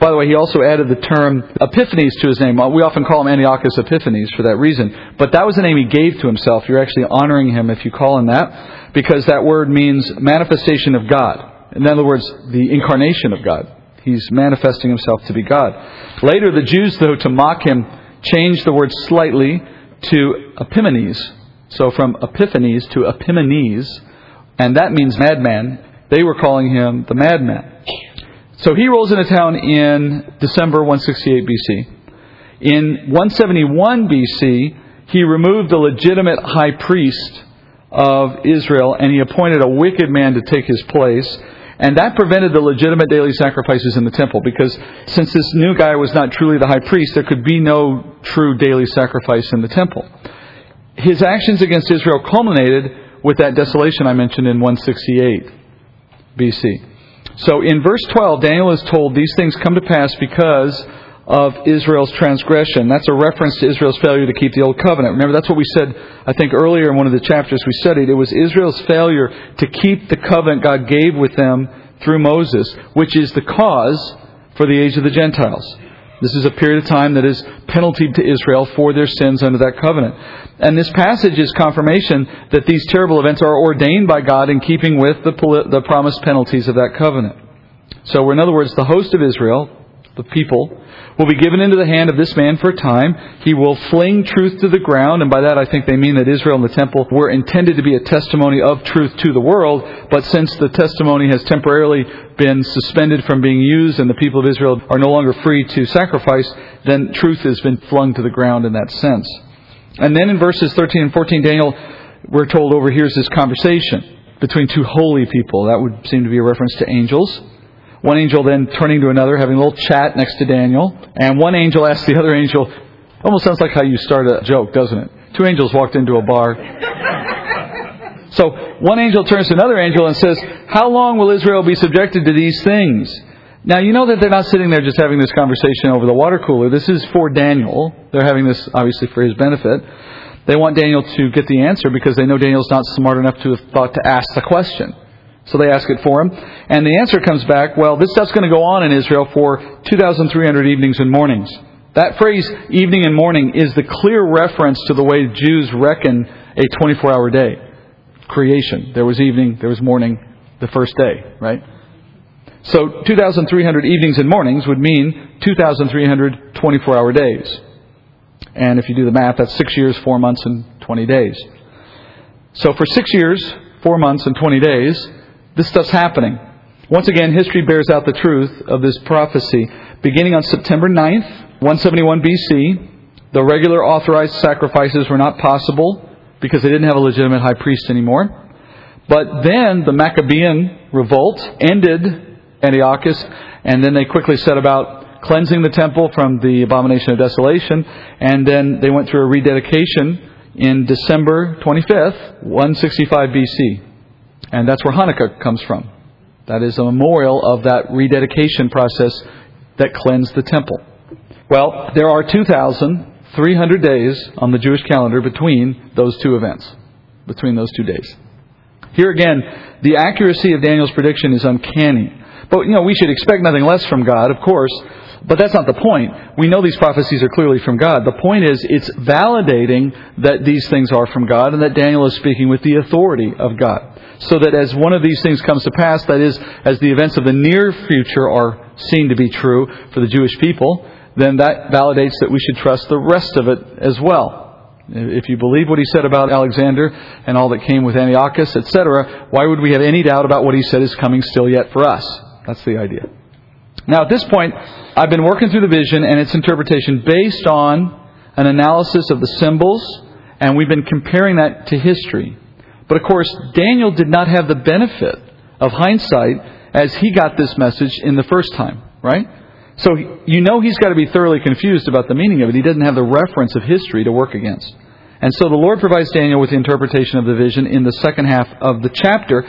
By 0.00 0.08
the 0.08 0.16
way, 0.16 0.26
he 0.28 0.34
also 0.34 0.62
added 0.62 0.88
the 0.88 0.96
term 0.96 1.44
Epiphanes 1.60 2.16
to 2.22 2.28
his 2.28 2.40
name. 2.40 2.58
Uh, 2.58 2.70
we 2.70 2.80
often 2.80 3.04
call 3.04 3.20
him 3.20 3.28
Antiochus 3.28 3.76
Epiphanes 3.76 4.30
for 4.30 4.44
that 4.44 4.56
reason. 4.56 5.14
But 5.18 5.32
that 5.32 5.44
was 5.44 5.56
the 5.56 5.62
name 5.62 5.76
he 5.76 5.84
gave 5.84 6.18
to 6.20 6.26
himself. 6.26 6.66
You're 6.66 6.80
actually 6.80 7.04
honoring 7.10 7.50
him 7.50 7.68
if 7.68 7.84
you 7.84 7.90
call 7.90 8.18
him 8.18 8.28
that, 8.28 8.94
because 8.94 9.26
that 9.26 9.44
word 9.44 9.68
means 9.68 10.10
manifestation 10.18 10.94
of 10.94 11.06
God. 11.06 11.76
In 11.76 11.86
other 11.86 12.02
words, 12.02 12.26
the 12.50 12.72
incarnation 12.72 13.34
of 13.34 13.44
God. 13.44 13.76
He's 14.04 14.30
manifesting 14.30 14.88
himself 14.88 15.22
to 15.26 15.34
be 15.34 15.42
God. 15.42 16.22
Later, 16.22 16.50
the 16.50 16.62
Jews, 16.62 16.96
though, 16.96 17.16
to 17.16 17.28
mock 17.28 17.66
him, 17.66 17.84
changed 18.22 18.64
the 18.64 18.72
word 18.72 18.90
slightly 19.08 19.62
to 20.02 20.52
Epimanes. 20.58 21.20
So 21.70 21.90
from 21.90 22.16
Epiphanes 22.22 22.86
to 22.88 23.00
Epimanes, 23.00 23.86
and 24.58 24.76
that 24.76 24.92
means 24.92 25.18
madman. 25.18 25.78
They 26.10 26.22
were 26.22 26.34
calling 26.34 26.74
him 26.74 27.06
the 27.08 27.14
madman. 27.14 27.84
So 28.58 28.74
he 28.74 28.88
rolls 28.88 29.10
into 29.10 29.24
town 29.24 29.56
in 29.56 30.34
December 30.40 30.82
168 30.84 31.46
BC. 31.46 31.96
In 32.60 33.10
171 33.10 34.08
BC, 34.08 34.76
he 35.08 35.22
removed 35.22 35.70
the 35.70 35.78
legitimate 35.78 36.40
high 36.40 36.72
priest 36.72 37.44
of 37.90 38.44
Israel 38.44 38.94
and 38.98 39.10
he 39.10 39.20
appointed 39.20 39.62
a 39.62 39.68
wicked 39.68 40.10
man 40.10 40.34
to 40.34 40.42
take 40.42 40.66
his 40.66 40.82
place. 40.88 41.38
And 41.80 41.96
that 41.96 42.14
prevented 42.14 42.52
the 42.52 42.60
legitimate 42.60 43.08
daily 43.08 43.32
sacrifices 43.32 43.96
in 43.96 44.04
the 44.04 44.10
temple 44.10 44.42
because 44.44 44.78
since 45.06 45.32
this 45.32 45.54
new 45.54 45.74
guy 45.74 45.96
was 45.96 46.12
not 46.12 46.30
truly 46.30 46.58
the 46.58 46.66
high 46.66 46.80
priest, 46.80 47.14
there 47.14 47.24
could 47.24 47.42
be 47.42 47.58
no 47.58 48.16
true 48.22 48.58
daily 48.58 48.84
sacrifice 48.84 49.50
in 49.54 49.62
the 49.62 49.68
temple. 49.68 50.06
His 50.96 51.22
actions 51.22 51.62
against 51.62 51.90
Israel 51.90 52.20
culminated 52.22 53.24
with 53.24 53.38
that 53.38 53.54
desolation 53.54 54.06
I 54.06 54.12
mentioned 54.12 54.46
in 54.46 54.60
168 54.60 55.50
BC. 56.36 56.84
So 57.36 57.62
in 57.62 57.82
verse 57.82 58.02
12, 58.10 58.42
Daniel 58.42 58.70
is 58.72 58.82
told 58.82 59.14
these 59.14 59.32
things 59.34 59.56
come 59.56 59.74
to 59.74 59.80
pass 59.80 60.14
because 60.16 60.86
of 61.26 61.66
Israel's 61.66 62.10
transgression. 62.12 62.88
That's 62.88 63.08
a 63.08 63.14
reference 63.14 63.56
to 63.60 63.68
Israel's 63.68 63.98
failure 63.98 64.26
to 64.26 64.32
keep 64.32 64.52
the 64.52 64.62
old 64.62 64.78
covenant. 64.78 65.14
Remember, 65.14 65.32
that's 65.32 65.48
what 65.48 65.58
we 65.58 65.64
said, 65.76 65.94
I 66.26 66.32
think, 66.32 66.52
earlier 66.52 66.90
in 66.90 66.96
one 66.96 67.06
of 67.06 67.12
the 67.12 67.20
chapters 67.20 67.62
we 67.66 67.72
studied. 67.74 68.08
It 68.08 68.14
was 68.14 68.32
Israel's 68.32 68.80
failure 68.82 69.28
to 69.58 69.66
keep 69.66 70.08
the 70.08 70.16
covenant 70.16 70.62
God 70.62 70.88
gave 70.88 71.14
with 71.14 71.36
them 71.36 71.68
through 72.02 72.18
Moses, 72.18 72.74
which 72.94 73.14
is 73.16 73.32
the 73.32 73.42
cause 73.42 74.16
for 74.56 74.66
the 74.66 74.78
age 74.78 74.96
of 74.96 75.04
the 75.04 75.10
Gentiles. 75.10 75.76
This 76.20 76.34
is 76.34 76.44
a 76.44 76.50
period 76.50 76.82
of 76.82 76.88
time 76.88 77.14
that 77.14 77.24
is 77.24 77.42
penalty 77.68 78.10
to 78.12 78.26
Israel 78.26 78.66
for 78.76 78.92
their 78.92 79.06
sins 79.06 79.42
under 79.42 79.58
that 79.58 79.78
covenant. 79.80 80.14
And 80.58 80.76
this 80.76 80.90
passage 80.90 81.38
is 81.38 81.50
confirmation 81.52 82.28
that 82.52 82.66
these 82.66 82.84
terrible 82.88 83.18
events 83.20 83.40
are 83.40 83.56
ordained 83.56 84.06
by 84.06 84.20
God 84.20 84.50
in 84.50 84.60
keeping 84.60 84.98
with 84.98 85.24
the, 85.24 85.32
the 85.70 85.80
promised 85.86 86.20
penalties 86.22 86.68
of 86.68 86.74
that 86.74 86.94
covenant. 86.98 87.36
So, 88.04 88.30
in 88.30 88.38
other 88.38 88.52
words, 88.52 88.74
the 88.74 88.84
host 88.84 89.14
of 89.14 89.22
Israel, 89.22 89.79
the 90.16 90.24
people, 90.24 90.76
will 91.18 91.26
be 91.26 91.36
given 91.36 91.60
into 91.60 91.76
the 91.76 91.86
hand 91.86 92.10
of 92.10 92.16
this 92.16 92.34
man 92.36 92.56
for 92.56 92.70
a 92.70 92.76
time. 92.76 93.14
He 93.44 93.54
will 93.54 93.76
fling 93.76 94.24
truth 94.24 94.60
to 94.60 94.68
the 94.68 94.78
ground, 94.78 95.22
and 95.22 95.30
by 95.30 95.42
that 95.42 95.58
I 95.58 95.64
think 95.64 95.86
they 95.86 95.96
mean 95.96 96.16
that 96.16 96.28
Israel 96.28 96.56
and 96.56 96.64
the 96.64 96.74
temple 96.74 97.06
were 97.10 97.30
intended 97.30 97.76
to 97.76 97.82
be 97.82 97.94
a 97.94 98.00
testimony 98.00 98.60
of 98.60 98.82
truth 98.84 99.16
to 99.18 99.32
the 99.32 99.40
world, 99.40 99.82
but 100.10 100.24
since 100.24 100.54
the 100.56 100.68
testimony 100.68 101.28
has 101.28 101.44
temporarily 101.44 102.04
been 102.36 102.62
suspended 102.62 103.24
from 103.24 103.40
being 103.40 103.60
used 103.60 104.00
and 104.00 104.08
the 104.08 104.14
people 104.14 104.40
of 104.40 104.48
Israel 104.48 104.80
are 104.88 104.98
no 104.98 105.10
longer 105.10 105.32
free 105.42 105.64
to 105.64 105.84
sacrifice, 105.86 106.50
then 106.86 107.12
truth 107.12 107.40
has 107.40 107.60
been 107.60 107.76
flung 107.88 108.14
to 108.14 108.22
the 108.22 108.30
ground 108.30 108.64
in 108.64 108.72
that 108.72 108.90
sense. 108.90 109.28
And 109.98 110.16
then 110.16 110.30
in 110.30 110.38
verses 110.38 110.72
13 110.72 111.02
and 111.02 111.12
14, 111.12 111.42
Daniel, 111.42 111.74
we're 112.28 112.46
told 112.46 112.74
overhears 112.74 113.14
this 113.14 113.28
conversation 113.28 114.18
between 114.40 114.68
two 114.68 114.84
holy 114.84 115.26
people. 115.26 115.64
That 115.66 115.80
would 115.80 116.06
seem 116.08 116.24
to 116.24 116.30
be 116.30 116.38
a 116.38 116.42
reference 116.42 116.74
to 116.76 116.88
angels. 116.88 117.42
One 118.02 118.16
angel 118.16 118.42
then 118.42 118.66
turning 118.78 119.00
to 119.02 119.10
another, 119.10 119.36
having 119.36 119.56
a 119.56 119.58
little 119.58 119.76
chat 119.76 120.16
next 120.16 120.36
to 120.38 120.46
Daniel. 120.46 120.96
And 121.16 121.38
one 121.38 121.54
angel 121.54 121.86
asks 121.86 122.06
the 122.06 122.18
other 122.18 122.34
angel, 122.34 122.72
almost 123.22 123.44
sounds 123.44 123.60
like 123.60 123.72
how 123.72 123.82
you 123.82 123.98
start 123.98 124.26
a 124.26 124.42
joke, 124.42 124.72
doesn't 124.72 124.98
it? 124.98 125.10
Two 125.34 125.44
angels 125.44 125.72
walked 125.74 125.96
into 125.96 126.16
a 126.16 126.22
bar. 126.22 126.56
So 128.32 128.48
one 128.80 129.00
angel 129.00 129.24
turns 129.24 129.48
to 129.48 129.54
another 129.54 129.76
angel 129.76 130.06
and 130.06 130.16
says, 130.16 130.38
How 130.68 130.88
long 130.88 131.18
will 131.18 131.30
Israel 131.30 131.64
be 131.64 131.74
subjected 131.74 132.24
to 132.26 132.32
these 132.32 132.62
things? 132.62 133.12
Now, 133.64 133.78
you 133.78 133.92
know 133.92 134.06
that 134.06 134.20
they're 134.20 134.30
not 134.30 134.46
sitting 134.46 134.70
there 134.70 134.80
just 134.80 134.98
having 134.98 135.18
this 135.18 135.32
conversation 135.32 135.90
over 135.90 136.06
the 136.06 136.14
water 136.14 136.38
cooler. 136.38 136.70
This 136.70 136.88
is 136.88 137.04
for 137.06 137.28
Daniel. 137.28 137.92
They're 138.12 138.24
having 138.24 138.46
this, 138.46 138.68
obviously, 138.72 139.08
for 139.08 139.22
his 139.22 139.34
benefit. 139.34 139.82
They 140.46 140.56
want 140.56 140.76
Daniel 140.76 141.02
to 141.02 141.30
get 141.30 141.46
the 141.46 141.60
answer 141.60 141.90
because 141.90 142.16
they 142.16 142.24
know 142.24 142.38
Daniel's 142.38 142.70
not 142.70 142.86
smart 142.86 143.18
enough 143.18 143.36
to 143.42 143.50
have 143.54 143.70
thought 143.72 143.94
to 143.94 144.00
ask 144.06 144.32
the 144.34 144.40
question. 144.40 144.94
So 145.46 145.58
they 145.58 145.70
ask 145.70 145.88
it 145.88 146.00
for 146.02 146.22
him. 146.22 146.30
And 146.68 146.86
the 146.86 146.98
answer 146.98 147.20
comes 147.20 147.44
back, 147.44 147.76
well, 147.76 147.96
this 147.96 148.10
stuff's 148.12 148.32
going 148.32 148.48
to 148.48 148.54
go 148.54 148.62
on 148.62 148.84
in 148.84 148.92
Israel 148.92 149.28
for 149.32 149.58
2,300 149.84 150.66
evenings 150.66 150.98
and 151.00 151.10
mornings. 151.10 151.50
That 151.94 152.18
phrase, 152.18 152.48
evening 152.70 153.04
and 153.04 153.14
morning, 153.14 153.52
is 153.54 153.74
the 153.74 153.82
clear 153.82 154.24
reference 154.24 154.78
to 154.86 154.94
the 154.94 155.02
way 155.02 155.26
Jews 155.26 155.72
reckon 155.72 156.24
a 156.56 156.78
24 156.78 157.12
hour 157.12 157.30
day. 157.30 157.56
Creation. 158.28 158.92
There 158.94 159.04
was 159.04 159.20
evening, 159.20 159.58
there 159.60 159.68
was 159.68 159.80
morning, 159.80 160.18
the 160.60 160.68
first 160.68 160.96
day, 160.96 161.34
right? 161.40 161.64
So 162.62 163.02
2,300 163.06 163.84
evenings 163.84 164.18
and 164.18 164.28
mornings 164.28 164.66
would 164.66 164.78
mean 164.78 165.38
2,300 165.40 166.54
24 166.54 166.96
hour 166.96 167.12
days. 167.12 167.60
And 168.54 168.78
if 168.78 168.88
you 168.88 168.94
do 168.94 169.04
the 169.04 169.12
math, 169.12 169.36
that's 169.38 169.54
six 169.54 169.76
years, 169.76 169.96
four 169.98 170.18
months, 170.18 170.44
and 170.44 170.64
20 170.82 171.06
days. 171.06 171.42
So 172.52 172.72
for 172.74 172.84
six 172.86 173.12
years, 173.14 173.54
four 173.82 173.98
months, 173.98 174.26
and 174.26 174.36
20 174.36 174.60
days, 174.60 175.08
this 175.60 175.68
stuff's 175.68 175.90
happening. 175.90 176.38
Once 176.88 177.06
again, 177.06 177.34
history 177.34 177.60
bears 177.60 177.90
out 177.90 178.06
the 178.06 178.14
truth 178.14 178.62
of 178.66 178.80
this 178.80 178.96
prophecy. 179.04 179.68
Beginning 180.00 180.34
on 180.34 180.42
September 180.42 180.88
9th, 180.88 181.60
171 181.60 182.22
BC, 182.22 182.88
the 183.34 183.44
regular 183.44 183.84
authorized 183.84 184.36
sacrifices 184.36 185.06
were 185.10 185.18
not 185.18 185.36
possible 185.36 186.08
because 186.40 186.62
they 186.62 186.70
didn't 186.70 186.88
have 186.88 186.96
a 186.96 187.00
legitimate 187.00 187.42
high 187.42 187.52
priest 187.52 187.90
anymore. 187.90 188.54
But 189.06 189.42
then 189.42 189.84
the 189.84 189.92
Maccabean 189.92 190.88
revolt 190.94 191.38
ended 191.60 192.38
Antiochus, 192.62 193.22
and 193.62 193.84
then 193.84 193.92
they 193.92 194.06
quickly 194.06 194.38
set 194.38 194.56
about 194.56 195.20
cleansing 195.20 195.60
the 195.60 195.68
temple 195.68 196.10
from 196.14 196.40
the 196.40 196.62
abomination 196.62 197.12
of 197.12 197.18
desolation, 197.18 197.84
and 197.84 198.48
then 198.48 198.80
they 198.80 198.88
went 198.88 199.10
through 199.10 199.24
a 199.24 199.28
rededication 199.28 200.26
in 200.54 200.86
December 200.86 201.56
25th, 201.56 202.44
165 202.44 203.28
BC. 203.28 203.89
And 204.52 204.68
that's 204.68 204.84
where 204.84 204.94
Hanukkah 204.94 205.40
comes 205.40 205.62
from. 205.62 205.88
That 206.46 206.62
is 206.62 206.78
a 206.78 206.84
memorial 206.84 207.40
of 207.42 207.62
that 207.64 207.90
rededication 207.90 208.70
process 208.70 209.22
that 209.78 209.94
cleansed 209.94 210.34
the 210.34 210.42
temple. 210.42 210.78
Well, 211.48 211.90
there 211.94 212.08
are 212.08 212.22
2,300 212.22 213.82
days 213.82 214.30
on 214.38 214.50
the 214.50 214.58
Jewish 214.58 214.82
calendar 214.84 215.20
between 215.20 215.90
those 215.94 216.16
two 216.18 216.36
events, 216.36 216.68
between 217.26 217.54
those 217.54 217.70
two 217.72 217.84
days. 217.84 218.16
Here 218.92 219.10
again, 219.10 219.42
the 219.82 219.96
accuracy 219.96 220.52
of 220.52 220.62
Daniel's 220.62 220.90
prediction 220.90 221.32
is 221.32 221.44
uncanny. 221.44 222.12
But, 222.50 222.62
you 222.62 222.72
know, 222.72 222.82
we 222.82 222.94
should 222.94 223.10
expect 223.10 223.42
nothing 223.42 223.64
less 223.64 223.84
from 223.86 224.04
God, 224.04 224.30
of 224.30 224.38
course. 224.44 224.72
But 225.22 225.38
that's 225.38 225.52
not 225.52 225.66
the 225.66 225.74
point. 225.74 226.12
We 226.38 226.48
know 226.48 226.62
these 226.62 226.76
prophecies 226.76 227.22
are 227.22 227.28
clearly 227.28 227.58
from 227.58 227.76
God. 227.76 228.04
The 228.04 228.18
point 228.20 228.44
is, 228.44 228.64
it's 228.68 228.90
validating 228.90 229.94
that 230.22 230.44
these 230.44 230.66
things 230.68 230.90
are 230.92 231.06
from 231.06 231.26
God 231.26 231.52
and 231.52 231.62
that 231.62 231.74
Daniel 231.74 232.06
is 232.06 232.14
speaking 232.16 232.48
with 232.48 232.62
the 232.62 232.76
authority 232.76 233.32
of 233.38 233.58
God. 233.58 234.00
So 234.20 234.38
that 234.38 234.54
as 234.54 234.74
one 234.74 234.92
of 234.92 235.02
these 235.02 235.20
things 235.22 235.42
comes 235.42 235.62
to 235.64 235.70
pass, 235.72 236.04
that 236.06 236.20
is, 236.20 236.38
as 236.64 236.78
the 236.80 236.90
events 236.90 237.16
of 237.16 237.24
the 237.24 237.32
near 237.32 237.72
future 237.72 238.30
are 238.30 238.72
seen 238.76 239.10
to 239.10 239.16
be 239.16 239.28
true 239.28 239.66
for 239.92 240.00
the 240.00 240.06
Jewish 240.06 240.36
people, 240.38 240.88
then 241.16 241.36
that 241.36 241.70
validates 241.70 242.14
that 242.20 242.30
we 242.30 242.38
should 242.38 242.56
trust 242.58 242.88
the 242.88 242.98
rest 242.98 243.36
of 243.36 243.48
it 243.48 243.58
as 243.78 244.00
well. 244.00 244.48
If 244.88 245.28
you 245.28 245.36
believe 245.36 245.68
what 245.68 245.78
he 245.78 245.84
said 245.84 246.04
about 246.04 246.32
Alexander 246.32 246.88
and 246.88 247.36
all 247.36 247.50
that 247.50 247.62
came 247.62 247.84
with 247.84 247.96
Antiochus, 247.96 248.56
etc., 248.56 249.28
why 249.30 249.46
would 249.46 249.60
we 249.60 249.72
have 249.72 249.82
any 249.82 250.02
doubt 250.02 250.24
about 250.24 250.44
what 250.44 250.54
he 250.54 250.62
said 250.62 250.82
is 250.82 250.94
coming 250.96 251.22
still 251.22 251.48
yet 251.48 251.72
for 251.72 251.86
us? 251.86 252.04
That's 252.46 252.64
the 252.64 252.78
idea. 252.78 253.19
Now, 253.90 254.02
at 254.02 254.08
this 254.08 254.22
point, 254.24 254.54
I've 254.54 255.10
been 255.10 255.24
working 255.24 255.50
through 255.50 255.62
the 255.62 255.76
vision 255.76 256.04
and 256.04 256.20
its 256.20 256.32
interpretation 256.32 257.02
based 257.04 257.44
on 257.46 258.08
an 258.36 258.46
analysis 258.46 259.10
of 259.10 259.18
the 259.20 259.26
symbols, 259.26 259.82
and 260.38 260.56
we've 260.56 260.68
been 260.68 260.84
comparing 260.84 261.36
that 261.36 261.66
to 261.66 261.78
history. 261.78 262.38
But 262.86 262.98
of 262.98 263.02
course, 263.02 263.28
Daniel 263.54 263.90
did 263.90 264.08
not 264.08 264.28
have 264.28 264.46
the 264.46 264.54
benefit 264.54 265.18
of 265.58 265.72
hindsight 265.72 266.36
as 266.72 266.94
he 266.94 267.12
got 267.12 267.36
this 267.36 267.58
message 267.58 267.98
in 267.98 268.14
the 268.14 268.22
first 268.22 268.54
time, 268.54 268.80
right? 269.02 269.28
So 269.78 269.96
you 270.24 270.40
know 270.40 270.60
he's 270.60 270.78
got 270.78 270.90
to 270.90 270.94
be 270.94 271.06
thoroughly 271.06 271.40
confused 271.40 271.88
about 271.88 272.06
the 272.06 272.14
meaning 272.14 272.42
of 272.42 272.48
it. 272.50 272.54
He 272.54 272.62
doesn't 272.62 272.82
have 272.82 272.94
the 272.94 273.02
reference 273.02 273.56
of 273.56 273.64
history 273.64 274.04
to 274.04 274.12
work 274.12 274.34
against. 274.34 274.72
And 275.22 275.34
so 275.34 275.50
the 275.50 275.56
Lord 275.56 275.80
provides 275.80 276.10
Daniel 276.12 276.40
with 276.40 276.48
the 276.48 276.56
interpretation 276.56 277.18
of 277.18 277.26
the 277.26 277.34
vision 277.34 277.66
in 277.66 277.84
the 277.84 277.92
second 277.92 278.24
half 278.24 278.48
of 278.62 278.80
the 278.80 278.88
chapter. 278.88 279.42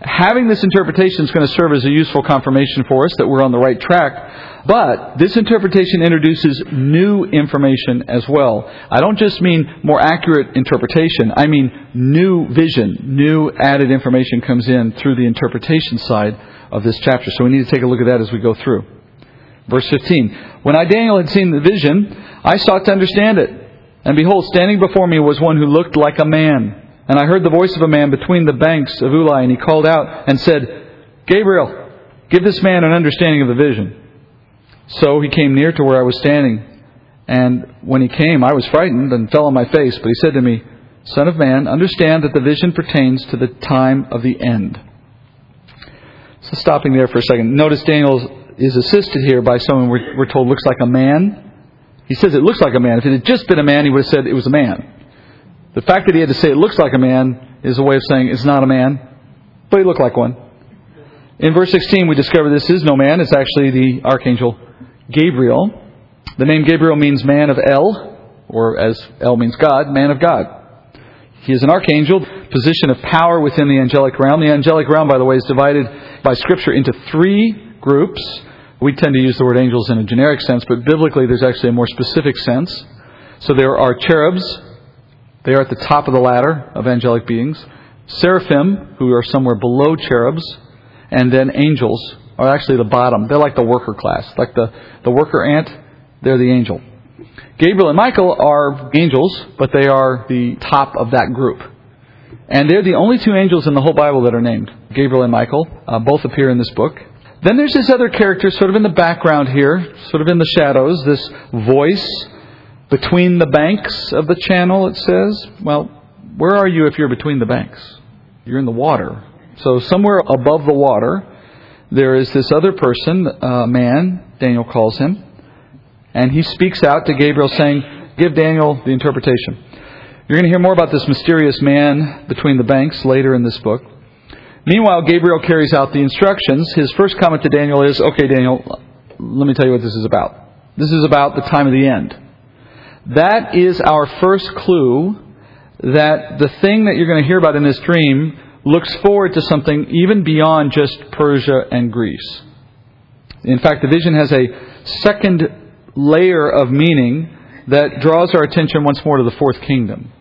Having 0.00 0.48
this 0.48 0.62
interpretation 0.64 1.24
is 1.24 1.30
going 1.32 1.46
to 1.46 1.52
serve 1.52 1.72
as 1.72 1.84
a 1.84 1.90
useful 1.90 2.22
confirmation 2.22 2.84
for 2.88 3.04
us 3.04 3.10
that 3.18 3.28
we're 3.28 3.42
on 3.42 3.52
the 3.52 3.58
right 3.58 3.78
track. 3.78 4.64
But 4.64 5.18
this 5.18 5.36
interpretation 5.36 6.02
introduces 6.02 6.62
new 6.72 7.24
information 7.24 8.08
as 8.08 8.26
well. 8.26 8.72
I 8.90 9.00
don't 9.00 9.18
just 9.18 9.42
mean 9.42 9.80
more 9.82 10.00
accurate 10.00 10.56
interpretation. 10.56 11.32
I 11.36 11.46
mean 11.46 11.88
new 11.92 12.48
vision, 12.48 12.96
new 13.02 13.50
added 13.50 13.90
information 13.90 14.40
comes 14.40 14.66
in 14.66 14.92
through 14.92 15.16
the 15.16 15.26
interpretation 15.26 15.98
side 15.98 16.40
of 16.70 16.84
this 16.84 16.98
chapter. 17.00 17.30
So 17.32 17.44
we 17.44 17.50
need 17.50 17.66
to 17.66 17.70
take 17.70 17.82
a 17.82 17.86
look 17.86 18.00
at 18.00 18.06
that 18.06 18.22
as 18.22 18.32
we 18.32 18.38
go 18.38 18.54
through. 18.54 18.86
Verse 19.68 19.86
15. 19.90 20.60
When 20.62 20.74
I, 20.74 20.86
Daniel, 20.86 21.18
had 21.18 21.28
seen 21.28 21.50
the 21.50 21.60
vision, 21.60 22.16
I 22.44 22.56
sought 22.56 22.86
to 22.86 22.92
understand 22.92 23.38
it. 23.38 23.67
And 24.04 24.16
behold, 24.16 24.44
standing 24.46 24.78
before 24.78 25.06
me 25.06 25.18
was 25.18 25.40
one 25.40 25.56
who 25.56 25.66
looked 25.66 25.96
like 25.96 26.18
a 26.18 26.24
man. 26.24 26.88
And 27.08 27.18
I 27.18 27.26
heard 27.26 27.42
the 27.42 27.50
voice 27.50 27.74
of 27.74 27.82
a 27.82 27.88
man 27.88 28.10
between 28.10 28.44
the 28.44 28.52
banks 28.52 29.00
of 29.00 29.10
Ulai, 29.10 29.42
and 29.42 29.50
he 29.50 29.56
called 29.56 29.86
out 29.86 30.28
and 30.28 30.40
said, 30.40 30.86
Gabriel, 31.26 31.90
give 32.30 32.44
this 32.44 32.62
man 32.62 32.84
an 32.84 32.92
understanding 32.92 33.42
of 33.42 33.48
the 33.48 33.54
vision. 33.54 34.04
So 34.88 35.20
he 35.20 35.28
came 35.28 35.54
near 35.54 35.72
to 35.72 35.84
where 35.84 35.98
I 35.98 36.02
was 36.02 36.18
standing. 36.18 36.64
And 37.26 37.74
when 37.82 38.00
he 38.00 38.08
came, 38.08 38.42
I 38.42 38.54
was 38.54 38.66
frightened 38.66 39.12
and 39.12 39.30
fell 39.30 39.46
on 39.46 39.54
my 39.54 39.66
face. 39.66 39.96
But 39.98 40.08
he 40.08 40.14
said 40.14 40.34
to 40.34 40.40
me, 40.40 40.62
Son 41.04 41.28
of 41.28 41.36
man, 41.36 41.66
understand 41.66 42.24
that 42.24 42.34
the 42.34 42.40
vision 42.40 42.72
pertains 42.72 43.24
to 43.26 43.36
the 43.36 43.48
time 43.48 44.06
of 44.10 44.22
the 44.22 44.40
end. 44.40 44.80
So 46.42 46.54
stopping 46.54 46.92
there 46.92 47.08
for 47.08 47.18
a 47.18 47.22
second. 47.22 47.54
Notice 47.54 47.82
Daniel 47.82 48.54
is 48.58 48.76
assisted 48.76 49.22
here 49.24 49.42
by 49.42 49.58
someone 49.58 49.88
we're, 49.88 50.16
we're 50.16 50.26
told 50.26 50.48
looks 50.48 50.64
like 50.64 50.78
a 50.80 50.86
man. 50.86 51.47
He 52.08 52.14
says 52.14 52.34
it 52.34 52.42
looks 52.42 52.60
like 52.60 52.74
a 52.74 52.80
man. 52.80 52.98
If 52.98 53.06
it 53.06 53.12
had 53.12 53.24
just 53.24 53.46
been 53.46 53.58
a 53.58 53.64
man, 53.64 53.84
he 53.84 53.90
would 53.90 54.04
have 54.04 54.10
said 54.10 54.26
it 54.26 54.32
was 54.32 54.46
a 54.46 54.50
man. 54.50 54.94
The 55.74 55.82
fact 55.82 56.06
that 56.06 56.14
he 56.14 56.20
had 56.20 56.28
to 56.28 56.34
say 56.34 56.50
it 56.50 56.56
looks 56.56 56.78
like 56.78 56.94
a 56.94 56.98
man 56.98 57.60
is 57.62 57.78
a 57.78 57.82
way 57.82 57.96
of 57.96 58.02
saying 58.08 58.28
it's 58.28 58.44
not 58.44 58.62
a 58.62 58.66
man, 58.66 58.98
but 59.70 59.78
he 59.78 59.84
looked 59.84 60.00
like 60.00 60.16
one. 60.16 60.36
In 61.38 61.54
verse 61.54 61.70
16, 61.70 62.08
we 62.08 62.16
discover 62.16 62.50
this 62.50 62.68
is 62.68 62.82
no 62.82 62.96
man. 62.96 63.20
It's 63.20 63.32
actually 63.32 63.70
the 63.70 64.02
archangel 64.04 64.58
Gabriel. 65.10 65.70
The 66.36 66.46
name 66.46 66.64
Gabriel 66.64 66.96
means 66.96 67.24
man 67.24 67.50
of 67.50 67.58
El, 67.58 68.16
or 68.48 68.78
as 68.78 68.98
El 69.20 69.36
means 69.36 69.54
God, 69.56 69.88
man 69.90 70.10
of 70.10 70.18
God. 70.18 70.46
He 71.42 71.52
is 71.52 71.62
an 71.62 71.70
archangel, 71.70 72.20
position 72.50 72.90
of 72.90 73.00
power 73.02 73.40
within 73.40 73.68
the 73.68 73.78
angelic 73.78 74.18
realm. 74.18 74.40
The 74.40 74.50
angelic 74.50 74.88
realm, 74.88 75.08
by 75.08 75.18
the 75.18 75.24
way, 75.24 75.36
is 75.36 75.44
divided 75.44 75.86
by 76.22 76.34
Scripture 76.34 76.72
into 76.72 76.92
three 77.10 77.74
groups. 77.80 78.20
We 78.80 78.94
tend 78.94 79.14
to 79.14 79.20
use 79.20 79.36
the 79.36 79.44
word 79.44 79.58
angels 79.58 79.90
in 79.90 79.98
a 79.98 80.04
generic 80.04 80.40
sense, 80.42 80.64
but 80.68 80.84
biblically 80.84 81.26
there's 81.26 81.42
actually 81.42 81.70
a 81.70 81.72
more 81.72 81.88
specific 81.88 82.36
sense. 82.36 82.84
So 83.40 83.54
there 83.54 83.76
are 83.76 83.94
cherubs. 83.94 84.60
They 85.44 85.54
are 85.54 85.62
at 85.62 85.68
the 85.68 85.84
top 85.86 86.06
of 86.06 86.14
the 86.14 86.20
ladder 86.20 86.70
of 86.74 86.86
angelic 86.86 87.26
beings. 87.26 87.64
Seraphim, 88.06 88.96
who 88.98 89.12
are 89.12 89.22
somewhere 89.22 89.56
below 89.56 89.96
cherubs. 89.96 90.44
And 91.10 91.32
then 91.32 91.50
angels 91.54 92.16
are 92.38 92.48
actually 92.48 92.76
the 92.76 92.84
bottom. 92.84 93.26
They're 93.26 93.38
like 93.38 93.56
the 93.56 93.64
worker 93.64 93.94
class. 93.94 94.32
Like 94.36 94.54
the, 94.54 94.72
the 95.02 95.10
worker 95.10 95.44
ant, 95.44 95.68
they're 96.22 96.38
the 96.38 96.50
angel. 96.50 96.80
Gabriel 97.58 97.88
and 97.88 97.96
Michael 97.96 98.36
are 98.38 98.90
angels, 98.94 99.44
but 99.58 99.70
they 99.72 99.88
are 99.88 100.24
the 100.28 100.54
top 100.56 100.94
of 100.96 101.10
that 101.10 101.32
group. 101.34 101.60
And 102.48 102.70
they're 102.70 102.84
the 102.84 102.94
only 102.94 103.18
two 103.18 103.34
angels 103.34 103.66
in 103.66 103.74
the 103.74 103.80
whole 103.80 103.92
Bible 103.92 104.22
that 104.22 104.34
are 104.34 104.40
named. 104.40 104.70
Gabriel 104.94 105.22
and 105.22 105.32
Michael 105.32 105.66
uh, 105.86 105.98
both 105.98 106.24
appear 106.24 106.50
in 106.50 106.58
this 106.58 106.70
book. 106.70 106.96
Then 107.42 107.56
there's 107.56 107.74
this 107.74 107.88
other 107.88 108.08
character 108.08 108.50
sort 108.50 108.70
of 108.70 108.76
in 108.76 108.82
the 108.82 108.88
background 108.88 109.48
here, 109.48 109.94
sort 110.10 110.22
of 110.22 110.28
in 110.28 110.38
the 110.38 110.52
shadows, 110.56 111.04
this 111.04 111.30
voice 111.52 112.26
between 112.90 113.38
the 113.38 113.46
banks 113.46 114.12
of 114.12 114.26
the 114.26 114.34
channel, 114.34 114.88
it 114.88 114.96
says. 114.96 115.46
Well, 115.62 115.84
where 116.36 116.56
are 116.56 116.66
you 116.66 116.86
if 116.86 116.98
you're 116.98 117.08
between 117.08 117.38
the 117.38 117.46
banks? 117.46 117.98
You're 118.44 118.58
in 118.58 118.64
the 118.64 118.72
water. 118.72 119.24
So 119.58 119.78
somewhere 119.80 120.18
above 120.18 120.66
the 120.66 120.74
water, 120.74 121.26
there 121.90 122.14
is 122.14 122.32
this 122.32 122.50
other 122.50 122.72
person, 122.72 123.26
uh, 123.26 123.66
man, 123.66 124.24
Daniel 124.40 124.64
calls 124.64 124.98
him, 124.98 125.22
and 126.14 126.32
he 126.32 126.42
speaks 126.42 126.82
out 126.82 127.06
to 127.06 127.14
Gabriel 127.14 127.48
saying, 127.48 127.82
Give 128.18 128.34
Daniel 128.34 128.82
the 128.84 128.90
interpretation. 128.90 129.64
You're 130.28 130.38
going 130.38 130.44
to 130.44 130.48
hear 130.50 130.58
more 130.58 130.72
about 130.72 130.90
this 130.90 131.06
mysterious 131.06 131.62
man 131.62 132.26
between 132.28 132.56
the 132.56 132.64
banks 132.64 133.04
later 133.04 133.34
in 133.34 133.44
this 133.44 133.58
book. 133.58 133.82
Meanwhile, 134.68 135.02
Gabriel 135.06 135.40
carries 135.40 135.72
out 135.72 135.94
the 135.94 136.00
instructions. 136.00 136.70
His 136.74 136.92
first 136.92 137.16
comment 137.18 137.42
to 137.42 137.48
Daniel 137.48 137.82
is, 137.84 137.98
Okay, 138.02 138.26
Daniel, 138.26 138.62
let 139.18 139.46
me 139.46 139.54
tell 139.54 139.64
you 139.64 139.72
what 139.72 139.80
this 139.80 139.94
is 139.94 140.04
about. 140.04 140.36
This 140.76 140.92
is 140.92 141.04
about 141.06 141.36
the 141.36 141.40
time 141.40 141.66
of 141.66 141.72
the 141.72 141.88
end. 141.88 142.14
That 143.06 143.54
is 143.54 143.80
our 143.80 144.06
first 144.20 144.54
clue 144.56 145.18
that 145.80 146.38
the 146.38 146.48
thing 146.60 146.84
that 146.84 146.96
you're 146.96 147.06
going 147.06 147.22
to 147.22 147.26
hear 147.26 147.38
about 147.38 147.56
in 147.56 147.62
this 147.62 147.78
dream 147.78 148.38
looks 148.66 148.94
forward 148.96 149.32
to 149.32 149.40
something 149.40 149.86
even 149.88 150.22
beyond 150.22 150.72
just 150.72 151.12
Persia 151.12 151.62
and 151.70 151.90
Greece. 151.90 152.42
In 153.44 153.60
fact, 153.60 153.80
the 153.80 153.88
vision 153.88 154.12
has 154.16 154.30
a 154.32 154.48
second 155.00 155.48
layer 155.94 156.46
of 156.46 156.70
meaning 156.70 157.34
that 157.68 158.00
draws 158.00 158.34
our 158.34 158.42
attention 158.42 158.84
once 158.84 159.02
more 159.02 159.16
to 159.16 159.24
the 159.24 159.36
fourth 159.38 159.62
kingdom. 159.62 160.12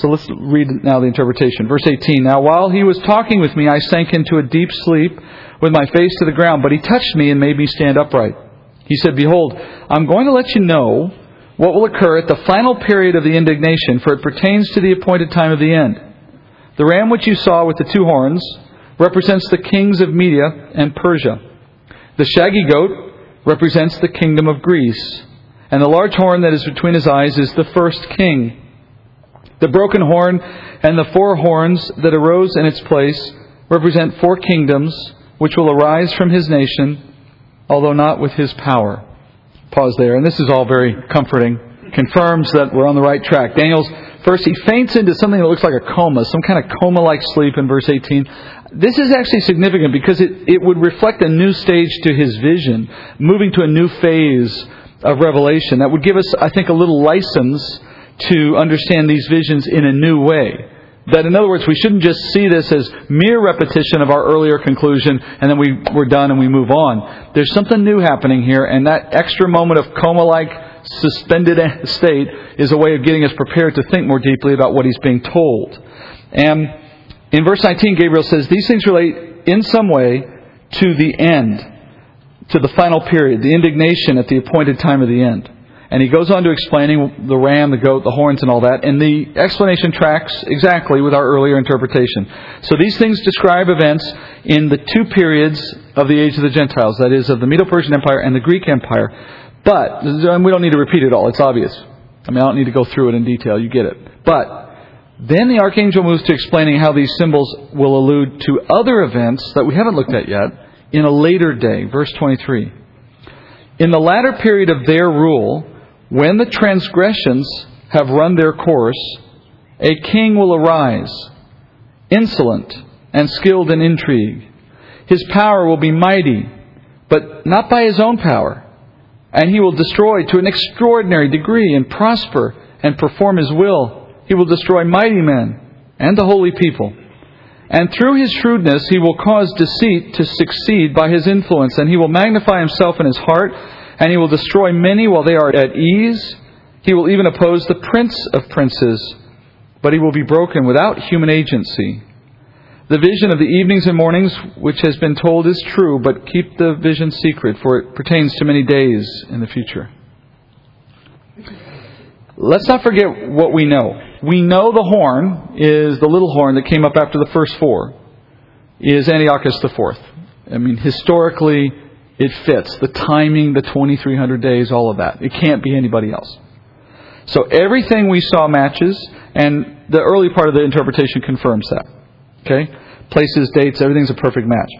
So 0.00 0.08
let's 0.08 0.26
read 0.30 0.68
now 0.84 1.00
the 1.00 1.06
interpretation. 1.06 1.66
Verse 1.66 1.86
18. 1.86 2.22
Now 2.22 2.40
while 2.40 2.70
he 2.70 2.84
was 2.84 2.98
talking 2.98 3.40
with 3.40 3.54
me, 3.56 3.68
I 3.68 3.78
sank 3.78 4.12
into 4.12 4.38
a 4.38 4.42
deep 4.42 4.70
sleep 4.84 5.18
with 5.60 5.72
my 5.72 5.86
face 5.86 6.14
to 6.20 6.24
the 6.24 6.32
ground, 6.32 6.62
but 6.62 6.72
he 6.72 6.78
touched 6.78 7.16
me 7.16 7.30
and 7.30 7.40
made 7.40 7.56
me 7.56 7.66
stand 7.66 7.98
upright. 7.98 8.36
He 8.86 8.96
said, 8.96 9.16
Behold, 9.16 9.54
I'm 9.90 10.06
going 10.06 10.26
to 10.26 10.32
let 10.32 10.54
you 10.54 10.62
know 10.62 11.12
what 11.56 11.74
will 11.74 11.86
occur 11.86 12.18
at 12.18 12.28
the 12.28 12.42
final 12.46 12.76
period 12.76 13.16
of 13.16 13.24
the 13.24 13.32
indignation, 13.32 13.98
for 13.98 14.14
it 14.14 14.22
pertains 14.22 14.70
to 14.70 14.80
the 14.80 14.92
appointed 14.92 15.32
time 15.32 15.50
of 15.50 15.58
the 15.58 15.74
end. 15.74 16.00
The 16.76 16.86
ram 16.86 17.10
which 17.10 17.26
you 17.26 17.34
saw 17.34 17.66
with 17.66 17.76
the 17.76 17.90
two 17.92 18.04
horns 18.04 18.40
represents 18.98 19.48
the 19.50 19.58
kings 19.58 20.00
of 20.00 20.14
Media 20.14 20.70
and 20.74 20.94
Persia. 20.94 21.40
The 22.16 22.24
shaggy 22.24 22.64
goat 22.70 23.14
represents 23.44 23.98
the 23.98 24.08
kingdom 24.08 24.46
of 24.46 24.62
Greece. 24.62 25.24
And 25.70 25.82
the 25.82 25.88
large 25.88 26.14
horn 26.14 26.42
that 26.42 26.52
is 26.52 26.64
between 26.64 26.94
his 26.94 27.06
eyes 27.08 27.36
is 27.36 27.52
the 27.54 27.64
first 27.74 28.08
king. 28.10 28.67
The 29.60 29.68
broken 29.68 30.00
horn 30.00 30.40
and 30.40 30.98
the 30.98 31.10
four 31.12 31.36
horns 31.36 31.90
that 31.98 32.14
arose 32.14 32.54
in 32.56 32.66
its 32.66 32.80
place 32.82 33.32
represent 33.68 34.18
four 34.20 34.36
kingdoms 34.36 34.94
which 35.38 35.56
will 35.56 35.70
arise 35.70 36.12
from 36.14 36.30
his 36.30 36.48
nation, 36.48 37.14
although 37.68 37.92
not 37.92 38.20
with 38.20 38.32
his 38.32 38.52
power. 38.54 39.04
Pause 39.70 39.94
there, 39.98 40.16
and 40.16 40.26
this 40.26 40.38
is 40.38 40.48
all 40.48 40.64
very 40.64 40.96
comforting. 41.10 41.58
Confirms 41.92 42.52
that 42.52 42.72
we're 42.74 42.86
on 42.86 42.94
the 42.94 43.00
right 43.00 43.22
track. 43.22 43.56
Daniel's 43.56 43.88
first, 44.24 44.44
he 44.44 44.54
faints 44.66 44.94
into 44.96 45.14
something 45.14 45.40
that 45.40 45.46
looks 45.46 45.62
like 45.62 45.74
a 45.74 45.94
coma, 45.94 46.24
some 46.24 46.42
kind 46.42 46.64
of 46.64 46.70
coma 46.80 47.00
like 47.00 47.20
sleep 47.34 47.54
in 47.56 47.66
verse 47.66 47.88
18. 47.88 48.28
This 48.72 48.98
is 48.98 49.10
actually 49.10 49.40
significant 49.40 49.92
because 49.92 50.20
it, 50.20 50.30
it 50.48 50.62
would 50.62 50.78
reflect 50.78 51.22
a 51.22 51.28
new 51.28 51.52
stage 51.52 51.90
to 52.02 52.14
his 52.14 52.36
vision, 52.36 52.88
moving 53.18 53.52
to 53.52 53.62
a 53.62 53.66
new 53.66 53.88
phase 53.88 54.66
of 55.02 55.18
revelation. 55.18 55.78
That 55.78 55.90
would 55.90 56.02
give 56.02 56.16
us, 56.16 56.34
I 56.38 56.48
think, 56.50 56.68
a 56.68 56.74
little 56.74 57.02
license 57.02 57.80
to 58.18 58.56
understand 58.56 59.08
these 59.08 59.26
visions 59.28 59.66
in 59.66 59.84
a 59.84 59.92
new 59.92 60.20
way. 60.20 60.70
That, 61.12 61.24
in 61.24 61.34
other 61.34 61.48
words, 61.48 61.66
we 61.66 61.74
shouldn't 61.74 62.02
just 62.02 62.20
see 62.32 62.48
this 62.48 62.70
as 62.70 62.90
mere 63.08 63.40
repetition 63.40 64.02
of 64.02 64.10
our 64.10 64.24
earlier 64.26 64.58
conclusion 64.58 65.18
and 65.18 65.50
then 65.50 65.58
we, 65.58 65.72
we're 65.94 66.04
done 66.04 66.30
and 66.30 66.38
we 66.38 66.48
move 66.48 66.70
on. 66.70 67.32
There's 67.34 67.52
something 67.54 67.82
new 67.82 67.98
happening 67.98 68.42
here, 68.42 68.64
and 68.64 68.86
that 68.86 69.14
extra 69.14 69.48
moment 69.48 69.80
of 69.80 69.94
coma 69.94 70.22
like 70.22 70.50
suspended 70.84 71.58
state 71.88 72.28
is 72.58 72.72
a 72.72 72.76
way 72.76 72.94
of 72.94 73.04
getting 73.04 73.24
us 73.24 73.32
prepared 73.34 73.74
to 73.76 73.82
think 73.84 74.06
more 74.06 74.18
deeply 74.18 74.52
about 74.52 74.74
what 74.74 74.84
he's 74.84 74.98
being 74.98 75.22
told. 75.22 75.80
And 76.32 76.68
in 77.32 77.44
verse 77.44 77.62
19, 77.62 77.96
Gabriel 77.96 78.22
says, 78.24 78.48
These 78.48 78.66
things 78.66 78.84
relate 78.86 79.46
in 79.46 79.62
some 79.62 79.88
way 79.88 80.24
to 80.72 80.94
the 80.94 81.18
end, 81.18 81.58
to 82.50 82.58
the 82.58 82.68
final 82.68 83.00
period, 83.00 83.42
the 83.42 83.54
indignation 83.54 84.18
at 84.18 84.28
the 84.28 84.36
appointed 84.36 84.78
time 84.78 85.00
of 85.00 85.08
the 85.08 85.22
end. 85.22 85.50
And 85.90 86.02
he 86.02 86.08
goes 86.08 86.30
on 86.30 86.42
to 86.42 86.50
explaining 86.50 87.26
the 87.28 87.36
ram, 87.36 87.70
the 87.70 87.78
goat, 87.78 88.04
the 88.04 88.10
horns, 88.10 88.42
and 88.42 88.50
all 88.50 88.60
that. 88.60 88.84
And 88.84 89.00
the 89.00 89.32
explanation 89.36 89.90
tracks 89.92 90.44
exactly 90.46 91.00
with 91.00 91.14
our 91.14 91.24
earlier 91.24 91.56
interpretation. 91.56 92.30
So 92.62 92.76
these 92.78 92.98
things 92.98 93.18
describe 93.22 93.68
events 93.70 94.04
in 94.44 94.68
the 94.68 94.76
two 94.76 95.06
periods 95.06 95.58
of 95.96 96.08
the 96.08 96.18
age 96.18 96.36
of 96.36 96.42
the 96.42 96.50
Gentiles, 96.50 96.98
that 96.98 97.12
is, 97.12 97.30
of 97.30 97.40
the 97.40 97.46
Medo 97.46 97.64
Persian 97.64 97.94
Empire 97.94 98.20
and 98.20 98.36
the 98.36 98.40
Greek 98.40 98.68
Empire. 98.68 99.08
But, 99.64 100.04
we 100.04 100.50
don't 100.50 100.60
need 100.62 100.72
to 100.72 100.78
repeat 100.78 101.02
it 101.02 101.14
all, 101.14 101.28
it's 101.28 101.40
obvious. 101.40 101.74
I 102.26 102.32
mean, 102.32 102.42
I 102.42 102.46
don't 102.46 102.56
need 102.56 102.66
to 102.66 102.70
go 102.70 102.84
through 102.84 103.08
it 103.10 103.14
in 103.14 103.24
detail, 103.24 103.58
you 103.58 103.70
get 103.70 103.86
it. 103.86 104.24
But, 104.24 104.66
then 105.20 105.48
the 105.48 105.60
archangel 105.60 106.04
moves 106.04 106.22
to 106.24 106.34
explaining 106.34 106.78
how 106.78 106.92
these 106.92 107.10
symbols 107.16 107.56
will 107.72 107.98
allude 107.98 108.42
to 108.42 108.60
other 108.68 109.00
events 109.02 109.52
that 109.54 109.64
we 109.64 109.74
haven't 109.74 109.96
looked 109.96 110.12
at 110.12 110.28
yet 110.28 110.52
in 110.92 111.06
a 111.06 111.10
later 111.10 111.54
day. 111.54 111.84
Verse 111.84 112.12
23. 112.12 112.72
In 113.78 113.90
the 113.90 113.98
latter 113.98 114.34
period 114.34 114.70
of 114.70 114.86
their 114.86 115.08
rule, 115.10 115.66
when 116.10 116.36
the 116.38 116.46
transgressions 116.46 117.48
have 117.90 118.08
run 118.08 118.34
their 118.34 118.52
course, 118.52 119.18
a 119.80 119.94
king 120.00 120.36
will 120.36 120.54
arise, 120.54 121.12
insolent 122.10 122.74
and 123.12 123.28
skilled 123.30 123.70
in 123.70 123.80
intrigue. 123.80 124.48
His 125.06 125.24
power 125.30 125.66
will 125.66 125.76
be 125.76 125.92
mighty, 125.92 126.48
but 127.08 127.46
not 127.46 127.70
by 127.70 127.84
his 127.84 127.98
own 127.98 128.18
power. 128.18 128.64
And 129.32 129.50
he 129.50 129.60
will 129.60 129.72
destroy 129.72 130.24
to 130.24 130.38
an 130.38 130.46
extraordinary 130.46 131.30
degree 131.30 131.74
and 131.74 131.88
prosper 131.88 132.54
and 132.82 132.98
perform 132.98 133.36
his 133.36 133.52
will. 133.52 134.08
He 134.26 134.34
will 134.34 134.46
destroy 134.46 134.84
mighty 134.84 135.20
men 135.20 135.60
and 135.98 136.16
the 136.16 136.24
holy 136.24 136.52
people. 136.52 136.94
And 137.70 137.92
through 137.92 138.20
his 138.20 138.32
shrewdness, 138.32 138.88
he 138.88 138.98
will 138.98 139.16
cause 139.16 139.52
deceit 139.54 140.14
to 140.14 140.24
succeed 140.24 140.94
by 140.94 141.10
his 141.10 141.26
influence, 141.26 141.76
and 141.76 141.88
he 141.88 141.98
will 141.98 142.08
magnify 142.08 142.60
himself 142.60 142.98
in 142.98 143.06
his 143.06 143.18
heart, 143.18 143.52
and 143.98 144.10
he 144.10 144.16
will 144.16 144.28
destroy 144.28 144.72
many 144.72 145.08
while 145.08 145.24
they 145.24 145.34
are 145.34 145.54
at 145.54 145.76
ease. 145.76 146.36
He 146.82 146.94
will 146.94 147.10
even 147.10 147.26
oppose 147.26 147.66
the 147.66 147.74
prince 147.74 148.16
of 148.32 148.48
princes, 148.48 149.16
but 149.82 149.92
he 149.92 149.98
will 149.98 150.12
be 150.12 150.22
broken 150.22 150.66
without 150.66 150.98
human 150.98 151.28
agency. 151.28 152.02
The 152.88 152.98
vision 152.98 153.30
of 153.30 153.38
the 153.38 153.44
evenings 153.44 153.86
and 153.86 153.96
mornings, 153.96 154.34
which 154.56 154.80
has 154.80 154.96
been 154.96 155.14
told, 155.14 155.46
is 155.46 155.60
true, 155.68 155.98
but 155.98 156.26
keep 156.26 156.56
the 156.56 156.74
vision 156.74 157.10
secret, 157.10 157.58
for 157.62 157.78
it 157.78 157.94
pertains 157.94 158.34
to 158.36 158.44
many 158.46 158.62
days 158.62 159.06
in 159.28 159.40
the 159.40 159.46
future. 159.46 159.90
Let's 162.36 162.66
not 162.68 162.82
forget 162.82 163.28
what 163.28 163.52
we 163.52 163.64
know. 163.64 164.00
We 164.22 164.40
know 164.40 164.72
the 164.72 164.82
horn 164.82 165.56
is 165.56 165.98
the 165.98 166.06
little 166.06 166.32
horn 166.32 166.54
that 166.54 166.66
came 166.66 166.84
up 166.84 166.96
after 166.96 167.18
the 167.18 167.28
first 167.32 167.58
four, 167.58 167.94
is 168.80 169.08
Antiochus 169.08 169.62
IV. 169.62 169.74
I 170.50 170.56
mean, 170.56 170.76
historically, 170.76 171.72
it 172.18 172.34
fits. 172.44 172.76
The 172.78 172.88
timing, 172.88 173.54
the 173.54 173.62
2300 173.62 174.40
days, 174.40 174.72
all 174.72 174.90
of 174.90 174.98
that. 174.98 175.22
It 175.22 175.32
can't 175.32 175.62
be 175.62 175.76
anybody 175.76 176.12
else. 176.12 176.38
So 177.26 177.42
everything 177.42 178.08
we 178.08 178.20
saw 178.20 178.48
matches, 178.48 178.98
and 179.34 179.84
the 179.88 180.00
early 180.00 180.30
part 180.30 180.48
of 180.48 180.54
the 180.54 180.62
interpretation 180.62 181.20
confirms 181.22 181.68
that. 181.70 181.86
Okay? 182.40 182.72
Places, 183.10 183.50
dates, 183.54 183.80
everything's 183.80 184.10
a 184.10 184.14
perfect 184.14 184.46
match. 184.46 184.70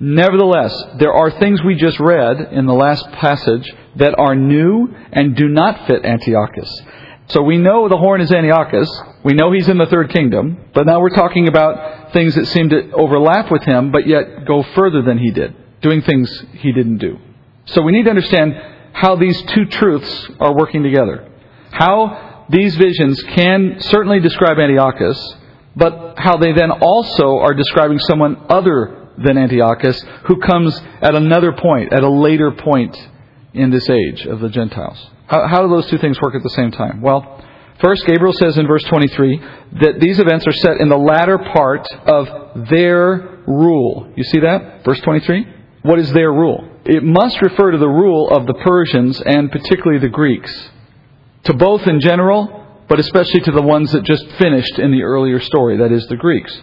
Nevertheless, 0.00 0.74
there 0.98 1.12
are 1.12 1.30
things 1.30 1.62
we 1.62 1.76
just 1.76 2.00
read 2.00 2.52
in 2.52 2.66
the 2.66 2.74
last 2.74 3.10
passage 3.12 3.72
that 3.96 4.14
are 4.18 4.34
new 4.34 4.88
and 5.12 5.36
do 5.36 5.48
not 5.48 5.86
fit 5.86 6.04
Antiochus. 6.04 6.82
So 7.28 7.42
we 7.42 7.56
know 7.56 7.88
the 7.88 7.96
horn 7.96 8.20
is 8.20 8.30
Antiochus. 8.30 8.90
We 9.24 9.32
know 9.32 9.52
he's 9.52 9.68
in 9.68 9.78
the 9.78 9.86
third 9.86 10.10
kingdom. 10.10 10.58
But 10.74 10.86
now 10.86 11.00
we're 11.00 11.14
talking 11.14 11.48
about 11.48 12.12
things 12.12 12.34
that 12.34 12.46
seem 12.46 12.68
to 12.68 12.92
overlap 12.92 13.50
with 13.50 13.62
him, 13.62 13.92
but 13.92 14.06
yet 14.06 14.46
go 14.46 14.62
further 14.74 15.00
than 15.00 15.18
he 15.18 15.30
did, 15.30 15.54
doing 15.84 16.02
things 16.02 16.44
he 16.54 16.72
didn't 16.72 16.98
do. 16.98 17.18
So 17.66 17.82
we 17.82 17.92
need 17.92 18.04
to 18.04 18.10
understand 18.10 18.54
how 18.92 19.14
these 19.16 19.40
two 19.42 19.66
truths 19.66 20.30
are 20.40 20.54
working 20.56 20.82
together. 20.82 21.30
How 21.70 22.46
these 22.48 22.74
visions 22.76 23.22
can 23.22 23.76
certainly 23.80 24.20
describe 24.20 24.58
Antiochus, 24.58 25.36
but 25.76 26.14
how 26.16 26.36
they 26.36 26.52
then 26.52 26.70
also 26.70 27.38
are 27.38 27.54
describing 27.54 27.98
someone 28.00 28.36
other 28.48 29.08
than 29.18 29.38
Antiochus 29.38 30.02
who 30.24 30.40
comes 30.40 30.80
at 31.00 31.14
another 31.14 31.52
point, 31.52 31.92
at 31.92 32.02
a 32.02 32.10
later 32.10 32.50
point 32.50 32.96
in 33.52 33.70
this 33.70 33.88
age 33.88 34.26
of 34.26 34.40
the 34.40 34.48
Gentiles. 34.48 35.10
How, 35.26 35.46
how 35.46 35.62
do 35.62 35.68
those 35.68 35.88
two 35.88 35.98
things 35.98 36.20
work 36.20 36.34
at 36.34 36.42
the 36.42 36.50
same 36.50 36.70
time? 36.70 37.00
Well, 37.00 37.44
first, 37.80 38.04
Gabriel 38.06 38.32
says 38.32 38.58
in 38.58 38.66
verse 38.66 38.82
23 38.84 39.40
that 39.80 40.00
these 40.00 40.18
events 40.18 40.46
are 40.46 40.52
set 40.52 40.78
in 40.78 40.88
the 40.88 40.98
latter 40.98 41.38
part 41.38 41.86
of 42.06 42.68
their 42.68 43.42
rule. 43.46 44.12
You 44.16 44.24
see 44.24 44.40
that? 44.40 44.84
Verse 44.84 45.00
23? 45.00 45.53
What 45.84 45.98
is 45.98 46.10
their 46.14 46.32
rule? 46.32 46.66
It 46.86 47.04
must 47.04 47.42
refer 47.42 47.70
to 47.72 47.76
the 47.76 47.86
rule 47.86 48.30
of 48.30 48.46
the 48.46 48.54
Persians 48.54 49.20
and 49.20 49.52
particularly 49.52 50.00
the 50.00 50.08
Greeks. 50.08 50.70
To 51.44 51.52
both 51.52 51.86
in 51.86 52.00
general, 52.00 52.84
but 52.88 53.00
especially 53.00 53.40
to 53.40 53.52
the 53.52 53.60
ones 53.60 53.92
that 53.92 54.02
just 54.02 54.26
finished 54.38 54.78
in 54.78 54.92
the 54.92 55.02
earlier 55.02 55.40
story, 55.40 55.76
that 55.76 55.92
is, 55.92 56.06
the 56.06 56.16
Greeks. 56.16 56.58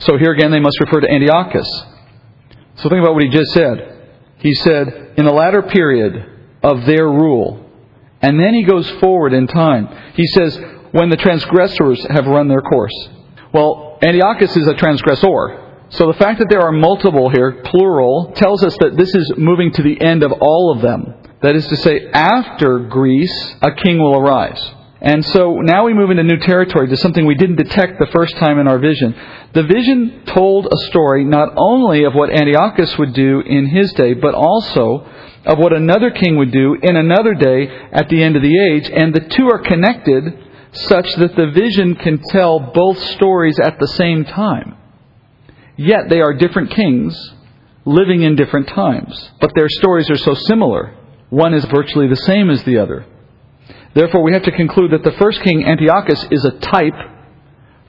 So 0.00 0.18
here 0.18 0.32
again, 0.32 0.50
they 0.50 0.58
must 0.58 0.80
refer 0.80 0.98
to 1.00 1.08
Antiochus. 1.08 1.68
So 2.78 2.88
think 2.88 3.02
about 3.02 3.14
what 3.14 3.22
he 3.22 3.28
just 3.28 3.52
said. 3.52 4.10
He 4.38 4.52
said, 4.54 5.12
in 5.16 5.24
the 5.24 5.32
latter 5.32 5.62
period 5.62 6.28
of 6.64 6.86
their 6.86 7.06
rule, 7.06 7.70
and 8.20 8.40
then 8.40 8.52
he 8.52 8.64
goes 8.64 8.90
forward 8.98 9.32
in 9.32 9.46
time. 9.46 10.12
He 10.14 10.26
says, 10.26 10.60
when 10.90 11.08
the 11.08 11.16
transgressors 11.16 12.04
have 12.10 12.26
run 12.26 12.48
their 12.48 12.62
course. 12.62 13.08
Well, 13.52 13.98
Antiochus 14.02 14.56
is 14.56 14.66
a 14.66 14.74
transgressor. 14.74 15.65
So 15.90 16.08
the 16.08 16.18
fact 16.18 16.40
that 16.40 16.48
there 16.50 16.62
are 16.62 16.72
multiple 16.72 17.30
here, 17.30 17.62
plural, 17.64 18.32
tells 18.34 18.64
us 18.64 18.76
that 18.80 18.96
this 18.96 19.14
is 19.14 19.32
moving 19.36 19.72
to 19.72 19.82
the 19.82 20.00
end 20.00 20.24
of 20.24 20.32
all 20.32 20.72
of 20.74 20.82
them. 20.82 21.14
That 21.42 21.54
is 21.54 21.66
to 21.68 21.76
say, 21.76 22.08
after 22.12 22.80
Greece, 22.80 23.54
a 23.62 23.70
king 23.72 23.98
will 23.98 24.18
arise. 24.18 24.72
And 25.00 25.24
so 25.26 25.60
now 25.60 25.84
we 25.84 25.94
move 25.94 26.10
into 26.10 26.24
new 26.24 26.38
territory 26.38 26.88
to 26.88 26.96
something 26.96 27.24
we 27.24 27.34
didn't 27.34 27.56
detect 27.56 27.98
the 27.98 28.10
first 28.12 28.36
time 28.38 28.58
in 28.58 28.66
our 28.66 28.78
vision. 28.78 29.14
The 29.52 29.62
vision 29.62 30.22
told 30.26 30.66
a 30.66 30.76
story 30.88 31.24
not 31.24 31.52
only 31.56 32.04
of 32.04 32.14
what 32.14 32.30
Antiochus 32.30 32.98
would 32.98 33.12
do 33.12 33.40
in 33.40 33.66
his 33.66 33.92
day, 33.92 34.14
but 34.14 34.34
also 34.34 35.06
of 35.44 35.58
what 35.58 35.72
another 35.72 36.10
king 36.10 36.36
would 36.38 36.50
do 36.50 36.76
in 36.82 36.96
another 36.96 37.34
day 37.34 37.68
at 37.92 38.08
the 38.08 38.22
end 38.22 38.34
of 38.36 38.42
the 38.42 38.58
age, 38.58 38.90
and 38.92 39.14
the 39.14 39.20
two 39.20 39.48
are 39.48 39.60
connected 39.60 40.24
such 40.72 41.14
that 41.14 41.36
the 41.36 41.52
vision 41.52 41.94
can 41.94 42.18
tell 42.18 42.58
both 42.58 42.98
stories 42.98 43.60
at 43.60 43.78
the 43.78 43.86
same 43.86 44.24
time. 44.24 44.76
Yet 45.76 46.08
they 46.08 46.20
are 46.20 46.34
different 46.34 46.70
kings 46.70 47.14
living 47.84 48.22
in 48.22 48.36
different 48.36 48.68
times, 48.68 49.30
but 49.40 49.52
their 49.54 49.68
stories 49.68 50.10
are 50.10 50.16
so 50.16 50.34
similar. 50.34 50.94
One 51.30 51.54
is 51.54 51.64
virtually 51.66 52.08
the 52.08 52.16
same 52.16 52.50
as 52.50 52.62
the 52.64 52.78
other. 52.78 53.06
Therefore, 53.94 54.22
we 54.22 54.32
have 54.32 54.42
to 54.44 54.52
conclude 54.52 54.92
that 54.92 55.02
the 55.02 55.16
first 55.18 55.42
king, 55.42 55.64
Antiochus, 55.64 56.26
is 56.30 56.44
a 56.44 56.58
type 56.58 56.94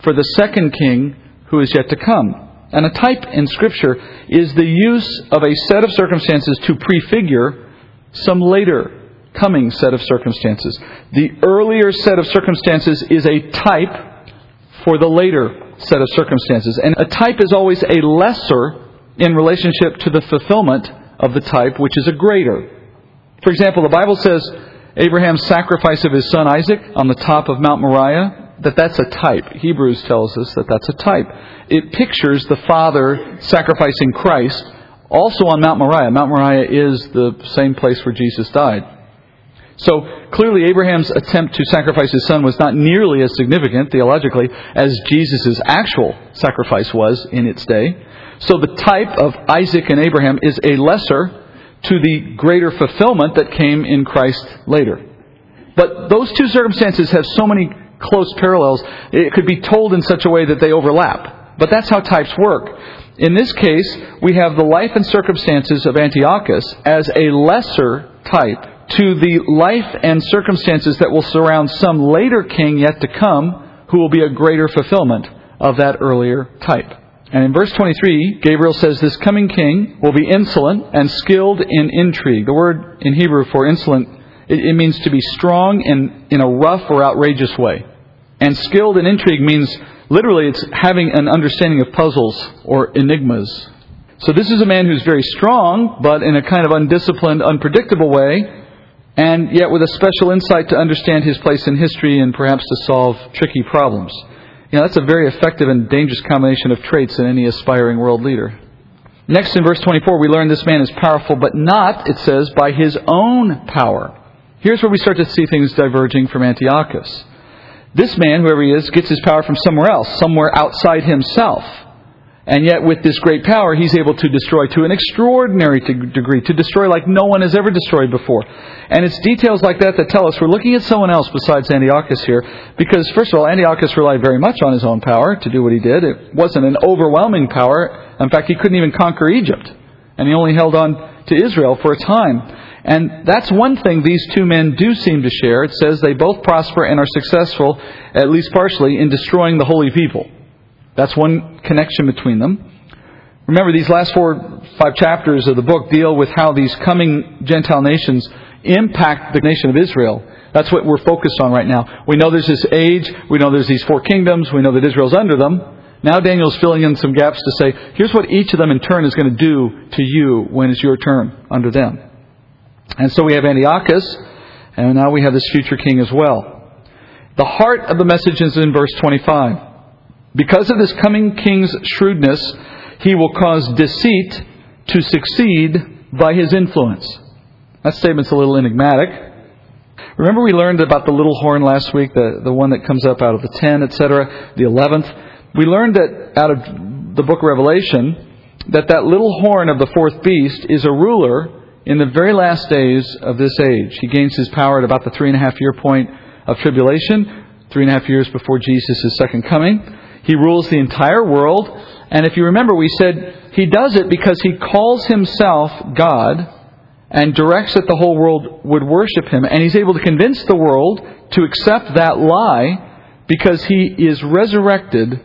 for 0.04 0.14
the 0.14 0.24
second 0.38 0.72
king 0.72 1.16
who 1.48 1.60
is 1.60 1.74
yet 1.74 1.90
to 1.90 1.96
come. 1.96 2.50
And 2.72 2.86
a 2.86 2.90
type 2.90 3.26
in 3.32 3.48
Scripture 3.48 3.96
is 4.28 4.54
the 4.54 4.66
use 4.66 5.24
of 5.32 5.44
a 5.44 5.56
set 5.68 5.84
of 5.84 5.92
circumstances 5.94 6.60
to 6.64 6.76
prefigure 6.76 7.72
some 8.12 8.42
later 8.42 8.92
coming 9.34 9.72
set 9.72 9.94
of 9.94 10.02
circumstances. 10.02 10.80
The 11.14 11.32
earlier 11.44 11.92
set 11.92 12.20
of 12.20 12.28
circumstances 12.28 13.04
is 13.10 13.26
a 13.26 13.52
type 13.52 14.17
for 14.88 14.98
the 14.98 15.08
later 15.08 15.74
set 15.80 16.02
of 16.02 16.08
circumstances. 16.12 16.80
And 16.82 16.96
a 16.98 17.04
type 17.04 17.42
is 17.42 17.52
always 17.52 17.84
a 17.84 18.00
lesser 18.02 18.86
in 19.18 19.36
relationship 19.36 19.98
to 19.98 20.10
the 20.10 20.22
fulfillment 20.22 20.90
of 21.20 21.34
the 21.34 21.42
type, 21.42 21.78
which 21.78 21.92
is 21.98 22.08
a 22.08 22.14
greater. 22.14 22.70
For 23.44 23.52
example, 23.52 23.84
the 23.84 23.90
Bible 23.90 24.16
says 24.16 24.50
Abraham's 24.96 25.46
sacrifice 25.46 26.06
of 26.06 26.14
his 26.14 26.30
son 26.32 26.48
Isaac 26.48 26.80
on 26.96 27.10
the 27.10 27.16
top 27.16 27.50
of 27.50 27.60
Mount 27.60 27.82
Moriah 27.82 28.54
that 28.62 28.78
that's 28.78 28.98
a 28.98 29.10
type. 29.10 29.52
Hebrews 29.56 30.04
tells 30.04 30.38
us 30.38 30.54
that 30.56 30.68
that's 30.70 30.88
a 30.88 30.94
type. 30.94 31.28
It 31.68 31.92
pictures 31.92 32.46
the 32.46 32.56
Father 32.56 33.40
sacrificing 33.42 34.14
Christ 34.14 34.64
also 35.10 35.48
on 35.48 35.60
Mount 35.60 35.80
Moriah. 35.80 36.12
Mount 36.12 36.30
Moriah 36.30 36.72
is 36.72 37.10
the 37.10 37.36
same 37.56 37.76
place 37.76 38.04
where 38.06 38.16
Jesus 38.16 38.50
died. 38.52 38.97
So 39.78 40.28
clearly, 40.32 40.66
Abraham's 40.66 41.12
attempt 41.12 41.54
to 41.56 41.66
sacrifice 41.66 42.12
his 42.12 42.26
son 42.26 42.44
was 42.44 42.58
not 42.58 42.74
nearly 42.74 43.22
as 43.22 43.36
significant 43.36 43.92
theologically 43.92 44.50
as 44.76 45.00
Jesus' 45.08 45.62
actual 45.66 46.18
sacrifice 46.34 46.92
was 46.94 47.28
in 47.32 47.46
its 47.48 47.64
day. 47.66 47.96
So 48.40 48.58
the 48.58 48.76
type 48.76 49.18
of 49.20 49.36
Isaac 49.48 49.90
and 49.90 50.00
Abraham 50.00 50.40
is 50.42 50.60
a 50.64 50.78
lesser 50.78 51.46
to 51.84 52.00
the 52.00 52.36
greater 52.38 52.72
fulfillment 52.72 53.36
that 53.36 53.52
came 53.52 53.86
in 53.86 54.04
Christ 54.04 54.48
later. 54.66 55.06
But 55.76 56.10
those 56.10 56.32
two 56.34 56.48
circumstances 56.48 57.12
have 57.12 57.26
so 57.26 57.46
many 57.46 57.70
close 58.00 58.34
parallels, 58.34 58.84
it 59.12 59.32
could 59.34 59.46
be 59.46 59.62
told 59.62 59.94
in 59.94 60.02
such 60.02 60.26
a 60.26 60.30
way 60.30 60.46
that 60.46 60.60
they 60.60 60.72
overlap. 60.72 61.60
But 61.60 61.70
that's 61.70 61.90
how 61.90 62.00
types 62.00 62.36
work. 62.38 62.80
In 63.20 63.36
this 63.36 63.52
case, 63.54 63.98
we 64.24 64.34
have 64.36 64.56
the 64.56 64.64
life 64.64 64.92
and 64.96 65.06
circumstances 65.06 65.86
of 65.86 65.98
Antiochus 65.98 66.76
as 66.84 67.10
a 67.16 67.32
lesser 67.32 68.12
type 68.26 68.77
to 68.90 69.16
the 69.16 69.40
life 69.48 70.00
and 70.04 70.24
circumstances 70.24 70.98
that 71.00 71.12
will 71.12 71.22
surround 71.22 71.70
some 71.72 72.02
later 72.02 72.44
king 72.44 72.78
yet 72.78 73.02
to 73.02 73.08
come 73.08 73.86
who 73.90 74.00
will 74.00 74.10
be 74.10 74.22
a 74.22 74.30
greater 74.30 74.68
fulfillment 74.68 75.28
of 75.60 75.78
that 75.78 75.98
earlier 76.00 76.50
type. 76.62 76.92
And 77.32 77.44
in 77.44 77.54
verse 77.54 77.72
23, 77.74 78.40
Gabriel 78.42 78.74
says 78.74 79.02
this 79.02 79.18
coming 79.18 79.50
king 79.50 80.00
will 80.02 80.14
be 80.14 80.30
insolent 80.30 80.86
and 80.94 81.12
skilled 81.12 81.62
in 81.62 81.90
intrigue. 81.92 82.46
The 82.46 82.54
word 82.54 83.02
in 83.02 83.14
Hebrew 83.14 83.46
for 83.46 83.66
insolent 83.66 84.18
it, 84.48 84.60
it 84.60 84.74
means 84.74 84.98
to 85.00 85.10
be 85.10 85.20
strong 85.22 85.82
in, 85.82 86.28
in 86.30 86.42
a 86.42 86.48
rough 86.48 86.90
or 86.90 87.04
outrageous 87.04 87.58
way. 87.58 87.86
And 88.40 88.56
skilled 88.58 88.98
in 88.98 89.06
intrigue 89.06 89.42
means 89.42 89.76
literally 90.10 90.48
it's 90.48 90.64
having 90.72 91.12
an 91.12 91.28
understanding 91.28 91.82
of 91.82 91.92
puzzles 91.92 92.50
or 92.64 92.92
enigmas. 92.96 93.70
So 94.20 94.32
this 94.32 94.50
is 94.50 94.62
a 94.62 94.66
man 94.66 94.86
who's 94.86 95.04
very 95.04 95.22
strong, 95.22 96.00
but 96.02 96.24
in 96.24 96.36
a 96.36 96.42
kind 96.42 96.66
of 96.66 96.72
undisciplined, 96.72 97.42
unpredictable 97.42 98.10
way. 98.10 98.57
And 99.18 99.52
yet 99.52 99.72
with 99.72 99.82
a 99.82 99.88
special 99.88 100.32
insight 100.32 100.70
to 100.70 100.78
understand 100.78 101.24
his 101.24 101.38
place 101.40 101.68
in 101.68 101.76
history 101.76 102.20
and 102.20 102.34
perhaps 102.34 102.64
to 102.64 102.86
solve 102.86 103.18
tricky 103.34 103.64
problems. 103.64 104.14
You 104.72 104.78
know, 104.78 104.82
that's 104.84 104.98
a 104.98 105.02
very 105.02 105.28
effective 105.28 105.68
and 105.68 105.90
dangerous 105.90 106.22
combination 106.22 106.72
of 106.72 106.84
traits 106.84 107.18
in 107.18 107.26
any 107.26 107.46
aspiring 107.46 107.98
world 107.98 108.22
leader. 108.22 108.60
Next 109.28 109.56
in 109.56 109.64
verse 109.64 109.80
24, 109.80 110.20
we 110.20 110.28
learn 110.28 110.48
this 110.48 110.66
man 110.66 110.82
is 110.82 110.92
powerful, 110.92 111.36
but 111.36 111.56
not, 111.56 112.08
it 112.08 112.18
says, 112.20 112.50
by 112.52 112.72
his 112.72 112.98
own 113.08 113.68
power. 113.68 114.18
Here's 114.60 114.82
where 114.82 114.92
we 114.92 114.98
start 114.98 115.18
to 115.18 115.26
see 115.26 115.46
things 115.48 115.74
diverging 115.74 116.28
from 116.28 116.44
Antiochus. 116.44 117.26
This 117.94 118.18
man, 118.18 118.42
whoever 118.42 118.62
he 118.62 118.72
is, 118.72 118.90
gets 118.92 119.10
his 119.10 119.20
power 119.22 119.42
from 119.42 119.56
somewhere 119.56 119.90
else, 119.90 120.20
somewhere 120.20 120.56
outside 120.56 121.04
himself. 121.04 121.66
And 122.48 122.64
yet, 122.64 122.82
with 122.82 123.04
this 123.04 123.20
great 123.20 123.44
power, 123.44 123.76
he's 123.76 123.94
able 123.98 124.16
to 124.16 124.30
destroy 124.30 124.68
to 124.68 124.86
an 124.86 124.92
extraordinary 124.92 125.82
degree, 125.82 126.40
to 126.40 126.54
destroy 126.54 126.88
like 126.88 127.06
no 127.06 127.26
one 127.26 127.42
has 127.42 127.54
ever 127.54 127.72
destroyed 127.72 128.10
before. 128.10 128.46
And 128.90 129.04
it's 129.04 129.20
details 129.20 129.62
like 129.62 129.80
that 129.82 129.98
that 129.98 130.08
tell 130.08 130.26
us 130.26 130.40
we're 130.40 130.48
looking 130.48 130.74
at 130.74 130.84
someone 130.84 131.12
else 131.12 131.30
besides 131.30 131.70
Antiochus 131.70 132.24
here, 132.24 132.42
because, 132.78 133.10
first 133.12 133.34
of 133.34 133.40
all, 133.40 133.48
Antiochus 133.50 133.98
relied 133.98 134.22
very 134.22 134.40
much 134.40 134.62
on 134.64 134.72
his 134.72 134.86
own 134.86 135.02
power 135.02 135.36
to 135.36 135.50
do 135.50 135.62
what 135.62 135.74
he 135.74 135.80
did. 135.80 136.06
It 136.06 136.34
wasn't 136.34 136.64
an 136.64 136.78
overwhelming 136.82 137.50
power. 137.50 138.16
In 138.22 138.30
fact, 138.30 138.48
he 138.48 138.56
couldn't 138.56 138.78
even 138.78 138.94
conquer 138.94 139.28
Egypt. 139.28 139.70
And 140.18 140.26
he 140.26 140.34
only 140.34 140.54
held 140.54 140.74
on 140.74 141.26
to 141.26 141.36
Israel 141.36 141.76
for 141.82 141.92
a 141.92 142.00
time. 142.00 142.40
And 142.86 143.28
that's 143.28 143.52
one 143.52 143.76
thing 143.76 144.04
these 144.04 144.26
two 144.34 144.46
men 144.46 144.74
do 144.78 144.96
seem 144.96 145.22
to 145.22 145.30
share. 145.30 145.64
It 145.66 145.74
says 145.74 146.00
they 146.00 146.14
both 146.14 146.44
prosper 146.44 146.86
and 146.86 146.98
are 146.98 147.06
successful, 147.08 147.78
at 148.14 148.30
least 148.30 148.54
partially, 148.54 148.98
in 148.98 149.10
destroying 149.10 149.58
the 149.58 149.66
holy 149.66 149.92
people. 149.92 150.32
That's 150.98 151.16
one 151.16 151.60
connection 151.60 152.08
between 152.08 152.40
them. 152.40 152.72
Remember, 153.48 153.72
these 153.72 153.88
last 153.88 154.14
four, 154.14 154.62
five 154.78 154.96
chapters 154.96 155.48
of 155.48 155.56
the 155.56 155.62
book 155.62 155.90
deal 155.90 156.16
with 156.16 156.30
how 156.36 156.52
these 156.52 156.76
coming 156.76 157.40
Gentile 157.44 157.82
nations 157.82 158.28
impact 158.64 159.34
the 159.34 159.40
nation 159.40 159.70
of 159.70 159.78
Israel. 159.78 160.22
That's 160.54 160.72
what 160.72 160.86
we're 160.86 160.98
focused 160.98 161.40
on 161.40 161.52
right 161.52 161.68
now. 161.68 162.04
We 162.08 162.18
know 162.18 162.30
there's 162.30 162.48
this 162.48 162.66
age. 162.72 163.10
We 163.30 163.38
know 163.38 163.52
there's 163.52 163.68
these 163.68 163.84
four 163.84 164.02
kingdoms. 164.02 164.52
We 164.52 164.62
know 164.62 164.74
that 164.74 164.84
Israel's 164.84 165.14
under 165.14 165.38
them. 165.38 165.62
Now 166.04 166.20
Daniel's 166.20 166.58
filling 166.58 166.84
in 166.84 166.96
some 166.96 167.14
gaps 167.14 167.40
to 167.40 167.52
say, 167.60 167.92
here's 167.94 168.14
what 168.14 168.30
each 168.30 168.52
of 168.54 168.60
them 168.60 168.72
in 168.72 168.80
turn 168.80 169.06
is 169.06 169.16
going 169.16 169.30
to 169.30 169.38
do 169.38 169.90
to 169.92 170.04
you 170.04 170.48
when 170.50 170.72
it's 170.72 170.82
your 170.82 170.98
turn 170.98 171.46
under 171.50 171.72
them. 171.72 172.00
And 172.98 173.12
so 173.14 173.24
we 173.24 173.34
have 173.34 173.46
Antiochus, 173.46 174.18
and 174.76 174.96
now 174.96 175.12
we 175.12 175.22
have 175.22 175.34
this 175.34 175.48
future 175.52 175.78
king 175.78 176.00
as 176.00 176.12
well. 176.12 176.72
The 177.38 177.46
heart 177.46 177.82
of 177.82 177.98
the 177.98 178.06
message 178.06 178.42
is 178.42 178.58
in 178.58 178.74
verse 178.74 178.92
25. 179.00 179.67
Because 180.38 180.70
of 180.70 180.78
this 180.78 180.94
coming 180.94 181.36
king's 181.36 181.76
shrewdness, 181.82 182.54
he 183.00 183.16
will 183.16 183.34
cause 183.34 183.68
deceit 183.70 184.44
to 184.86 185.02
succeed 185.02 185.76
by 186.14 186.36
his 186.36 186.54
influence. 186.54 187.20
That 187.84 187.96
statement's 187.96 188.30
a 188.30 188.36
little 188.36 188.56
enigmatic. 188.56 189.10
Remember 190.18 190.44
we 190.44 190.52
learned 190.52 190.80
about 190.80 191.06
the 191.08 191.12
little 191.12 191.36
horn 191.42 191.64
last 191.64 191.92
week, 191.94 192.14
the, 192.14 192.42
the 192.44 192.54
one 192.54 192.70
that 192.70 192.86
comes 192.86 193.04
up 193.04 193.22
out 193.22 193.34
of 193.34 193.42
the 193.42 193.50
10, 193.50 193.82
etc., 193.82 194.54
the 194.56 194.64
11th? 194.64 195.56
We 195.56 195.66
learned 195.66 195.96
that 195.96 196.34
out 196.38 196.52
of 196.52 197.16
the 197.16 197.24
book 197.24 197.40
of 197.40 197.44
Revelation, 197.44 198.60
that 198.70 198.90
that 198.90 199.06
little 199.06 199.42
horn 199.42 199.70
of 199.70 199.80
the 199.80 199.88
fourth 199.88 200.22
beast 200.22 200.68
is 200.70 200.86
a 200.86 200.92
ruler 200.92 201.64
in 201.86 201.98
the 201.98 202.06
very 202.14 202.34
last 202.34 202.70
days 202.70 203.08
of 203.24 203.40
this 203.40 203.58
age. 203.60 203.98
He 204.02 204.08
gains 204.08 204.36
his 204.36 204.50
power 204.50 204.78
at 204.80 204.84
about 204.84 205.04
the 205.04 205.10
three 205.12 205.30
and 205.30 205.36
a 205.36 205.40
half 205.40 205.60
year 205.60 205.74
point 205.74 206.12
of 206.46 206.58
tribulation, 206.60 207.46
three 207.72 207.84
and 207.84 207.90
a 207.90 208.00
half 208.00 208.08
years 208.08 208.30
before 208.30 208.60
Jesus' 208.60 209.18
second 209.18 209.44
coming. 209.44 209.97
He 210.28 210.36
rules 210.36 210.70
the 210.70 210.78
entire 210.78 211.24
world. 211.24 211.70
And 212.12 212.28
if 212.28 212.36
you 212.36 212.44
remember, 212.44 212.76
we 212.76 212.90
said 212.90 213.52
he 213.54 213.66
does 213.66 213.96
it 213.96 214.10
because 214.10 214.40
he 214.42 214.58
calls 214.58 215.06
himself 215.06 215.72
God 215.96 216.54
and 217.10 217.34
directs 217.34 217.74
that 217.76 217.88
the 217.88 217.96
whole 217.96 218.18
world 218.18 218.60
would 218.66 218.84
worship 218.84 219.30
him. 219.30 219.46
And 219.46 219.64
he's 219.64 219.78
able 219.78 219.94
to 219.94 220.02
convince 220.02 220.44
the 220.44 220.58
world 220.58 221.02
to 221.32 221.44
accept 221.44 221.96
that 221.96 222.20
lie 222.20 223.24
because 223.30 223.64
he 223.64 223.96
is 223.98 224.22
resurrected 224.22 225.24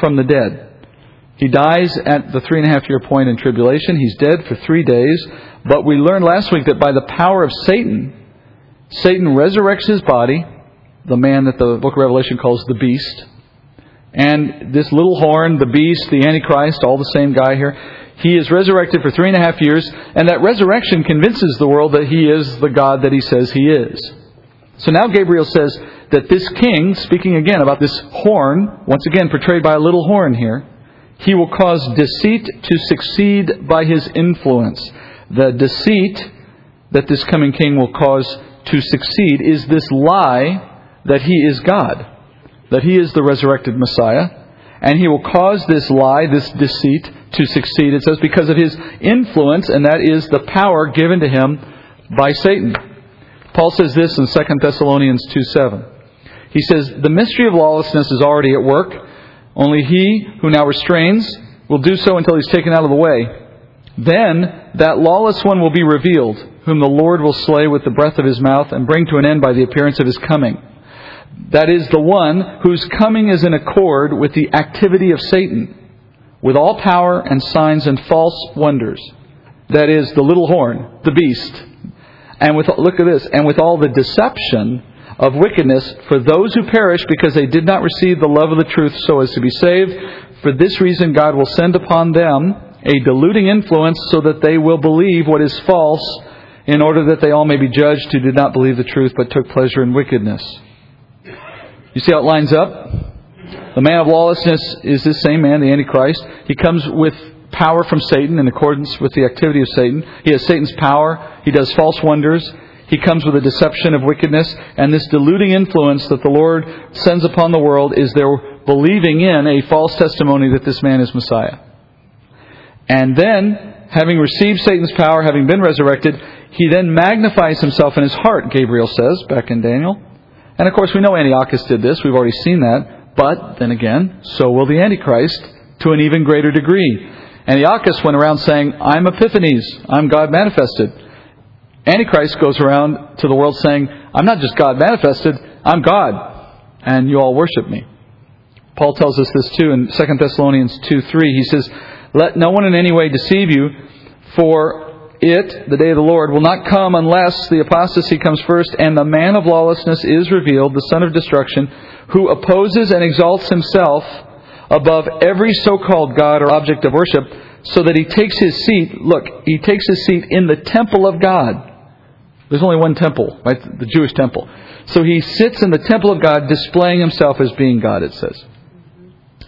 from 0.00 0.16
the 0.16 0.24
dead. 0.24 0.70
He 1.36 1.46
dies 1.46 1.96
at 1.98 2.32
the 2.32 2.40
three 2.40 2.60
and 2.60 2.68
a 2.68 2.72
half 2.72 2.88
year 2.88 3.00
point 3.00 3.28
in 3.28 3.36
tribulation. 3.36 3.96
He's 3.96 4.16
dead 4.16 4.44
for 4.46 4.56
three 4.56 4.82
days. 4.82 5.26
But 5.64 5.84
we 5.84 5.96
learned 5.96 6.24
last 6.24 6.50
week 6.50 6.66
that 6.66 6.80
by 6.80 6.90
the 6.90 7.06
power 7.08 7.44
of 7.44 7.52
Satan, 7.64 8.12
Satan 8.90 9.36
resurrects 9.36 9.86
his 9.86 10.02
body, 10.02 10.44
the 11.04 11.16
man 11.16 11.44
that 11.44 11.58
the 11.58 11.78
book 11.80 11.92
of 11.92 11.98
Revelation 11.98 12.38
calls 12.38 12.64
the 12.66 12.74
beast. 12.74 13.26
And 14.14 14.74
this 14.74 14.90
little 14.92 15.18
horn, 15.18 15.58
the 15.58 15.66
beast, 15.66 16.10
the 16.10 16.26
Antichrist, 16.26 16.84
all 16.84 16.98
the 16.98 17.12
same 17.14 17.32
guy 17.32 17.56
here, 17.56 17.76
he 18.16 18.36
is 18.36 18.50
resurrected 18.50 19.02
for 19.02 19.10
three 19.10 19.28
and 19.28 19.36
a 19.36 19.40
half 19.40 19.60
years, 19.60 19.90
and 20.14 20.28
that 20.28 20.42
resurrection 20.42 21.02
convinces 21.02 21.56
the 21.58 21.66
world 21.66 21.92
that 21.92 22.06
he 22.06 22.28
is 22.28 22.58
the 22.58 22.68
God 22.68 23.02
that 23.02 23.12
he 23.12 23.20
says 23.20 23.50
he 23.50 23.68
is. 23.68 24.12
So 24.78 24.90
now 24.90 25.06
Gabriel 25.06 25.44
says 25.44 25.80
that 26.10 26.28
this 26.28 26.46
king, 26.50 26.94
speaking 26.94 27.36
again 27.36 27.62
about 27.62 27.80
this 27.80 27.96
horn, 28.10 28.80
once 28.86 29.04
again 29.06 29.30
portrayed 29.30 29.62
by 29.62 29.74
a 29.74 29.78
little 29.78 30.06
horn 30.06 30.34
here, 30.34 30.66
he 31.18 31.34
will 31.34 31.48
cause 31.48 31.86
deceit 31.94 32.46
to 32.62 32.78
succeed 32.88 33.66
by 33.66 33.84
his 33.84 34.06
influence. 34.08 34.92
The 35.30 35.52
deceit 35.52 36.30
that 36.90 37.06
this 37.08 37.24
coming 37.24 37.52
king 37.52 37.76
will 37.76 37.92
cause 37.92 38.38
to 38.66 38.80
succeed 38.80 39.40
is 39.40 39.66
this 39.66 39.90
lie 39.90 40.68
that 41.06 41.22
he 41.22 41.34
is 41.46 41.60
God 41.60 42.11
that 42.72 42.82
he 42.82 42.98
is 42.98 43.12
the 43.12 43.22
resurrected 43.22 43.78
Messiah, 43.78 44.30
and 44.80 44.98
he 44.98 45.06
will 45.06 45.22
cause 45.22 45.64
this 45.66 45.88
lie, 45.90 46.26
this 46.26 46.50
deceit, 46.50 47.10
to 47.32 47.46
succeed. 47.46 47.94
It 47.94 48.02
says 48.02 48.18
because 48.20 48.48
of 48.48 48.56
his 48.56 48.76
influence, 49.00 49.68
and 49.68 49.84
that 49.84 50.00
is 50.00 50.26
the 50.28 50.40
power 50.40 50.88
given 50.88 51.20
to 51.20 51.28
him 51.28 51.60
by 52.16 52.32
Satan. 52.32 52.74
Paul 53.54 53.70
says 53.70 53.94
this 53.94 54.16
in 54.18 54.26
2 54.26 54.44
Thessalonians 54.60 55.24
2 55.26 55.42
7. 55.42 55.84
He 56.50 56.62
says, 56.62 56.92
The 57.00 57.10
mystery 57.10 57.46
of 57.46 57.54
lawlessness 57.54 58.10
is 58.10 58.20
already 58.22 58.54
at 58.54 58.62
work, 58.62 58.92
only 59.54 59.82
he 59.82 60.26
who 60.40 60.50
now 60.50 60.66
restrains 60.66 61.30
will 61.68 61.78
do 61.78 61.96
so 61.96 62.16
until 62.16 62.36
he's 62.36 62.48
taken 62.48 62.72
out 62.72 62.84
of 62.84 62.90
the 62.90 62.96
way. 62.96 63.26
Then 63.98 64.70
that 64.74 64.98
lawless 64.98 65.44
one 65.44 65.60
will 65.60 65.70
be 65.70 65.82
revealed, 65.82 66.38
whom 66.64 66.80
the 66.80 66.88
Lord 66.88 67.20
will 67.20 67.34
slay 67.34 67.66
with 67.66 67.84
the 67.84 67.90
breath 67.90 68.18
of 68.18 68.24
his 68.24 68.40
mouth 68.40 68.72
and 68.72 68.86
bring 68.86 69.06
to 69.06 69.18
an 69.18 69.26
end 69.26 69.42
by 69.42 69.52
the 69.52 69.62
appearance 69.62 70.00
of 70.00 70.06
his 70.06 70.16
coming. 70.18 70.56
That 71.50 71.68
is 71.68 71.86
the 71.88 72.00
one 72.00 72.60
whose 72.62 72.84
coming 72.86 73.28
is 73.28 73.44
in 73.44 73.54
accord 73.54 74.12
with 74.12 74.32
the 74.34 74.52
activity 74.54 75.10
of 75.10 75.20
Satan, 75.20 75.90
with 76.40 76.56
all 76.56 76.80
power 76.80 77.20
and 77.20 77.42
signs 77.42 77.86
and 77.86 78.00
false 78.06 78.56
wonders. 78.56 79.00
That 79.68 79.88
is 79.88 80.12
the 80.12 80.22
little 80.22 80.46
horn, 80.46 81.00
the 81.04 81.12
beast. 81.12 81.64
And 82.40 82.56
with, 82.56 82.68
look 82.76 82.98
at 82.98 83.06
this, 83.06 83.26
and 83.26 83.46
with 83.46 83.58
all 83.58 83.78
the 83.78 83.88
deception 83.88 84.82
of 85.18 85.34
wickedness 85.34 85.94
for 86.08 86.18
those 86.18 86.54
who 86.54 86.64
perish 86.64 87.04
because 87.06 87.34
they 87.34 87.46
did 87.46 87.64
not 87.64 87.82
receive 87.82 88.18
the 88.18 88.26
love 88.26 88.50
of 88.50 88.58
the 88.58 88.72
truth 88.72 88.94
so 89.06 89.20
as 89.20 89.30
to 89.32 89.40
be 89.40 89.50
saved. 89.50 89.92
For 90.42 90.52
this 90.52 90.80
reason, 90.80 91.12
God 91.12 91.36
will 91.36 91.46
send 91.46 91.76
upon 91.76 92.12
them 92.12 92.54
a 92.82 93.00
deluding 93.04 93.46
influence 93.46 93.98
so 94.10 94.20
that 94.22 94.40
they 94.42 94.58
will 94.58 94.78
believe 94.78 95.28
what 95.28 95.40
is 95.40 95.56
false 95.60 96.20
in 96.66 96.82
order 96.82 97.06
that 97.06 97.20
they 97.20 97.30
all 97.30 97.44
may 97.44 97.56
be 97.56 97.68
judged 97.68 98.10
who 98.10 98.20
did 98.20 98.34
not 98.34 98.52
believe 98.52 98.76
the 98.76 98.84
truth 98.84 99.12
but 99.16 99.30
took 99.30 99.48
pleasure 99.50 99.82
in 99.82 99.92
wickedness. 99.92 100.42
You 101.94 102.00
see 102.00 102.12
how 102.12 102.20
it 102.20 102.24
lines 102.24 102.52
up? 102.52 102.90
The 103.74 103.80
man 103.80 104.00
of 104.00 104.06
lawlessness 104.06 104.76
is 104.82 105.04
this 105.04 105.20
same 105.22 105.42
man, 105.42 105.60
the 105.60 105.70
Antichrist. 105.70 106.24
He 106.46 106.54
comes 106.54 106.86
with 106.88 107.14
power 107.52 107.84
from 107.84 108.00
Satan 108.00 108.38
in 108.38 108.48
accordance 108.48 108.98
with 108.98 109.12
the 109.12 109.24
activity 109.24 109.60
of 109.60 109.68
Satan. 109.68 110.04
He 110.24 110.32
has 110.32 110.44
Satan's 110.46 110.72
power. 110.72 111.40
He 111.44 111.50
does 111.50 111.72
false 111.74 112.02
wonders. 112.02 112.50
He 112.88 112.98
comes 112.98 113.24
with 113.24 113.36
a 113.36 113.40
deception 113.40 113.94
of 113.94 114.02
wickedness. 114.02 114.54
And 114.76 114.92
this 114.92 115.06
deluding 115.08 115.50
influence 115.50 116.06
that 116.08 116.22
the 116.22 116.30
Lord 116.30 116.66
sends 116.92 117.24
upon 117.24 117.52
the 117.52 117.58
world 117.58 117.96
is 117.96 118.12
their 118.12 118.58
believing 118.64 119.20
in 119.20 119.46
a 119.46 119.62
false 119.62 119.94
testimony 119.96 120.50
that 120.52 120.64
this 120.64 120.82
man 120.82 121.00
is 121.00 121.14
Messiah. 121.14 121.58
And 122.88 123.16
then, 123.16 123.74
having 123.90 124.18
received 124.18 124.60
Satan's 124.60 124.92
power, 124.92 125.22
having 125.22 125.46
been 125.46 125.60
resurrected, 125.60 126.20
he 126.52 126.68
then 126.68 126.92
magnifies 126.92 127.60
himself 127.60 127.96
in 127.96 128.02
his 128.02 128.14
heart, 128.14 128.50
Gabriel 128.50 128.86
says, 128.86 129.22
back 129.28 129.50
in 129.50 129.60
Daniel. 129.60 130.00
And 130.58 130.68
of 130.68 130.74
course, 130.74 130.92
we 130.94 131.00
know 131.00 131.16
Antiochus 131.16 131.62
did 131.64 131.82
this. 131.82 132.02
We've 132.04 132.14
already 132.14 132.36
seen 132.42 132.60
that. 132.60 133.14
But 133.16 133.58
then 133.58 133.70
again, 133.70 134.20
so 134.22 134.50
will 134.50 134.66
the 134.66 134.80
Antichrist 134.80 135.40
to 135.80 135.92
an 135.92 136.00
even 136.00 136.24
greater 136.24 136.50
degree. 136.50 137.10
Antiochus 137.46 138.02
went 138.04 138.16
around 138.16 138.38
saying, 138.38 138.74
I'm 138.80 139.06
Epiphanes. 139.06 139.78
I'm 139.88 140.08
God 140.08 140.30
manifested. 140.30 140.92
Antichrist 141.84 142.38
goes 142.38 142.58
around 142.60 143.16
to 143.18 143.28
the 143.28 143.34
world 143.34 143.56
saying, 143.56 143.88
I'm 144.14 144.24
not 144.24 144.38
just 144.38 144.54
God 144.56 144.78
manifested, 144.78 145.34
I'm 145.64 145.82
God. 145.82 146.30
And 146.82 147.08
you 147.08 147.18
all 147.18 147.34
worship 147.34 147.68
me. 147.68 147.84
Paul 148.76 148.94
tells 148.94 149.18
us 149.18 149.30
this 149.32 149.48
too 149.56 149.72
in 149.72 149.88
2 149.88 150.06
Thessalonians 150.18 150.78
2 150.78 151.02
3. 151.02 151.34
He 151.34 151.44
says, 151.44 151.70
Let 152.14 152.36
no 152.36 152.50
one 152.50 152.64
in 152.64 152.74
any 152.74 152.92
way 152.92 153.08
deceive 153.08 153.50
you, 153.50 153.68
for 154.36 154.81
it, 155.22 155.70
the 155.70 155.76
day 155.76 155.90
of 155.90 155.96
the 155.96 156.02
Lord, 156.02 156.32
will 156.32 156.40
not 156.40 156.66
come 156.66 156.96
unless 156.96 157.48
the 157.48 157.60
apostasy 157.60 158.18
comes 158.18 158.40
first 158.42 158.74
and 158.78 158.98
the 158.98 159.04
man 159.04 159.36
of 159.36 159.46
lawlessness 159.46 160.04
is 160.04 160.30
revealed, 160.32 160.74
the 160.74 160.88
son 160.90 161.04
of 161.04 161.12
destruction, 161.12 161.70
who 162.08 162.28
opposes 162.28 162.90
and 162.90 163.04
exalts 163.04 163.48
himself 163.48 164.04
above 164.68 165.06
every 165.22 165.52
so 165.54 165.78
called 165.78 166.16
God 166.16 166.42
or 166.42 166.50
object 166.50 166.84
of 166.84 166.92
worship, 166.92 167.24
so 167.62 167.84
that 167.84 167.94
he 167.94 168.04
takes 168.04 168.36
his 168.38 168.56
seat, 168.64 169.00
look, 169.00 169.24
he 169.46 169.58
takes 169.58 169.86
his 169.86 170.04
seat 170.06 170.24
in 170.30 170.48
the 170.48 170.56
temple 170.56 171.06
of 171.06 171.20
God, 171.20 171.70
There's 172.52 172.62
only 172.62 172.76
one 172.76 172.94
temple, 172.94 173.40
right? 173.46 173.78
The 173.78 173.86
Jewish 173.86 174.12
temple. 174.12 174.46
So 174.86 175.02
he 175.04 175.22
sits 175.22 175.62
in 175.62 175.70
the 175.70 175.78
temple 175.78 176.10
of 176.10 176.20
God, 176.20 176.48
displaying 176.48 177.00
himself 177.00 177.40
as 177.40 177.50
being 177.52 177.80
God, 177.80 178.02
it 178.02 178.12
says. 178.12 178.44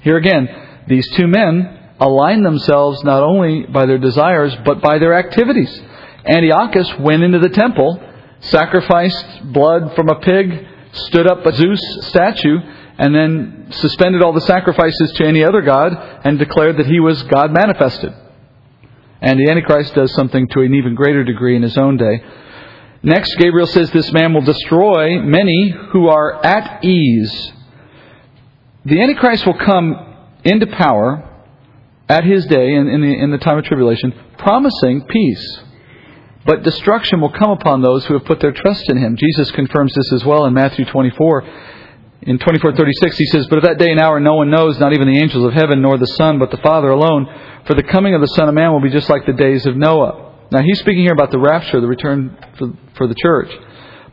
Here 0.00 0.16
again, 0.16 0.48
these 0.86 1.06
two 1.10 1.26
men 1.26 1.73
align 2.00 2.42
themselves 2.42 3.02
not 3.04 3.22
only 3.22 3.64
by 3.64 3.86
their 3.86 3.98
desires, 3.98 4.54
but 4.64 4.80
by 4.80 4.98
their 4.98 5.14
activities. 5.14 5.80
Antiochus 6.26 6.92
went 6.98 7.22
into 7.22 7.38
the 7.38 7.50
temple, 7.50 8.02
sacrificed 8.40 9.52
blood 9.52 9.94
from 9.94 10.08
a 10.08 10.20
pig, 10.20 10.66
stood 10.92 11.30
up 11.30 11.44
a 11.44 11.54
Zeus 11.54 11.80
statue, 12.08 12.58
and 12.98 13.14
then 13.14 13.66
suspended 13.70 14.22
all 14.22 14.32
the 14.32 14.40
sacrifices 14.40 15.12
to 15.16 15.26
any 15.26 15.44
other 15.44 15.62
god 15.62 15.92
and 16.24 16.38
declared 16.38 16.76
that 16.78 16.86
he 16.86 17.00
was 17.00 17.22
God 17.24 17.50
manifested. 17.52 18.12
And 19.20 19.38
the 19.40 19.50
Antichrist 19.50 19.94
does 19.94 20.12
something 20.14 20.48
to 20.48 20.60
an 20.60 20.74
even 20.74 20.94
greater 20.94 21.24
degree 21.24 21.56
in 21.56 21.62
his 21.62 21.76
own 21.76 21.96
day. 21.96 22.22
Next, 23.02 23.34
Gabriel 23.36 23.66
says 23.66 23.90
this 23.90 24.12
man 24.12 24.32
will 24.32 24.42
destroy 24.42 25.20
many 25.20 25.74
who 25.92 26.08
are 26.08 26.44
at 26.44 26.84
ease. 26.84 27.52
The 28.84 29.00
Antichrist 29.00 29.46
will 29.46 29.58
come 29.58 30.14
into 30.44 30.66
power 30.66 31.33
at 32.08 32.24
his 32.24 32.46
day 32.46 32.74
in, 32.74 32.88
in, 32.88 33.00
the, 33.00 33.22
in 33.22 33.30
the 33.30 33.38
time 33.38 33.58
of 33.58 33.64
tribulation, 33.64 34.12
promising 34.38 35.06
peace. 35.06 35.58
But 36.46 36.62
destruction 36.62 37.20
will 37.20 37.32
come 37.32 37.50
upon 37.50 37.80
those 37.80 38.04
who 38.04 38.14
have 38.14 38.26
put 38.26 38.40
their 38.40 38.52
trust 38.52 38.90
in 38.90 38.98
him. 38.98 39.16
Jesus 39.16 39.50
confirms 39.52 39.94
this 39.94 40.12
as 40.12 40.24
well 40.24 40.44
in 40.44 40.52
Matthew 40.52 40.84
24. 40.84 41.44
In 42.22 42.38
24:36 42.38 43.16
he 43.16 43.26
says, 43.26 43.46
"But 43.48 43.58
of 43.58 43.64
that 43.64 43.78
day 43.78 43.90
and 43.90 44.00
hour 44.00 44.20
no 44.20 44.34
one 44.34 44.50
knows, 44.50 44.78
not 44.78 44.92
even 44.92 45.08
the 45.08 45.18
angels 45.18 45.44
of 45.44 45.52
heaven, 45.52 45.82
nor 45.82 45.98
the 45.98 46.06
Son, 46.06 46.38
but 46.38 46.50
the 46.50 46.56
Father 46.58 46.90
alone. 46.90 47.26
For 47.64 47.74
the 47.74 47.82
coming 47.82 48.14
of 48.14 48.20
the 48.20 48.28
Son 48.28 48.48
of 48.48 48.54
Man 48.54 48.72
will 48.72 48.80
be 48.80 48.90
just 48.90 49.10
like 49.10 49.26
the 49.26 49.32
days 49.32 49.66
of 49.66 49.76
Noah." 49.76 50.32
Now 50.50 50.60
he's 50.60 50.78
speaking 50.80 51.02
here 51.02 51.12
about 51.12 51.30
the 51.30 51.38
rapture, 51.38 51.80
the 51.80 51.86
return 51.86 52.36
for, 52.58 52.72
for 52.94 53.06
the 53.06 53.14
church. 53.14 53.50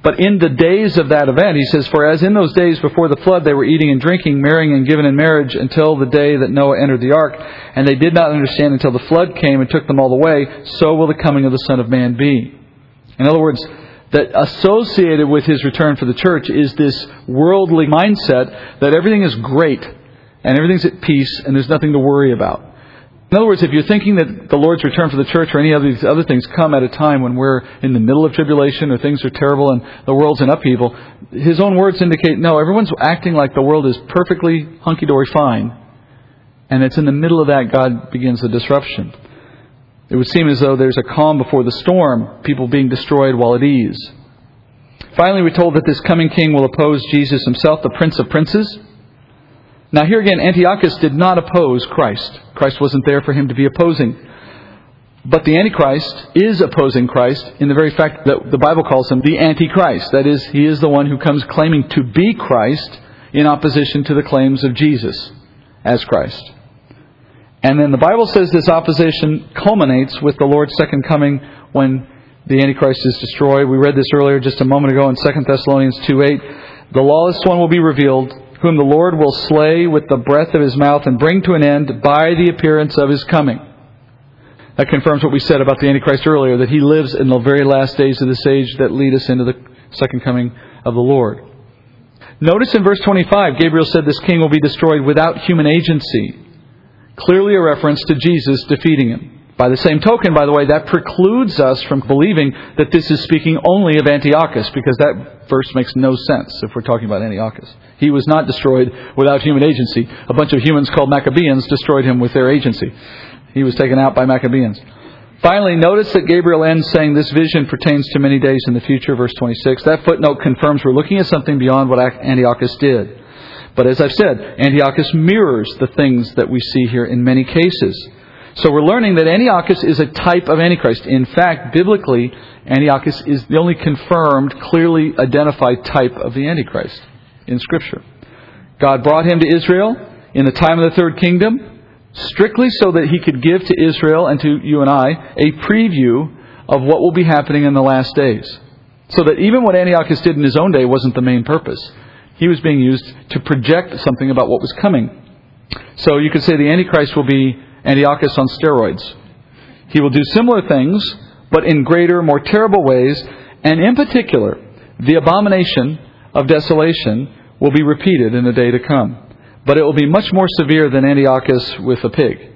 But 0.04 0.20
in 0.20 0.40
the 0.40 0.50
days 0.50 0.98
of 0.98 1.10
that 1.10 1.30
event, 1.30 1.58
he 1.58 1.66
says, 1.66 1.88
For 1.88 2.08
as 2.08 2.24
in 2.24 2.34
those 2.34 2.54
days 2.54 2.80
before 2.80 3.08
the 3.08 3.22
flood 3.24 3.44
they 3.44 3.54
were 3.54 3.64
eating 3.64 3.92
and 3.92 4.02
drinking, 4.02 4.42
marrying 4.42 4.74
and 4.74 4.88
given 4.88 5.06
in 5.06 5.16
marriage 5.16 5.54
until 5.54 5.96
the 5.96 6.08
day 6.08 6.38
that 6.38 6.50
Noah 6.50 6.82
entered 6.82 7.02
the 7.02 7.12
ark, 7.12 7.36
and 7.76 7.88
they 7.88 7.96
did 7.96 8.14
not 8.14 8.32
understand 8.32 8.74
until 8.74 8.92
the 8.92 9.06
flood 9.08 9.36
came 9.36 9.62
and 9.62 9.70
took 9.70 9.86
them 9.86 10.00
all 10.00 10.12
away, 10.12 10.48
so 10.66 10.96
will 10.96 11.08
the 11.08 11.14
coming 11.14 11.46
of 11.46 11.52
the 11.52 11.60
Son 11.60 11.80
of 11.80 11.88
Man 11.88 12.18
be. 12.18 12.58
In 13.20 13.28
other 13.28 13.40
words, 13.40 13.64
that 14.12 14.32
associated 14.34 15.28
with 15.28 15.46
his 15.46 15.64
return 15.64 15.96
for 15.96 16.06
the 16.06 16.14
church 16.14 16.50
is 16.50 16.74
this 16.76 17.08
worldly 17.28 17.86
mindset 17.86 18.80
that 18.80 18.96
everything 18.96 19.24
is 19.24 19.36
great 19.36 19.84
and 20.44 20.58
everything's 20.58 20.86
at 20.86 21.00
peace 21.02 21.42
and 21.46 21.56
there's 21.56 21.70
nothing 21.70 21.94
to 21.94 22.00
worry 22.00 22.34
about. 22.34 22.71
In 23.32 23.38
other 23.38 23.48
words, 23.48 23.64
if 23.64 23.72
you're 23.72 23.84
thinking 23.84 24.18
that 24.18 24.50
the 24.50 24.58
Lord's 24.58 24.84
return 24.84 25.10
for 25.10 25.16
the 25.16 25.24
church 25.24 25.56
or 25.56 25.62
any 25.62 25.72
of 25.72 25.82
these 25.82 26.04
other 26.04 26.26
things 26.26 26.46
come 26.48 26.74
at 26.74 26.84
a 26.84 26.90
time 26.90 27.22
when 27.22 27.36
we're 27.36 27.62
in 27.82 27.94
the 27.94 28.00
middle 28.00 28.26
of 28.26 28.34
tribulation 28.34 28.92
or 28.92 28.98
things 28.98 29.24
are 29.24 29.30
terrible 29.30 29.72
and 29.72 29.82
the 30.06 30.14
world's 30.14 30.42
in 30.42 30.50
upheaval, 30.50 30.94
his 31.32 31.58
own 31.62 31.78
words 31.78 32.02
indicate 32.02 32.38
no, 32.38 32.60
everyone's 32.60 32.92
acting 33.00 33.34
like 33.34 33.54
the 33.54 33.62
world 33.62 33.86
is 33.86 33.98
perfectly 34.10 34.68
hunky 34.82 35.06
dory 35.06 35.28
fine. 35.28 35.72
And 36.70 36.84
it's 36.84 36.98
in 36.98 37.06
the 37.06 37.14
middle 37.14 37.40
of 37.40 37.48
that 37.48 37.72
God 37.72 38.12
begins 38.12 38.42
the 38.42 38.50
disruption. 38.50 39.14
It 40.10 40.18
would 40.18 40.28
seem 40.28 40.50
as 40.50 40.60
though 40.60 40.76
there's 40.76 40.98
a 40.98 41.04
calm 41.04 41.38
before 41.38 41.64
the 41.64 41.72
storm, 41.72 42.42
people 42.44 42.68
being 42.68 42.90
destroyed 42.90 43.36
while 43.36 43.56
at 43.56 43.64
ease. 43.64 44.12
Finally, 45.16 45.44
we're 45.44 45.52
told 45.52 45.76
that 45.76 45.86
this 45.86 46.02
coming 46.02 46.28
king 46.28 46.52
will 46.52 46.66
oppose 46.66 47.02
Jesus 47.12 47.42
himself, 47.46 47.82
the 47.82 47.92
Prince 47.92 48.20
of 48.20 48.30
Princes. 48.30 48.78
Now, 49.92 50.06
here 50.06 50.22
again, 50.22 50.40
Antiochus 50.40 50.96
did 50.98 51.14
not 51.14 51.38
oppose 51.38 51.86
Christ. 51.88 52.40
Christ 52.56 52.80
wasn't 52.80 53.06
there 53.06 53.22
for 53.22 53.34
him 53.34 53.50
to 53.50 53.54
be 53.54 53.66
opposing. 53.66 54.18
But 55.26 55.46
the 55.46 55.58
Antichrist 55.58 56.28
is 56.34 56.62
opposing 56.62 57.08
Christ 57.08 57.52
in 57.60 57.68
the 57.68 57.76
very 57.76 57.92
fact 57.92 58.26
that 58.26 58.50
the 58.50 58.58
Bible 58.58 58.84
calls 58.84 59.12
him 59.12 59.22
the 59.22 59.38
Antichrist. 59.38 60.12
That 60.14 60.26
is, 60.26 60.44
he 60.48 60.66
is 60.66 60.80
the 60.80 60.90
one 60.90 61.08
who 61.08 61.18
comes 61.18 61.44
claiming 61.44 61.88
to 61.90 62.04
be 62.04 62.34
Christ 62.34 63.00
in 63.34 63.46
opposition 63.46 64.04
to 64.06 64.14
the 64.14 64.24
claims 64.24 64.64
of 64.64 64.74
Jesus 64.74 65.32
as 65.84 66.04
Christ. 66.06 66.52
And 67.62 67.80
then 67.80 67.92
the 67.92 67.98
Bible 67.98 68.26
says 68.26 68.50
this 68.50 68.70
opposition 68.70 69.50
culminates 69.54 70.20
with 70.22 70.38
the 70.38 70.46
Lord's 70.46 70.76
second 70.76 71.04
coming 71.04 71.40
when 71.72 72.08
the 72.48 72.60
Antichrist 72.60 73.06
is 73.06 73.18
destroyed. 73.20 73.68
We 73.68 73.78
read 73.78 73.96
this 73.96 74.10
earlier 74.14 74.40
just 74.40 74.62
a 74.62 74.66
moment 74.66 74.94
ago 74.94 75.10
in 75.10 75.16
2 75.16 75.44
Thessalonians 75.46 76.00
2 76.08 76.24
8. 76.24 76.42
The 76.94 77.02
lawless 77.02 77.40
one 77.46 77.60
will 77.60 77.68
be 77.68 77.80
revealed, 77.80 78.34
whom 78.62 78.78
the 78.78 78.84
Lord 78.84 79.18
will 79.18 79.32
slay 79.32 79.88
with 79.88 80.08
the 80.08 80.18
breath 80.18 80.54
of 80.54 80.62
his 80.62 80.78
mouth 80.78 81.06
and 81.06 81.18
bring 81.18 81.42
to 81.44 81.54
an 81.54 81.64
end 81.64 82.02
by 82.02 82.36
the 82.36 82.50
appearance 82.50 82.98
of 82.98 83.10
his 83.10 83.24
coming. 83.26 83.60
That 84.78 84.90
confirms 84.90 85.24
what 85.24 85.34
we 85.34 85.40
said 85.40 85.62
about 85.62 85.80
the 85.80 85.88
Antichrist 85.88 86.26
earlier, 86.26 86.58
that 86.58 86.70
he 86.70 86.80
lives 86.80 87.14
in 87.14 87.28
the 87.28 87.40
very 87.40 87.66
last 87.66 87.98
days 87.98 88.22
of 88.22 88.28
this 88.28 88.46
age 88.46 88.76
that 88.78 88.92
lead 88.92 89.14
us 89.14 89.30
into 89.30 89.44
the 89.44 89.56
second 89.92 90.22
coming 90.22 90.52
of 90.86 90.94
the 90.94 91.00
Lord. 91.02 91.44
Notice 92.40 92.74
in 92.74 92.84
verse 92.84 93.00
25, 93.02 93.60
Gabriel 93.60 93.86
said 93.86 94.06
this 94.06 94.20
king 94.20 94.40
will 94.40 94.50
be 94.50 94.60
destroyed 94.60 95.02
without 95.02 95.40
human 95.40 95.68
agency. 95.68 96.36
Clearly 97.16 97.56
a 97.56 97.62
reference 97.62 98.04
to 98.06 98.16
Jesus 98.16 98.64
defeating 98.64 99.10
him. 99.10 99.41
By 99.62 99.70
the 99.70 99.78
same 99.78 100.00
token, 100.00 100.34
by 100.34 100.48
the 100.48 100.52
way, 100.52 100.66
that 100.66 100.88
precludes 100.88 101.60
us 101.60 101.84
from 101.84 102.00
believing 102.00 102.52
that 102.80 102.90
this 102.90 103.12
is 103.12 103.22
speaking 103.22 103.60
only 103.64 104.00
of 104.00 104.08
Antiochus, 104.08 104.68
because 104.72 104.98
that 104.98 105.46
verse 105.48 105.76
makes 105.76 105.96
no 105.96 106.16
sense 106.16 106.64
if 106.64 106.74
we're 106.74 106.82
talking 106.82 107.06
about 107.06 107.22
Antiochus. 107.22 107.72
He 108.00 108.10
was 108.10 108.26
not 108.26 108.48
destroyed 108.48 108.92
without 109.16 109.44
human 109.44 109.62
agency. 109.62 110.10
A 110.28 110.34
bunch 110.34 110.52
of 110.54 110.64
humans 110.64 110.90
called 110.90 111.12
Maccabeans 111.12 111.68
destroyed 111.68 112.06
him 112.06 112.20
with 112.20 112.34
their 112.34 112.50
agency. 112.50 112.92
He 113.54 113.62
was 113.62 113.76
taken 113.76 114.00
out 114.00 114.16
by 114.16 114.26
Maccabeans. 114.26 114.82
Finally, 115.44 115.76
notice 115.76 116.12
that 116.14 116.26
Gabriel 116.26 116.64
ends 116.64 116.90
saying 116.90 117.14
this 117.14 117.30
vision 117.30 117.68
pertains 117.68 118.08
to 118.14 118.20
many 118.20 118.40
days 118.40 118.64
in 118.66 118.74
the 118.74 118.82
future, 118.82 119.16
verse 119.16 119.34
26. 119.38 119.84
That 119.84 120.04
footnote 120.06 120.40
confirms 120.42 120.84
we're 120.84 120.96
looking 120.96 121.20
at 121.20 121.28
something 121.28 121.60
beyond 121.60 121.88
what 121.88 122.00
Antiochus 122.00 122.76
did. 122.78 123.16
But 123.76 123.86
as 123.86 124.02
I've 124.02 124.14
said, 124.14 124.42
Antiochus 124.58 125.14
mirrors 125.14 125.72
the 125.80 125.94
things 125.96 126.34
that 126.34 126.50
we 126.50 126.60
see 126.60 126.88
here 126.88 127.06
in 127.06 127.24
many 127.24 127.44
cases. 127.44 128.10
So 128.56 128.72
we're 128.72 128.84
learning 128.84 129.16
that 129.16 129.28
Antiochus 129.28 129.84
is 129.84 130.00
a 130.00 130.08
type 130.08 130.50
of 130.50 130.60
Antichrist. 130.60 131.06
In 131.06 131.26
fact, 131.26 131.74
biblically, 131.74 132.32
Antiochus 132.66 133.22
is 133.22 133.46
the 133.46 133.58
only 133.58 133.76
confirmed, 133.76 134.60
clearly 134.60 135.14
identified 135.18 135.86
type 135.86 136.16
of 136.18 136.34
the 136.34 136.48
Antichrist 136.48 137.02
in 137.48 137.60
Scripture. 137.60 138.04
God 138.80 139.04
brought 139.04 139.26
him 139.26 139.40
to 139.40 139.56
Israel 139.56 139.96
in 140.34 140.46
the 140.46 140.52
time 140.52 140.80
of 140.80 140.90
the 140.90 140.96
third 140.96 141.18
kingdom, 141.18 141.80
strictly 142.14 142.70
so 142.70 142.92
that 142.92 143.08
he 143.08 143.20
could 143.20 143.42
give 143.42 143.64
to 143.64 143.84
Israel 143.84 144.28
and 144.28 144.40
to 144.42 144.60
you 144.64 144.82
and 144.82 144.90
I 144.90 145.34
a 145.38 145.52
preview 145.64 146.36
of 146.68 146.82
what 146.82 147.00
will 147.00 147.14
be 147.14 147.24
happening 147.24 147.64
in 147.64 147.74
the 147.74 147.82
last 147.82 148.16
days. 148.16 148.60
So 149.10 149.24
that 149.24 149.40
even 149.40 149.64
what 149.64 149.76
Antiochus 149.76 150.22
did 150.22 150.36
in 150.36 150.44
his 150.44 150.56
own 150.56 150.72
day 150.72 150.86
wasn't 150.86 151.16
the 151.16 151.22
main 151.22 151.44
purpose. 151.44 151.80
He 152.36 152.48
was 152.48 152.60
being 152.62 152.80
used 152.80 153.06
to 153.30 153.40
project 153.42 154.00
something 154.02 154.30
about 154.30 154.50
what 154.50 154.62
was 154.62 154.74
coming. 154.74 155.21
So 155.98 156.18
you 156.18 156.30
could 156.32 156.44
say 156.44 156.58
the 156.58 156.70
Antichrist 156.70 157.16
will 157.16 157.26
be 157.26 157.62
Antiochus 157.86 158.38
on 158.38 158.48
steroids. 158.48 159.16
He 159.90 160.02
will 160.02 160.10
do 160.10 160.24
similar 160.34 160.68
things, 160.68 161.04
but 161.52 161.66
in 161.66 161.84
greater, 161.84 162.22
more 162.22 162.40
terrible 162.40 162.84
ways, 162.84 163.24
and 163.64 163.80
in 163.80 163.96
particular, 163.96 164.58
the 165.00 165.16
abomination 165.16 166.00
of 166.34 166.48
desolation 166.48 167.34
will 167.60 167.72
be 167.72 167.84
repeated 167.84 168.34
in 168.34 168.46
the 168.46 168.54
day 168.54 168.72
to 168.72 168.80
come. 168.80 169.18
But 169.66 169.78
it 169.78 169.84
will 169.84 169.94
be 169.94 170.08
much 170.08 170.32
more 170.34 170.48
severe 170.58 170.90
than 170.90 171.06
Antiochus 171.06 171.80
with 171.80 172.04
a 172.04 172.10
pig. 172.10 172.50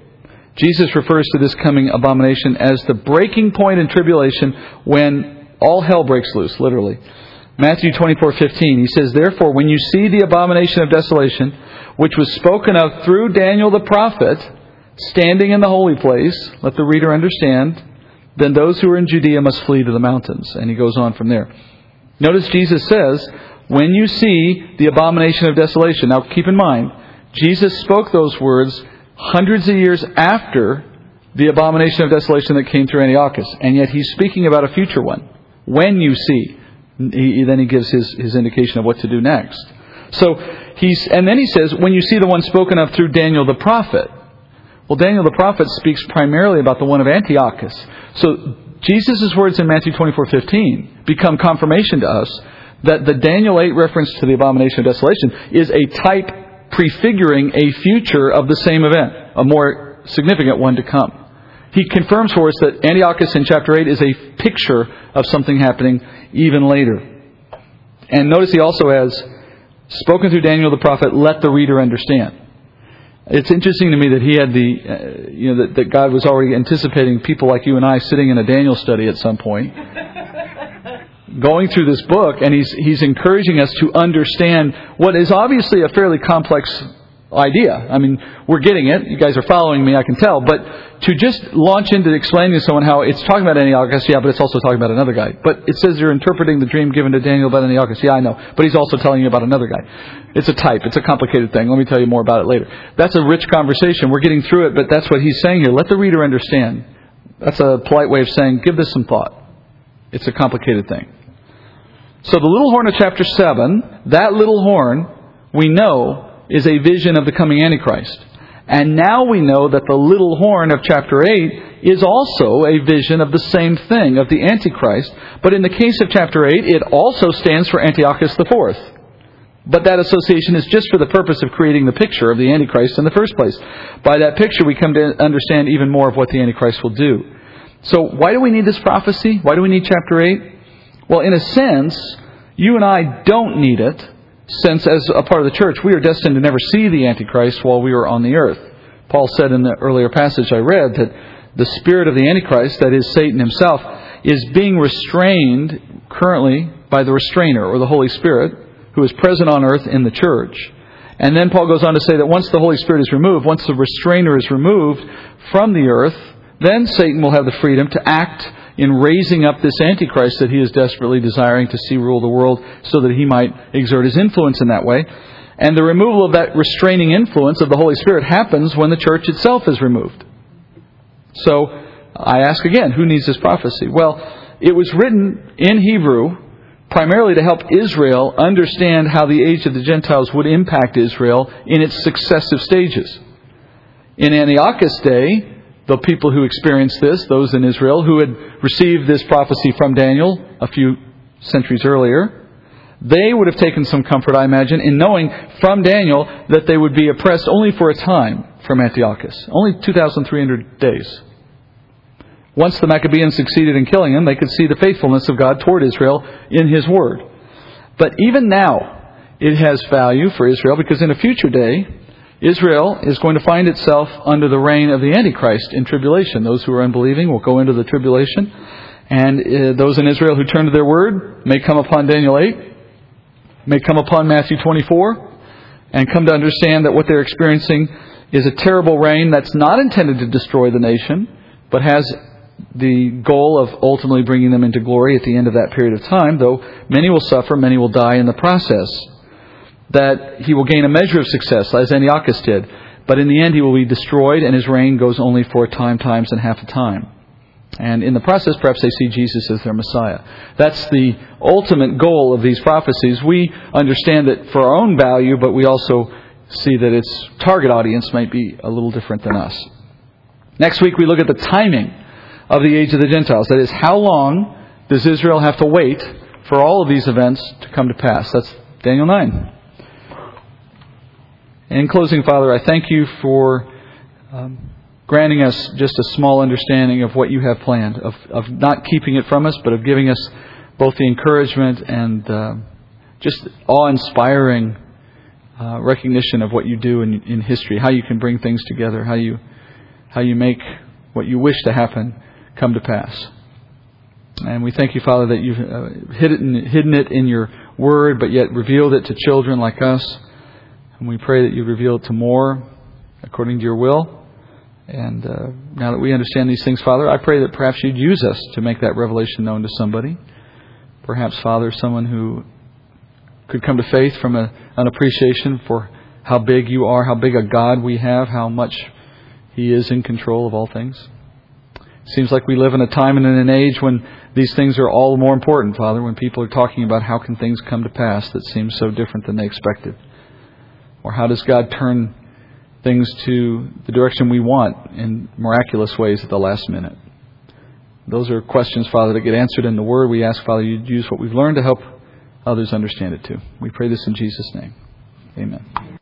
Jesus 0.56 0.94
refers 0.96 1.28
to 1.32 1.38
this 1.38 1.54
coming 1.56 1.90
abomination 1.90 2.56
as 2.56 2.82
the 2.84 2.94
breaking 2.94 3.52
point 3.52 3.78
in 3.78 3.88
tribulation 3.88 4.52
when 4.84 5.48
all 5.60 5.82
hell 5.82 6.04
breaks 6.04 6.34
loose, 6.34 6.58
literally. 6.58 6.98
Matthew 7.58 7.92
24:15 7.92 8.80
he 8.80 8.86
says 8.88 9.12
therefore 9.12 9.52
when 9.52 9.68
you 9.68 9.78
see 9.78 10.08
the 10.08 10.24
abomination 10.24 10.82
of 10.82 10.90
desolation 10.90 11.56
which 11.96 12.16
was 12.16 12.32
spoken 12.34 12.76
of 12.76 13.04
through 13.04 13.30
Daniel 13.30 13.70
the 13.70 13.80
prophet 13.80 14.52
standing 14.96 15.50
in 15.50 15.60
the 15.60 15.68
holy 15.68 15.96
place, 15.96 16.50
let 16.62 16.76
the 16.76 16.84
reader 16.84 17.12
understand, 17.12 17.82
then 18.36 18.52
those 18.52 18.80
who 18.80 18.90
are 18.90 18.96
in 18.96 19.06
Judea 19.06 19.40
must 19.40 19.62
flee 19.64 19.82
to 19.82 19.92
the 19.92 19.98
mountains. 19.98 20.54
And 20.54 20.70
he 20.70 20.76
goes 20.76 20.96
on 20.96 21.14
from 21.14 21.28
there. 21.28 21.52
Notice 22.18 22.48
Jesus 22.48 22.86
says, 22.86 23.28
when 23.68 23.92
you 23.92 24.06
see 24.06 24.76
the 24.78 24.86
abomination 24.86 25.48
of 25.48 25.56
desolation. 25.56 26.08
Now 26.08 26.20
keep 26.20 26.46
in 26.46 26.56
mind, 26.56 26.92
Jesus 27.32 27.80
spoke 27.80 28.12
those 28.12 28.40
words 28.40 28.82
hundreds 29.16 29.68
of 29.68 29.76
years 29.76 30.04
after 30.16 30.84
the 31.34 31.48
abomination 31.48 32.04
of 32.04 32.10
desolation 32.10 32.56
that 32.56 32.68
came 32.68 32.86
through 32.86 33.02
Antiochus. 33.02 33.48
And 33.60 33.76
yet 33.76 33.90
he's 33.90 34.10
speaking 34.12 34.46
about 34.46 34.64
a 34.64 34.68
future 34.68 35.02
one. 35.02 35.28
When 35.64 36.00
you 36.00 36.14
see. 36.14 36.58
He, 36.98 37.44
then 37.44 37.58
he 37.58 37.66
gives 37.66 37.90
his, 37.90 38.12
his 38.12 38.34
indication 38.34 38.78
of 38.78 38.84
what 38.84 38.98
to 39.00 39.08
do 39.08 39.20
next. 39.20 39.58
So 40.12 40.34
he's, 40.76 41.06
and 41.08 41.26
then 41.28 41.38
he 41.38 41.46
says, 41.46 41.74
when 41.74 41.92
you 41.92 42.00
see 42.00 42.18
the 42.18 42.26
one 42.26 42.42
spoken 42.42 42.78
of 42.78 42.92
through 42.92 43.08
Daniel 43.08 43.44
the 43.44 43.54
prophet. 43.54 44.10
Well, 44.88 44.96
Daniel 44.96 45.24
the 45.24 45.32
prophet 45.32 45.68
speaks 45.80 46.04
primarily 46.06 46.60
about 46.60 46.78
the 46.78 46.84
one 46.84 47.00
of 47.00 47.08
Antiochus. 47.08 47.74
So 48.14 48.56
Jesus' 48.80 49.34
words 49.34 49.58
in 49.58 49.66
Matthew 49.66 49.92
24:15 49.92 51.04
become 51.06 51.38
confirmation 51.38 52.00
to 52.00 52.08
us 52.08 52.40
that 52.84 53.04
the 53.04 53.14
Daniel 53.14 53.60
8 53.60 53.72
reference 53.72 54.12
to 54.20 54.26
the 54.26 54.34
abomination 54.34 54.80
of 54.80 54.86
desolation 54.86 55.32
is 55.50 55.70
a 55.70 55.86
type 55.86 56.70
prefiguring 56.70 57.50
a 57.54 57.72
future 57.82 58.30
of 58.30 58.48
the 58.48 58.56
same 58.56 58.84
event, 58.84 59.12
a 59.34 59.44
more 59.44 60.02
significant 60.06 60.58
one 60.58 60.76
to 60.76 60.82
come. 60.82 61.25
He 61.72 61.88
confirms 61.88 62.32
for 62.32 62.48
us 62.48 62.54
that 62.60 62.84
Antiochus 62.84 63.34
in 63.34 63.44
chapter 63.44 63.78
8 63.78 63.88
is 63.88 64.00
a 64.00 64.14
picture 64.38 64.88
of 65.14 65.26
something 65.26 65.58
happening 65.58 66.00
even 66.32 66.66
later. 66.68 67.22
And 68.08 68.30
notice 68.30 68.52
he 68.52 68.60
also 68.60 68.90
has 68.90 69.22
spoken 69.88 70.30
through 70.30 70.42
Daniel 70.42 70.70
the 70.70 70.78
prophet, 70.78 71.14
let 71.14 71.40
the 71.40 71.50
reader 71.50 71.80
understand. 71.80 72.42
It's 73.28 73.50
interesting 73.50 73.90
to 73.90 73.96
me 73.96 74.08
that 74.10 74.22
he 74.22 74.36
had 74.36 74.52
the, 74.52 74.76
uh, 74.88 75.30
you 75.30 75.54
know, 75.54 75.66
that, 75.66 75.74
that 75.74 75.90
God 75.90 76.12
was 76.12 76.24
already 76.24 76.54
anticipating 76.54 77.20
people 77.20 77.48
like 77.48 77.66
you 77.66 77.76
and 77.76 77.84
I 77.84 77.98
sitting 77.98 78.30
in 78.30 78.38
a 78.38 78.44
Daniel 78.44 78.76
study 78.76 79.08
at 79.08 79.18
some 79.18 79.36
point, 79.36 79.74
going 81.40 81.68
through 81.68 81.86
this 81.86 82.02
book, 82.02 82.36
and 82.40 82.54
he's, 82.54 82.70
he's 82.72 83.02
encouraging 83.02 83.58
us 83.58 83.72
to 83.80 83.92
understand 83.94 84.76
what 84.96 85.16
is 85.16 85.32
obviously 85.32 85.82
a 85.82 85.88
fairly 85.88 86.18
complex 86.18 86.70
idea. 87.32 87.74
I 87.74 87.98
mean, 87.98 88.22
we're 88.46 88.60
getting 88.60 88.86
it. 88.86 89.06
You 89.06 89.18
guys 89.18 89.36
are 89.36 89.42
following 89.42 89.84
me, 89.84 89.96
I 89.96 90.02
can 90.02 90.14
tell. 90.16 90.40
But 90.40 91.00
to 91.00 91.14
just 91.16 91.42
launch 91.52 91.90
into 91.90 92.12
explaining 92.14 92.58
to 92.58 92.64
someone 92.64 92.84
how 92.84 93.02
it's 93.02 93.20
talking 93.22 93.42
about 93.42 93.58
Antiochus, 93.58 94.08
yeah, 94.08 94.20
but 94.20 94.28
it's 94.28 94.40
also 94.40 94.60
talking 94.60 94.76
about 94.76 94.92
another 94.92 95.12
guy. 95.12 95.34
But 95.42 95.64
it 95.66 95.76
says 95.78 95.98
you're 95.98 96.12
interpreting 96.12 96.60
the 96.60 96.66
dream 96.66 96.92
given 96.92 97.12
to 97.12 97.20
Daniel 97.20 97.48
about 97.48 97.64
Antiochus. 97.64 97.98
Yeah, 98.02 98.12
I 98.12 98.20
know. 98.20 98.40
But 98.56 98.64
he's 98.64 98.76
also 98.76 98.96
telling 98.96 99.22
you 99.22 99.26
about 99.28 99.42
another 99.42 99.66
guy. 99.66 100.30
It's 100.34 100.48
a 100.48 100.54
type. 100.54 100.82
It's 100.84 100.96
a 100.96 101.02
complicated 101.02 101.52
thing. 101.52 101.68
Let 101.68 101.78
me 101.78 101.84
tell 101.84 102.00
you 102.00 102.06
more 102.06 102.20
about 102.20 102.40
it 102.42 102.46
later. 102.46 102.70
That's 102.96 103.14
a 103.16 103.22
rich 103.22 103.48
conversation. 103.48 104.10
We're 104.10 104.20
getting 104.20 104.42
through 104.42 104.68
it, 104.68 104.74
but 104.74 104.86
that's 104.88 105.10
what 105.10 105.20
he's 105.20 105.40
saying 105.42 105.62
here. 105.62 105.72
Let 105.72 105.88
the 105.88 105.96
reader 105.96 106.22
understand. 106.22 106.84
That's 107.40 107.60
a 107.60 107.82
polite 107.84 108.08
way 108.08 108.20
of 108.20 108.30
saying, 108.30 108.62
give 108.64 108.76
this 108.76 108.90
some 108.92 109.04
thought. 109.04 109.34
It's 110.12 110.26
a 110.26 110.32
complicated 110.32 110.88
thing. 110.88 111.12
So 112.22 112.38
the 112.38 112.46
little 112.46 112.70
horn 112.70 112.86
of 112.88 112.94
chapter 112.94 113.24
7, 113.24 114.02
that 114.06 114.32
little 114.32 114.62
horn, 114.62 115.06
we 115.52 115.68
know 115.68 116.25
is 116.50 116.66
a 116.66 116.78
vision 116.78 117.16
of 117.16 117.24
the 117.24 117.32
coming 117.32 117.62
Antichrist. 117.62 118.24
And 118.68 118.96
now 118.96 119.24
we 119.24 119.40
know 119.40 119.68
that 119.68 119.84
the 119.86 119.94
little 119.94 120.36
horn 120.36 120.72
of 120.72 120.82
chapter 120.82 121.22
8 121.22 121.62
is 121.82 122.02
also 122.02 122.64
a 122.66 122.84
vision 122.84 123.20
of 123.20 123.30
the 123.30 123.38
same 123.38 123.76
thing, 123.76 124.18
of 124.18 124.28
the 124.28 124.42
Antichrist. 124.42 125.14
But 125.42 125.54
in 125.54 125.62
the 125.62 125.68
case 125.68 126.00
of 126.00 126.10
chapter 126.10 126.46
8, 126.46 126.66
it 126.66 126.82
also 126.82 127.30
stands 127.30 127.68
for 127.68 127.80
Antiochus 127.80 128.36
IV. 128.38 128.76
But 129.68 129.84
that 129.84 130.00
association 130.00 130.56
is 130.56 130.66
just 130.66 130.88
for 130.90 130.98
the 130.98 131.06
purpose 131.06 131.40
of 131.42 131.52
creating 131.52 131.86
the 131.86 131.92
picture 131.92 132.30
of 132.30 132.38
the 132.38 132.52
Antichrist 132.52 132.98
in 132.98 133.04
the 133.04 133.10
first 133.12 133.36
place. 133.36 133.56
By 134.02 134.18
that 134.18 134.36
picture, 134.36 134.64
we 134.64 134.74
come 134.74 134.94
to 134.94 135.22
understand 135.22 135.68
even 135.68 135.88
more 135.88 136.08
of 136.08 136.16
what 136.16 136.28
the 136.30 136.40
Antichrist 136.40 136.82
will 136.82 136.90
do. 136.90 137.34
So, 137.82 138.02
why 138.02 138.32
do 138.32 138.40
we 138.40 138.50
need 138.50 138.64
this 138.64 138.78
prophecy? 138.80 139.38
Why 139.42 139.54
do 139.54 139.62
we 139.62 139.68
need 139.68 139.84
chapter 139.84 140.22
8? 140.22 140.42
Well, 141.08 141.20
in 141.20 141.34
a 141.34 141.40
sense, 141.40 142.16
you 142.56 142.74
and 142.74 142.84
I 142.84 143.22
don't 143.22 143.60
need 143.60 143.78
it 143.78 144.10
since 144.48 144.86
as 144.86 145.08
a 145.14 145.22
part 145.22 145.44
of 145.44 145.50
the 145.50 145.58
church, 145.58 145.76
we 145.82 145.92
are 145.92 146.00
destined 146.00 146.34
to 146.34 146.40
never 146.40 146.58
see 146.72 146.88
the 146.88 147.06
Antichrist 147.06 147.64
while 147.64 147.82
we 147.82 147.92
are 147.92 148.06
on 148.06 148.22
the 148.22 148.36
earth. 148.36 148.58
Paul 149.08 149.28
said 149.36 149.52
in 149.52 149.62
the 149.62 149.76
earlier 149.80 150.08
passage 150.08 150.52
I 150.52 150.58
read 150.58 150.94
that 150.94 151.12
the 151.56 151.66
spirit 151.80 152.06
of 152.06 152.14
the 152.14 152.28
Antichrist, 152.28 152.80
that 152.80 152.92
is 152.92 153.12
Satan 153.12 153.38
himself, 153.38 153.80
is 154.24 154.44
being 154.52 154.78
restrained 154.78 156.02
currently 156.08 156.70
by 156.90 157.02
the 157.02 157.12
restrainer, 157.12 157.66
or 157.66 157.78
the 157.78 157.86
Holy 157.86 158.08
Spirit, 158.08 158.54
who 158.94 159.02
is 159.02 159.12
present 159.14 159.48
on 159.48 159.64
earth 159.64 159.86
in 159.86 160.04
the 160.04 160.10
church. 160.10 160.56
And 161.18 161.36
then 161.36 161.50
Paul 161.50 161.66
goes 161.66 161.82
on 161.82 161.94
to 161.94 162.00
say 162.00 162.16
that 162.16 162.26
once 162.26 162.48
the 162.50 162.58
Holy 162.58 162.76
Spirit 162.76 163.00
is 163.00 163.12
removed, 163.12 163.46
once 163.46 163.66
the 163.66 163.74
restrainer 163.74 164.36
is 164.36 164.50
removed 164.50 165.00
from 165.50 165.72
the 165.72 165.88
earth, 165.88 166.16
then 166.60 166.86
Satan 166.86 167.22
will 167.22 167.32
have 167.32 167.46
the 167.46 167.56
freedom 167.60 167.88
to 167.88 168.08
act 168.08 168.46
in 168.78 168.92
raising 168.92 169.44
up 169.44 169.62
this 169.62 169.80
Antichrist 169.80 170.38
that 170.40 170.50
he 170.50 170.60
is 170.60 170.70
desperately 170.70 171.20
desiring 171.20 171.68
to 171.68 171.78
see 171.88 171.96
rule 171.96 172.20
the 172.20 172.28
world 172.28 172.64
so 172.84 173.00
that 173.00 173.12
he 173.12 173.24
might 173.24 173.52
exert 173.72 174.04
his 174.04 174.16
influence 174.16 174.60
in 174.60 174.68
that 174.68 174.84
way. 174.84 175.04
And 175.58 175.76
the 175.76 175.82
removal 175.82 176.24
of 176.24 176.32
that 176.32 176.54
restraining 176.54 177.12
influence 177.12 177.60
of 177.60 177.70
the 177.70 177.76
Holy 177.76 177.94
Spirit 177.94 178.24
happens 178.24 178.76
when 178.76 178.90
the 178.90 178.96
church 178.96 179.28
itself 179.28 179.66
is 179.66 179.80
removed. 179.80 180.24
So, 181.32 181.66
I 182.14 182.40
ask 182.40 182.64
again, 182.64 182.92
who 182.92 183.06
needs 183.06 183.26
this 183.26 183.36
prophecy? 183.38 183.88
Well, 183.88 184.20
it 184.60 184.72
was 184.72 184.92
written 184.94 185.52
in 185.58 185.80
Hebrew 185.80 186.36
primarily 186.90 187.34
to 187.34 187.42
help 187.42 187.60
Israel 187.70 188.34
understand 188.38 189.08
how 189.08 189.26
the 189.26 189.42
age 189.42 189.66
of 189.66 189.74
the 189.74 189.82
Gentiles 189.82 190.32
would 190.32 190.46
impact 190.46 190.96
Israel 190.96 191.52
in 191.66 191.82
its 191.82 192.02
successive 192.04 192.60
stages. 192.62 193.18
In 194.16 194.32
Antiochus' 194.32 194.98
day, 195.00 195.55
the 195.86 195.98
people 195.98 196.32
who 196.32 196.44
experienced 196.44 197.00
this, 197.00 197.24
those 197.26 197.54
in 197.54 197.64
Israel 197.64 198.02
who 198.02 198.18
had 198.18 198.62
received 198.62 199.06
this 199.06 199.22
prophecy 199.24 199.72
from 199.78 199.94
Daniel 199.94 200.44
a 200.60 200.66
few 200.66 200.96
centuries 201.40 201.84
earlier, 201.84 202.48
they 203.00 203.32
would 203.32 203.46
have 203.46 203.56
taken 203.56 203.84
some 203.84 204.02
comfort, 204.02 204.34
I 204.34 204.44
imagine, 204.44 204.80
in 204.80 204.96
knowing 204.96 205.30
from 205.60 205.82
Daniel 205.82 206.24
that 206.48 206.66
they 206.66 206.76
would 206.76 206.94
be 206.94 207.08
oppressed 207.08 207.46
only 207.46 207.72
for 207.72 207.90
a 207.90 207.94
time 207.94 208.44
from 208.66 208.80
Antiochus, 208.80 209.48
only 209.52 209.80
2,300 209.80 210.78
days. 210.78 211.20
Once 212.56 212.80
the 212.80 212.86
Maccabees 212.86 213.36
succeeded 213.36 213.76
in 213.76 213.84
killing 213.84 214.14
him, 214.14 214.24
they 214.24 214.34
could 214.34 214.50
see 214.50 214.66
the 214.66 214.76
faithfulness 214.76 215.28
of 215.28 215.36
God 215.36 215.60
toward 215.60 215.82
Israel 215.82 216.26
in 216.50 216.68
His 216.68 216.88
Word. 216.88 217.22
But 217.98 218.14
even 218.18 218.48
now, 218.48 218.96
it 219.38 219.56
has 219.56 219.82
value 219.90 220.30
for 220.30 220.48
Israel 220.48 220.76
because 220.76 221.02
in 221.02 221.10
a 221.10 221.14
future 221.16 221.50
day, 221.50 221.86
Israel 222.40 222.98
is 223.02 223.18
going 223.18 223.38
to 223.38 223.44
find 223.44 223.66
itself 223.66 224.10
under 224.24 224.48
the 224.48 224.58
reign 224.58 224.90
of 224.90 225.00
the 225.00 225.12
Antichrist 225.12 225.72
in 225.72 225.84
tribulation. 225.84 226.44
Those 226.44 226.62
who 226.64 226.72
are 226.72 226.82
unbelieving 226.82 227.30
will 227.30 227.40
go 227.40 227.60
into 227.60 227.72
the 227.72 227.84
tribulation. 227.84 228.52
And 229.08 229.40
uh, 229.40 229.72
those 229.72 229.98
in 229.98 230.06
Israel 230.06 230.36
who 230.36 230.44
turn 230.44 230.66
to 230.66 230.70
their 230.70 230.84
word 230.84 231.46
may 231.46 231.60
come 231.60 231.78
upon 231.78 232.06
Daniel 232.06 232.38
8, 232.38 232.56
may 233.66 233.80
come 233.80 233.96
upon 233.96 234.28
Matthew 234.28 234.58
24, 234.62 235.38
and 235.92 236.10
come 236.12 236.26
to 236.26 236.34
understand 236.34 236.84
that 236.84 236.92
what 236.92 237.06
they're 237.06 237.22
experiencing 237.22 237.88
is 238.32 238.44
a 238.44 238.50
terrible 238.50 238.98
reign 238.98 239.30
that's 239.30 239.54
not 239.54 239.78
intended 239.78 240.18
to 240.18 240.26
destroy 240.26 240.70
the 240.70 240.78
nation, 240.78 241.28
but 241.70 241.82
has 241.82 242.04
the 242.74 243.10
goal 243.22 243.58
of 243.58 243.82
ultimately 243.82 244.22
bringing 244.22 244.50
them 244.50 244.64
into 244.64 244.80
glory 244.80 245.16
at 245.16 245.22
the 245.22 245.36
end 245.36 245.46
of 245.46 245.54
that 245.54 245.72
period 245.74 245.94
of 245.94 246.06
time, 246.06 246.38
though 246.38 246.62
many 246.90 247.08
will 247.08 247.20
suffer, 247.20 247.56
many 247.56 247.78
will 247.78 247.88
die 247.88 248.16
in 248.16 248.26
the 248.26 248.34
process 248.34 248.90
that 249.90 250.42
he 250.42 250.54
will 250.54 250.64
gain 250.64 250.84
a 250.84 250.88
measure 250.88 251.20
of 251.20 251.26
success, 251.26 251.72
as 251.74 251.92
Antiochus 251.92 252.40
did. 252.42 252.68
But 253.06 253.18
in 253.18 253.28
the 253.28 253.40
end, 253.40 253.54
he 253.54 253.60
will 253.60 253.74
be 253.74 253.84
destroyed, 253.84 254.42
and 254.42 254.54
his 254.54 254.66
reign 254.66 254.96
goes 254.96 255.20
only 255.20 255.44
for 255.44 255.64
a 255.64 255.70
time, 255.70 255.98
times, 255.98 256.32
and 256.32 256.40
half 256.40 256.62
a 256.62 256.66
time. 256.66 257.08
And 257.78 258.02
in 258.02 258.14
the 258.14 258.20
process, 258.20 258.56
perhaps 258.60 258.80
they 258.80 258.90
see 258.90 259.08
Jesus 259.08 259.50
as 259.50 259.62
their 259.62 259.74
Messiah. 259.74 260.20
That's 260.56 260.88
the 260.88 261.16
ultimate 261.40 261.98
goal 261.98 262.32
of 262.34 262.42
these 262.42 262.58
prophecies. 262.60 263.22
We 263.22 263.52
understand 263.72 264.28
that 264.28 264.50
for 264.50 264.62
our 264.62 264.76
own 264.76 264.96
value, 264.98 265.36
but 265.36 265.52
we 265.52 265.66
also 265.66 266.10
see 266.48 266.76
that 266.76 266.92
its 266.92 267.28
target 267.40 267.70
audience 267.70 268.12
might 268.12 268.32
be 268.32 268.58
a 268.62 268.70
little 268.70 268.90
different 268.90 269.22
than 269.22 269.36
us. 269.36 269.56
Next 270.58 270.80
week, 270.80 270.96
we 270.96 271.06
look 271.06 271.18
at 271.18 271.26
the 271.26 271.34
timing 271.34 271.92
of 272.48 272.62
the 272.62 272.74
age 272.74 272.94
of 272.94 273.00
the 273.00 273.08
Gentiles. 273.08 273.46
That 273.48 273.58
is, 273.58 273.70
how 273.70 273.98
long 273.98 274.54
does 274.88 275.04
Israel 275.04 275.40
have 275.40 275.58
to 275.58 275.66
wait 275.66 276.02
for 276.48 276.62
all 276.62 276.82
of 276.82 276.88
these 276.88 277.06
events 277.06 277.42
to 277.60 277.68
come 277.70 277.88
to 277.88 277.94
pass? 277.94 278.32
That's 278.32 278.54
Daniel 278.82 279.06
9. 279.06 279.55
In 281.68 281.88
closing, 281.88 282.22
Father, 282.22 282.52
I 282.54 282.64
thank 282.64 282.90
you 282.90 283.06
for 283.20 283.66
um, 284.32 284.70
granting 285.08 285.42
us 285.42 285.70
just 285.70 285.98
a 285.98 286.04
small 286.14 286.40
understanding 286.40 287.02
of 287.02 287.16
what 287.16 287.28
you 287.28 287.40
have 287.40 287.58
planned, 287.60 287.98
of, 287.98 288.14
of 288.30 288.48
not 288.48 288.84
keeping 288.84 289.16
it 289.16 289.26
from 289.26 289.46
us, 289.46 289.58
but 289.64 289.72
of 289.72 289.84
giving 289.84 290.08
us 290.08 290.30
both 290.78 290.94
the 290.94 291.04
encouragement 291.04 291.80
and 291.80 292.30
uh, 292.30 292.54
just 293.18 293.48
awe 293.66 293.88
inspiring 293.88 294.76
uh, 295.60 295.80
recognition 295.80 296.40
of 296.40 296.52
what 296.52 296.66
you 296.66 296.76
do 296.76 297.02
in, 297.02 297.20
in 297.24 297.40
history, 297.40 297.78
how 297.78 297.90
you 297.90 298.04
can 298.04 298.20
bring 298.20 298.38
things 298.38 298.62
together, 298.66 299.02
how 299.02 299.14
you, 299.14 299.40
how 300.10 300.20
you 300.20 300.36
make 300.36 300.60
what 301.14 301.26
you 301.26 301.40
wish 301.40 301.60
to 301.64 301.72
happen 301.72 302.14
come 302.54 302.74
to 302.74 302.80
pass. 302.80 303.26
And 304.36 304.62
we 304.62 304.70
thank 304.70 304.94
you, 304.94 305.00
Father, 305.00 305.26
that 305.28 305.42
you've 305.42 305.58
uh, 305.58 306.12
hidden, 306.12 306.64
hidden 306.64 306.94
it 306.94 307.10
in 307.10 307.26
your 307.26 307.50
word, 307.76 308.20
but 308.20 308.30
yet 308.30 308.52
revealed 308.52 308.92
it 308.92 309.06
to 309.06 309.16
children 309.16 309.58
like 309.58 309.82
us. 309.82 310.18
And 310.98 311.08
we 311.08 311.18
pray 311.18 311.48
that 311.48 311.54
you 311.54 311.64
reveal 311.64 311.96
it 311.96 312.04
to 312.04 312.12
more 312.12 312.62
according 313.22 313.58
to 313.58 313.62
your 313.62 313.76
will. 313.76 314.24
And 314.88 315.26
uh, 315.26 315.48
now 315.74 315.90
that 315.92 315.98
we 315.98 316.12
understand 316.12 316.48
these 316.48 316.62
things, 316.62 316.80
Father, 316.82 317.08
I 317.08 317.16
pray 317.16 317.40
that 317.40 317.52
perhaps 317.52 317.82
you'd 317.82 317.96
use 317.96 318.22
us 318.22 318.40
to 318.54 318.60
make 318.60 318.80
that 318.80 318.96
revelation 318.96 319.44
known 319.44 319.62
to 319.62 319.68
somebody. 319.76 320.16
Perhaps, 321.02 321.38
Father, 321.40 321.72
someone 321.72 322.06
who 322.06 322.44
could 323.48 323.62
come 323.62 323.76
to 323.76 323.82
faith 323.82 324.16
from 324.18 324.36
a, 324.36 324.52
an 324.76 324.86
appreciation 324.86 325.60
for 325.66 325.90
how 326.22 326.38
big 326.38 326.68
you 326.68 326.86
are, 326.86 327.04
how 327.04 327.14
big 327.14 327.34
a 327.34 327.42
God 327.42 327.82
we 327.82 327.98
have, 327.98 328.28
how 328.28 328.48
much 328.48 328.76
He 329.54 329.72
is 329.72 329.90
in 329.90 330.02
control 330.02 330.46
of 330.46 330.54
all 330.54 330.66
things. 330.66 331.08
It 331.74 332.12
seems 332.12 332.30
like 332.30 332.46
we 332.46 332.56
live 332.56 332.74
in 332.74 332.80
a 332.80 332.86
time 332.86 333.16
and 333.16 333.26
in 333.26 333.36
an 333.36 333.50
age 333.50 333.82
when 333.82 334.06
these 334.34 334.54
things 334.54 334.78
are 334.78 334.88
all 334.88 335.16
more 335.16 335.34
important, 335.34 335.76
Father, 335.76 336.02
when 336.02 336.14
people 336.14 336.42
are 336.42 336.48
talking 336.48 336.84
about 336.84 337.02
how 337.02 337.18
can 337.18 337.36
things 337.36 337.60
come 337.62 337.82
to 337.82 337.88
pass 337.88 338.28
that 338.30 338.44
seem 338.44 338.70
so 338.70 338.90
different 338.90 339.26
than 339.26 339.36
they 339.36 339.46
expected. 339.46 339.96
Or 341.06 341.12
how 341.12 341.28
does 341.28 341.40
God 341.42 341.70
turn 341.70 342.12
things 342.82 343.08
to 343.26 343.68
the 343.86 343.92
direction 343.92 344.28
we 344.28 344.40
want 344.40 344.90
in 344.90 345.28
miraculous 345.38 345.96
ways 345.96 346.24
at 346.24 346.30
the 346.30 346.38
last 346.38 346.68
minute? 346.68 346.98
Those 348.08 348.28
are 348.28 348.42
questions, 348.42 348.88
Father, 348.88 349.12
that 349.12 349.20
get 349.20 349.32
answered 349.32 349.66
in 349.66 349.76
the 349.76 349.84
Word. 349.84 350.10
We 350.10 350.24
ask, 350.24 350.44
Father, 350.44 350.62
you'd 350.62 350.88
use 350.88 351.08
what 351.08 351.20
we've 351.20 351.32
learned 351.32 351.58
to 351.58 351.62
help 351.62 351.78
others 352.44 352.72
understand 352.72 353.14
it 353.14 353.22
too. 353.22 353.38
We 353.60 353.70
pray 353.70 353.88
this 353.88 354.04
in 354.08 354.16
Jesus' 354.16 354.52
name. 354.56 354.74
Amen. 355.38 355.86